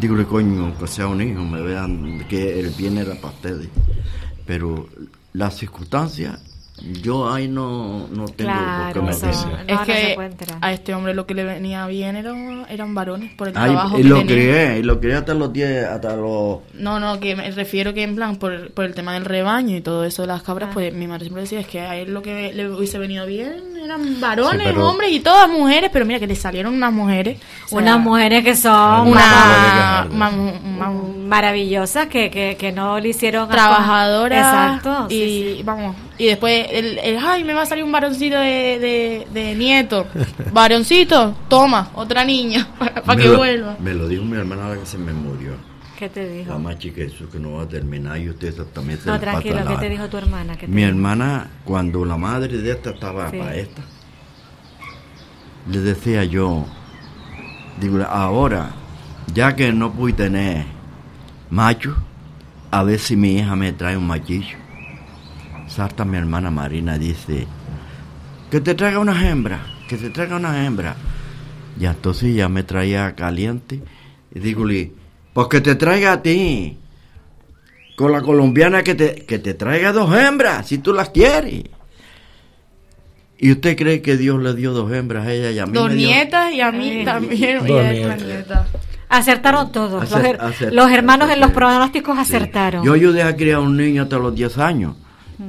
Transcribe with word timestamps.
digo, 0.00 0.16
coño, 0.26 0.76
que 0.78 0.86
sea 0.86 1.06
un 1.08 1.22
hijo, 1.22 1.42
me 1.42 1.62
vean 1.62 2.26
que 2.28 2.60
el 2.60 2.70
bien 2.70 2.98
era 2.98 3.14
para 3.14 3.34
ustedes. 3.34 3.68
Pero 4.46 4.88
las 5.32 5.56
circunstancias, 5.56 6.40
yo 7.02 7.32
ahí 7.32 7.48
no, 7.48 8.06
no 8.08 8.26
tengo 8.28 8.50
Claro, 8.52 9.00
por 9.00 9.04
qué 9.10 9.16
eso 9.30 9.46
meterme. 9.48 9.72
no, 9.74 9.80
es 9.80 9.86
que 9.86 10.16
a 10.60 10.72
este 10.72 10.94
hombre 10.94 11.14
lo 11.14 11.26
que 11.26 11.32
le 11.34 11.42
venía 11.44 11.86
bien 11.86 12.16
era, 12.16 12.32
eran 12.68 12.94
varones 12.94 13.32
por 13.34 13.48
el 13.48 13.56
Ay, 13.56 13.70
trabajo 13.72 13.98
y 13.98 14.02
que 14.02 14.08
lo 14.08 14.16
tenía. 14.18 14.34
crié, 14.34 14.78
y 14.78 14.82
lo 14.82 15.00
crié 15.00 15.14
hasta 15.16 15.32
los 15.34 15.52
10, 15.52 15.84
hasta 15.86 16.14
los... 16.16 16.58
No, 16.74 17.00
no, 17.00 17.18
que 17.18 17.34
me 17.34 17.50
refiero 17.50 17.94
que 17.94 18.02
en 18.02 18.14
plan 18.14 18.36
por, 18.36 18.70
por 18.72 18.84
el 18.84 18.94
tema 18.94 19.14
del 19.14 19.24
rebaño 19.24 19.74
y 19.74 19.80
todo 19.80 20.04
eso 20.04 20.22
de 20.22 20.28
las 20.28 20.42
cabras, 20.42 20.70
pues 20.74 20.92
mi 20.92 21.06
madre 21.06 21.24
siempre 21.24 21.42
decía 21.42 21.60
es 21.60 21.66
que 21.66 21.80
a 21.80 21.96
él 21.96 22.12
lo 22.12 22.20
que 22.20 22.52
le 22.52 22.68
hubiese 22.70 22.98
venido 22.98 23.24
bien 23.26 23.54
eran 23.82 24.20
varones, 24.20 24.60
Sí, 24.62 24.66
pero- 24.74 24.88
hombres 24.90 25.10
y 25.12 25.20
todas 25.20 25.48
mujeres, 25.48 25.88
pero 25.92 26.04
mira 26.04 26.18
que 26.20 26.26
le 26.26 26.36
salieron 26.36 26.74
unas 26.74 26.92
mujeres, 26.92 27.38
o 27.66 27.68
sea, 27.70 27.78
Unas 27.78 28.00
mujeres 28.00 28.44
que 28.44 28.54
son 28.54 29.08
Una- 29.08 30.06
mm, 30.10 31.26
maravillosas 31.26 32.06
que, 32.08 32.30
que, 32.30 32.56
que 32.58 32.72
no 32.72 32.98
le 33.00 33.08
hicieron 33.08 33.48
trabajadora 33.48 34.38
Exacto. 34.38 35.06
y 35.08 35.14
sí, 35.18 35.54
sí. 35.58 35.62
vamos 35.64 35.96
y 36.18 36.26
después 36.26 36.66
el, 36.70 36.98
el 36.98 37.18
ay 37.18 37.44
me 37.44 37.52
va 37.54 37.62
a 37.62 37.66
salir 37.66 37.84
un 37.84 37.92
varoncito 37.92 38.38
de, 38.38 38.78
de, 38.78 39.26
de 39.32 39.54
nieto 39.54 40.06
varoncito 40.52 41.36
toma 41.48 41.90
otra 41.94 42.24
niña 42.24 42.66
para, 42.78 43.16
que 43.16 43.28
lo- 43.28 43.36
vuelva 43.38 43.76
Me 43.80 43.92
lo 43.94 44.08
dijo 44.08 44.24
mi 44.24 44.36
hermana 44.36 44.68
la 44.70 44.76
que 44.78 44.86
se 44.86 44.98
me 44.98 45.12
murió. 45.12 45.52
¿Qué 45.98 46.10
te 46.10 46.28
dijo? 46.28 46.50
La 46.52 46.58
más 46.58 46.78
chica, 46.78 47.00
eso 47.00 47.28
que 47.30 47.38
no 47.38 47.52
va 47.52 47.62
a 47.62 47.68
terminar 47.68 48.18
y 48.18 48.28
usted 48.28 48.54
también 48.74 48.98
se 49.00 49.08
No, 49.08 49.18
tranquilo, 49.18 49.56
¿qué 49.66 49.76
te 49.78 49.88
dijo 49.88 50.06
tu 50.08 50.18
hermana? 50.18 50.54
¿Qué 50.54 50.66
te 50.66 50.72
Mi 50.72 50.82
dijo? 50.82 50.88
hermana, 50.90 51.48
cuando 51.64 52.04
la 52.04 52.18
madre 52.18 52.58
de 52.58 52.70
esta 52.70 52.90
estaba 52.90 53.30
Sí. 53.30 53.38
para 53.38 53.54
esta, 53.56 53.80
le 55.70 55.80
decía 55.80 56.24
yo, 56.24 56.66
digo, 57.80 58.02
ahora, 58.08 58.70
ya 59.32 59.56
que 59.56 59.72
no 59.72 59.90
pude 59.92 60.12
tener 60.12 60.66
macho, 61.50 61.96
a 62.70 62.82
ver 62.82 62.98
si 62.98 63.16
mi 63.16 63.36
hija 63.38 63.56
me 63.56 63.72
trae 63.72 63.96
un 63.96 64.06
machillo. 64.06 64.58
Salta 65.76 66.04
mi 66.06 66.16
hermana 66.16 66.50
Marina 66.50 66.96
dice, 66.96 67.46
que 68.50 68.60
te 68.60 68.74
traiga 68.74 68.98
unas 68.98 69.22
hembras, 69.22 69.60
que 69.88 69.96
te 69.98 70.08
traiga 70.10 70.36
unas 70.36 70.56
hembras. 70.64 70.96
Y 71.78 71.84
entonces 71.84 72.34
ya 72.34 72.48
me 72.48 72.62
traía 72.62 73.14
caliente 73.14 73.82
y 74.34 74.38
digo, 74.40 74.64
pues 75.34 75.48
que 75.48 75.60
te 75.60 75.74
traiga 75.74 76.12
a 76.12 76.22
ti 76.22 76.78
con 77.96 78.10
la 78.12 78.22
colombiana 78.22 78.82
que 78.82 78.94
te, 78.94 79.14
que 79.26 79.38
te 79.38 79.52
traiga 79.52 79.92
dos 79.92 80.14
hembras, 80.16 80.66
si 80.66 80.78
tú 80.78 80.94
las 80.94 81.10
quieres. 81.10 81.64
¿Y 83.38 83.52
usted 83.52 83.76
cree 83.76 84.00
que 84.00 84.16
Dios 84.16 84.42
le 84.42 84.54
dio 84.54 84.72
dos 84.72 84.90
hembras 84.92 85.26
a 85.26 85.32
ella 85.32 85.50
y 85.50 85.58
a 85.58 85.66
mí? 85.66 85.72
dos 85.74 85.90
me 85.90 85.96
dio- 85.96 86.08
nietas 86.08 86.52
y 86.54 86.60
a 86.62 86.72
mí 86.72 87.04
también 87.04 87.58
Dos 87.58 87.68
nietas. 87.68 88.22
nieta. 88.22 88.66
Acertaron 89.10 89.70
todos. 89.72 90.02
Acer- 90.04 90.10
los, 90.10 90.24
her- 90.24 90.40
acer- 90.40 90.72
los 90.72 90.90
hermanos 90.90 91.30
en 91.30 91.40
los 91.40 91.50
pronósticos 91.50 92.14
Sí. 92.16 92.22
acertaron. 92.22 92.82
Yo 92.82 92.94
ayudé 92.94 93.22
a 93.22 93.36
criar 93.36 93.56
a 93.56 93.60
un 93.60 93.76
niño 93.76 94.04
hasta 94.04 94.16
los 94.18 94.34
10 94.34 94.56
años 94.56 94.96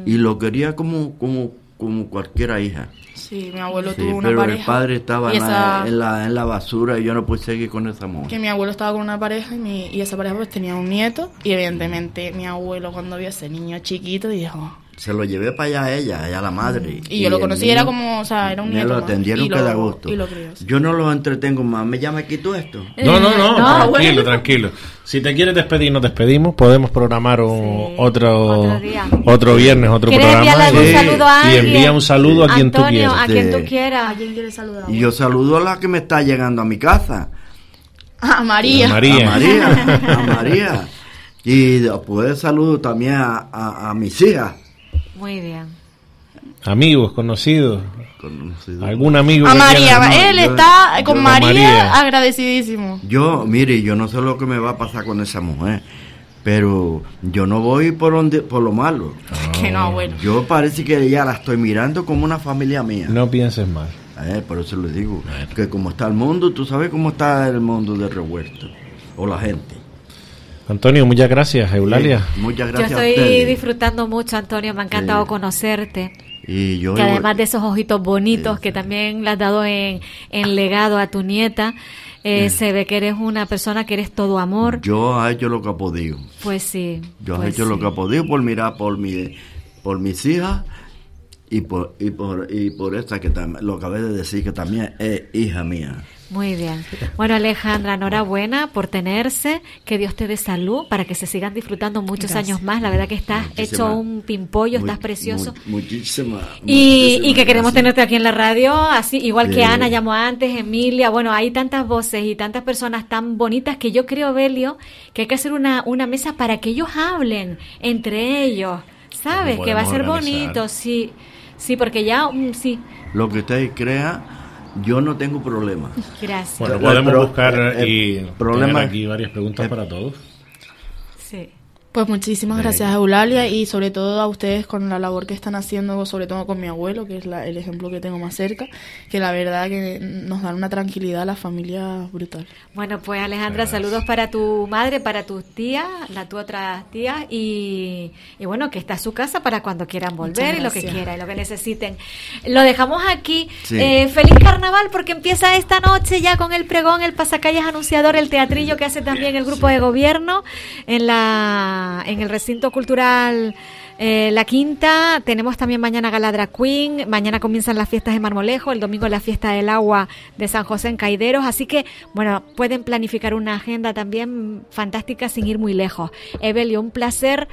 y 0.05 0.17
lo 0.17 0.37
quería 0.39 0.75
como, 0.75 1.17
como, 1.17 1.51
como 1.77 2.07
cualquiera 2.07 2.59
hija. 2.59 2.89
sí 3.13 3.51
mi 3.53 3.59
abuelo 3.59 3.91
Sí, 3.91 3.97
tuvo 4.01 4.17
una 4.17 4.29
pero 4.29 4.39
pareja 4.41 4.59
el 4.59 4.65
padre 4.65 4.95
estaba 4.95 5.33
en, 5.33 5.39
la, 5.41 5.83
en, 5.87 5.99
la, 5.99 6.25
en 6.25 6.33
la 6.35 6.45
basura 6.45 6.97
y 6.99 7.03
yo 7.03 7.13
no 7.13 7.25
pude 7.25 7.39
seguir 7.39 7.69
con 7.69 7.87
esa 7.87 8.07
mujer. 8.07 8.27
que 8.29 8.39
mi 8.39 8.47
abuelo 8.47 8.71
estaba 8.71 8.91
con 8.93 9.01
una 9.01 9.19
pareja 9.19 9.55
y, 9.55 9.59
mi- 9.59 9.87
y 9.87 10.01
esa 10.01 10.17
pareja 10.17 10.35
pues 10.35 10.49
tenía 10.49 10.75
un 10.75 10.89
nieto 10.89 11.31
y 11.43 11.51
evidentemente 11.51 12.31
mi 12.33 12.45
abuelo 12.47 12.91
cuando 12.91 13.17
vio 13.17 13.27
a 13.27 13.29
ese 13.29 13.49
niño 13.49 13.79
chiquito 13.79 14.27
dijo 14.29 14.77
Se 14.97 15.13
lo 15.13 15.23
llevé 15.23 15.51
para 15.51 15.67
allá 15.67 15.83
a 15.85 15.93
ella, 15.93 16.23
allá 16.25 16.39
a 16.39 16.41
la 16.41 16.51
madre. 16.51 17.01
y 17.09 17.21
yo 17.21 17.29
lo 17.29 17.39
conocí 17.39 17.69
era 17.69 17.81
niño- 17.81 17.85
como 17.85 18.19
o 18.21 18.25
sea 18.25 18.51
era 18.51 18.61
un 18.63 18.69
me 18.69 18.75
nieto 18.75 18.89
lo 18.89 18.95
atendieron 18.97 19.45
y 19.45 19.49
que 19.49 19.59
da 19.61 19.73
lo- 19.73 19.81
gusto. 19.83 20.11
y 20.11 20.15
lo 20.15 20.25
crió, 20.27 20.55
sí. 20.55 20.65
Yo 20.67 20.79
no 20.79 20.93
lo 20.93 21.11
entretengo 21.11 21.63
más, 21.63 21.85
me 21.85 21.99
llama 21.99 22.23
quito 22.23 22.55
esto. 22.55 22.83
No, 23.03 23.19
no, 23.19 23.37
no, 23.37 23.57
No, 23.59 23.65
tranquilo, 23.65 23.89
bueno. 23.91 24.23
tranquilo. 24.23 24.71
Si 25.07 25.21
te 25.21 25.33
quieres 25.33 25.55
despedir, 25.55 25.89
nos 25.89 26.01
despedimos. 26.01 26.53
Podemos 26.53 26.91
programar 26.91 27.39
un- 27.39 27.87
Sí, 27.87 27.95
otro, 27.97 28.45
otro 28.59 28.79
día. 28.81 29.05
otro 29.25 29.55
viernes, 29.55 29.89
otro 29.89 30.09
¿Quieres 30.09 30.27
programa. 30.27 30.65
saludo 30.69 31.25
a 31.25 31.53
y 31.53 31.55
envía 31.55 31.91
un 31.93 32.01
saludo 32.01 32.43
a 32.43 32.47
quien 32.49 32.71
tú 32.71 32.83
quieras. 32.89 33.13
a 33.17 33.25
quien 33.25 33.53
Sí. 33.53 33.57
tú 33.57 33.65
quieras. 33.65 34.11
¿A 34.11 34.15
quién 34.15 34.33
quieres 34.33 34.53
saludar? 34.55 34.83
Y 34.89 34.99
yo 34.99 35.11
saludo 35.13 35.55
a 35.57 35.61
la 35.61 35.79
que 35.79 35.87
me 35.87 35.99
está 35.99 36.21
llegando 36.23 36.61
a 36.61 36.65
mi 36.65 36.77
casa. 36.77 37.29
a 38.19 38.43
María. 38.43 38.87
A 38.87 38.89
María. 38.89 39.27
A 39.27 39.31
María. 39.31 39.67
a 40.17 40.23
María. 40.35 40.87
Y 41.45 41.77
después 41.79 42.39
saludo 42.39 42.81
también 42.81 43.13
a, 43.13 43.47
a- 43.49 43.89
a 43.91 43.93
mis 43.93 44.19
hijas. 44.21 44.55
Muy 45.15 45.39
bien. 45.39 45.67
Amigos, 46.65 47.13
conocidos, 47.13 47.81
Conocido. 48.29 48.85
algún 48.85 49.15
amigo. 49.15 49.47
A 49.47 49.55
María, 49.55 49.99
no, 49.99 50.05
él 50.13 50.35
yo- 50.37 50.41
está 50.51 50.97
yo- 50.99 51.03
con 51.05 51.15
con 51.15 51.23
María, 51.23 51.47
María. 51.47 51.93
agradecidísimo. 51.99 52.99
Yo, 53.07 53.45
mire, 53.47 53.81
yo 53.81 53.95
no 53.95 54.07
sé 54.07 54.21
lo 54.21 54.37
que 54.37 54.45
me 54.45 54.59
va 54.59 54.71
a 54.71 54.77
pasar 54.77 55.05
con 55.05 55.21
esa 55.21 55.41
mujer, 55.41 55.81
pero 56.43 57.03
yo 57.21 57.45
no 57.47 57.59
voy 57.61 57.91
por 57.91 58.13
donde, 58.13 58.41
por 58.41 58.61
lo 58.63 58.71
malo. 58.71 59.13
Que 59.61 59.71
no, 59.71 59.79
abuelo. 59.79 60.15
Yo 60.21 60.43
parece 60.47 60.83
que 60.83 61.09
ya 61.09 61.25
la 61.25 61.33
estoy 61.33 61.57
mirando 61.57 62.05
como 62.05 62.23
una 62.25 62.37
familia 62.39 62.83
mía. 62.83 63.07
No 63.09 63.29
pienses 63.29 63.67
mal. 63.67 63.87
Eh, 64.23 64.41
por 64.47 64.59
eso 64.59 64.75
le 64.77 64.89
digo 64.89 65.23
que 65.55 65.69
como 65.69 65.89
está 65.91 66.07
el 66.07 66.13
mundo, 66.13 66.51
tú 66.51 66.65
sabes 66.65 66.89
cómo 66.89 67.09
está 67.09 67.47
el 67.47 67.59
mundo 67.59 67.95
de 67.95 68.07
revuelto. 68.09 68.67
o 69.15 69.25
la 69.25 69.39
gente. 69.39 69.75
Antonio, 70.69 71.05
muchas 71.05 71.29
gracias. 71.29 71.73
Eulalia. 71.73 72.21
muchas 72.37 72.67
gracias. 72.71 72.91
Yo 72.91 72.97
estoy 72.99 73.45
disfrutando 73.45 74.07
mucho, 74.07 74.37
Antonio. 74.37 74.73
Me 74.73 74.81
ha 74.81 74.85
encantado 74.85 75.25
conocerte. 75.25 76.11
Y 76.47 76.79
yo 76.79 76.95
que 76.95 77.01
además 77.01 77.35
de 77.35 77.43
esos 77.43 77.61
ojitos 77.61 78.01
bonitos 78.01 78.59
que 78.59 78.71
también 78.71 79.23
le 79.23 79.29
has 79.31 79.37
dado 79.37 79.65
en, 79.65 79.99
en 80.29 80.55
legado 80.55 80.97
a 80.97 81.07
tu 81.07 81.21
nieta, 81.21 81.75
eh, 82.23 82.49
se 82.49 82.71
ve 82.71 82.85
que 82.85 82.97
eres 82.97 83.15
una 83.19 83.45
persona 83.45 83.85
que 83.85 83.95
eres 83.95 84.11
todo 84.11 84.39
amor. 84.39 84.81
Yo 84.81 85.25
he 85.27 85.33
hecho 85.33 85.49
lo 85.49 85.61
que 85.61 85.69
ha 85.69 85.77
podido. 85.77 86.17
Pues 86.43 86.63
sí. 86.63 87.01
Yo 87.19 87.35
he 87.35 87.37
pues 87.37 87.53
hecho 87.53 87.65
lo 87.65 87.79
que 87.79 87.87
ha 87.87 87.91
podido 87.91 88.25
por 88.25 88.41
mirar 88.41 88.77
por 88.77 88.97
mi, 88.97 89.35
por 89.83 89.99
mis 89.99 90.25
hijas 90.25 90.63
y 91.49 91.61
por 91.61 91.95
y 91.99 92.11
por 92.11 92.47
y 92.51 92.71
por 92.71 92.95
esta 92.95 93.19
que 93.19 93.31
lo 93.61 93.75
acabé 93.75 94.01
de 94.01 94.13
decir 94.13 94.43
que 94.43 94.51
también 94.51 94.95
es 94.99 95.23
hija 95.33 95.63
mía. 95.63 96.03
Muy 96.29 96.55
bien. 96.55 96.83
Bueno, 97.15 97.35
Alejandra, 97.35 97.93
enhorabuena 97.93 98.67
por 98.67 98.87
tenerse. 98.87 99.61
Que 99.85 99.97
Dios 99.97 100.15
te 100.15 100.27
dé 100.27 100.35
salud 100.35 100.87
para 100.89 101.05
que 101.05 101.15
se 101.15 101.25
sigan 101.25 101.53
disfrutando 101.53 102.01
muchos 102.01 102.35
años 102.35 102.61
más. 102.61 102.81
La 102.81 102.89
verdad 102.89 103.07
que 103.07 103.15
estás 103.15 103.45
hecho 103.55 103.93
un 103.93 104.21
pimpollo, 104.21 104.79
estás 104.79 104.99
precioso. 104.99 105.53
muchísimas. 105.65 106.43
Y, 106.65 107.21
y, 107.23 107.33
que 107.33 107.45
queremos 107.45 107.73
tenerte 107.73 108.01
aquí 108.01 108.15
en 108.15 108.23
la 108.23 108.31
radio, 108.31 108.73
así 108.75 109.17
igual 109.17 109.49
que 109.49 109.63
Ana 109.63 109.87
llamó 109.87 110.13
antes, 110.13 110.57
Emilia. 110.57 111.09
Bueno, 111.09 111.31
hay 111.31 111.51
tantas 111.51 111.87
voces 111.87 112.25
y 112.25 112.35
tantas 112.35 112.63
personas 112.63 113.07
tan 113.07 113.37
bonitas 113.37 113.77
que 113.77 113.91
yo 113.91 114.05
creo, 114.05 114.33
Belio, 114.33 114.77
que 115.13 115.23
hay 115.23 115.27
que 115.27 115.35
hacer 115.35 115.53
una, 115.53 115.83
una 115.85 116.07
mesa 116.07 116.33
para 116.33 116.57
que 116.57 116.71
ellos 116.71 116.89
hablen 116.95 117.57
entre 117.79 118.43
ellos. 118.43 118.81
¿Sabes? 119.21 119.59
Que 119.63 119.73
va 119.73 119.81
a 119.81 119.85
ser 119.85 120.03
bonito, 120.03 120.67
sí. 120.67 121.11
Sí, 121.57 121.75
porque 121.75 122.03
ya, 122.03 122.29
mm, 122.29 122.53
sí. 122.53 122.79
Lo 123.13 123.27
que 123.29 123.39
usted 123.39 123.71
crea 123.73 124.46
yo 124.83 125.01
no 125.01 125.15
tengo 125.15 125.41
problema. 125.41 125.89
Gracias. 126.21 126.59
Bueno, 126.59 126.79
podemos 126.79 127.15
buscar 127.15 127.75
y 127.85 128.25
problema 128.37 128.81
aquí 128.81 129.05
varias 129.05 129.31
preguntas 129.31 129.67
para 129.67 129.87
todos. 129.87 130.13
Pues 131.97 132.09
muchísimas 132.09 132.59
gracias 132.59 132.91
a 132.91 132.93
Eulalia 132.93 133.47
y 133.47 133.65
sobre 133.65 133.89
todo 133.89 134.21
a 134.21 134.27
ustedes 134.27 134.67
con 134.67 134.87
la 134.87 134.99
labor 134.99 135.25
que 135.25 135.33
están 135.33 135.55
haciendo, 135.55 136.05
sobre 136.05 136.27
todo 136.27 136.45
con 136.45 136.61
mi 136.61 136.67
abuelo, 136.67 137.07
que 137.07 137.17
es 137.17 137.25
el 137.25 137.57
ejemplo 137.57 137.89
que 137.89 137.99
tengo 137.99 138.19
más 138.19 138.35
cerca, 138.35 138.67
que 139.09 139.19
la 139.19 139.31
verdad 139.31 139.67
que 139.67 139.97
nos 139.99 140.43
dan 140.43 140.53
una 140.53 140.69
tranquilidad 140.69 141.23
a 141.23 141.25
la 141.25 141.35
familia 141.35 142.07
brutal. 142.13 142.45
Bueno, 142.75 142.99
pues 142.99 143.19
Alejandra, 143.19 143.65
saludos 143.65 144.05
para 144.05 144.29
tu 144.29 144.67
madre, 144.69 144.99
para 144.99 145.23
tus 145.23 145.43
tías, 145.43 145.87
la 146.09 146.29
tu 146.29 146.37
otra 146.37 146.85
tía 146.91 147.25
y, 147.31 148.11
bueno, 148.41 148.69
que 148.69 148.77
está 148.77 148.93
a 148.93 148.99
su 148.99 149.15
casa 149.15 149.41
para 149.41 149.63
cuando 149.63 149.87
quieran 149.87 150.15
volver 150.15 150.53
y 150.53 150.61
lo 150.61 150.69
que 150.69 150.83
quieran 150.83 151.15
y 151.15 151.19
lo 151.19 151.25
que 151.25 151.33
necesiten. 151.33 151.97
Lo 152.45 152.61
dejamos 152.61 153.01
aquí. 153.09 153.49
Eh, 153.71 154.07
feliz 154.09 154.35
carnaval 154.39 154.89
porque 154.91 155.13
empieza 155.13 155.55
esta 155.55 155.79
noche 155.79 156.21
ya 156.21 156.37
con 156.37 156.53
el 156.53 156.65
pregón, 156.65 157.01
el 157.01 157.13
pasacalles 157.13 157.65
anunciador, 157.65 158.15
el 158.15 158.29
teatrillo 158.29 158.77
que 158.77 158.85
hace 158.85 159.01
también 159.01 159.35
el 159.35 159.45
grupo 159.45 159.67
de 159.67 159.79
gobierno 159.79 160.43
en 160.85 161.07
la 161.07 161.86
en 162.05 162.21
el 162.21 162.29
recinto 162.29 162.71
cultural 162.71 163.55
eh, 163.99 164.29
La 164.31 164.45
Quinta. 164.45 165.21
Tenemos 165.23 165.57
también 165.57 165.81
mañana 165.81 166.09
Galadra 166.09 166.47
Queen. 166.47 167.09
Mañana 167.09 167.39
comienzan 167.39 167.75
las 167.75 167.89
fiestas 167.89 168.13
de 168.13 168.19
Marmolejo. 168.19 168.71
El 168.71 168.79
domingo 168.79 169.07
la 169.07 169.19
fiesta 169.19 169.51
del 169.51 169.69
agua 169.69 170.07
de 170.37 170.47
San 170.47 170.63
José 170.63 170.89
en 170.89 170.97
Caideros. 170.97 171.45
Así 171.45 171.65
que, 171.65 171.85
bueno, 172.13 172.43
pueden 172.55 172.83
planificar 172.83 173.33
una 173.33 173.55
agenda 173.55 173.93
también 173.93 174.63
fantástica 174.69 175.29
sin 175.29 175.47
ir 175.47 175.57
muy 175.57 175.73
lejos. 175.73 176.11
Evelio, 176.41 176.79
un 176.79 176.91
placer. 176.91 177.47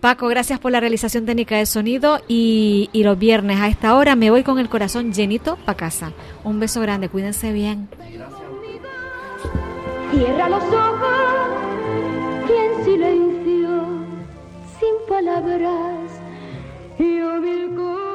Paco, 0.00 0.28
gracias 0.28 0.58
por 0.58 0.72
la 0.72 0.80
realización 0.80 1.24
técnica 1.24 1.56
de 1.56 1.66
sonido. 1.66 2.20
Y, 2.28 2.90
los 2.92 3.18
viernes 3.18 3.60
a 3.60 3.68
esta 3.68 3.94
hora 3.94 4.16
me 4.16 4.30
voy 4.30 4.42
con 4.42 4.58
el 4.58 4.68
corazón 4.68 5.12
llenito 5.12 5.56
para 5.64 5.76
casa. 5.76 6.12
Un 6.44 6.58
beso 6.58 6.80
grande. 6.80 7.08
Cuídense 7.08 7.52
bien. 7.52 7.88
Cierra 10.10 10.48
los 10.48 10.62
ojos 10.64 11.56
y 12.48 12.52
en 12.52 12.84
silencio 12.84 13.25
palabras 15.26 16.20
y 17.00 17.20
ovilco 17.20 18.05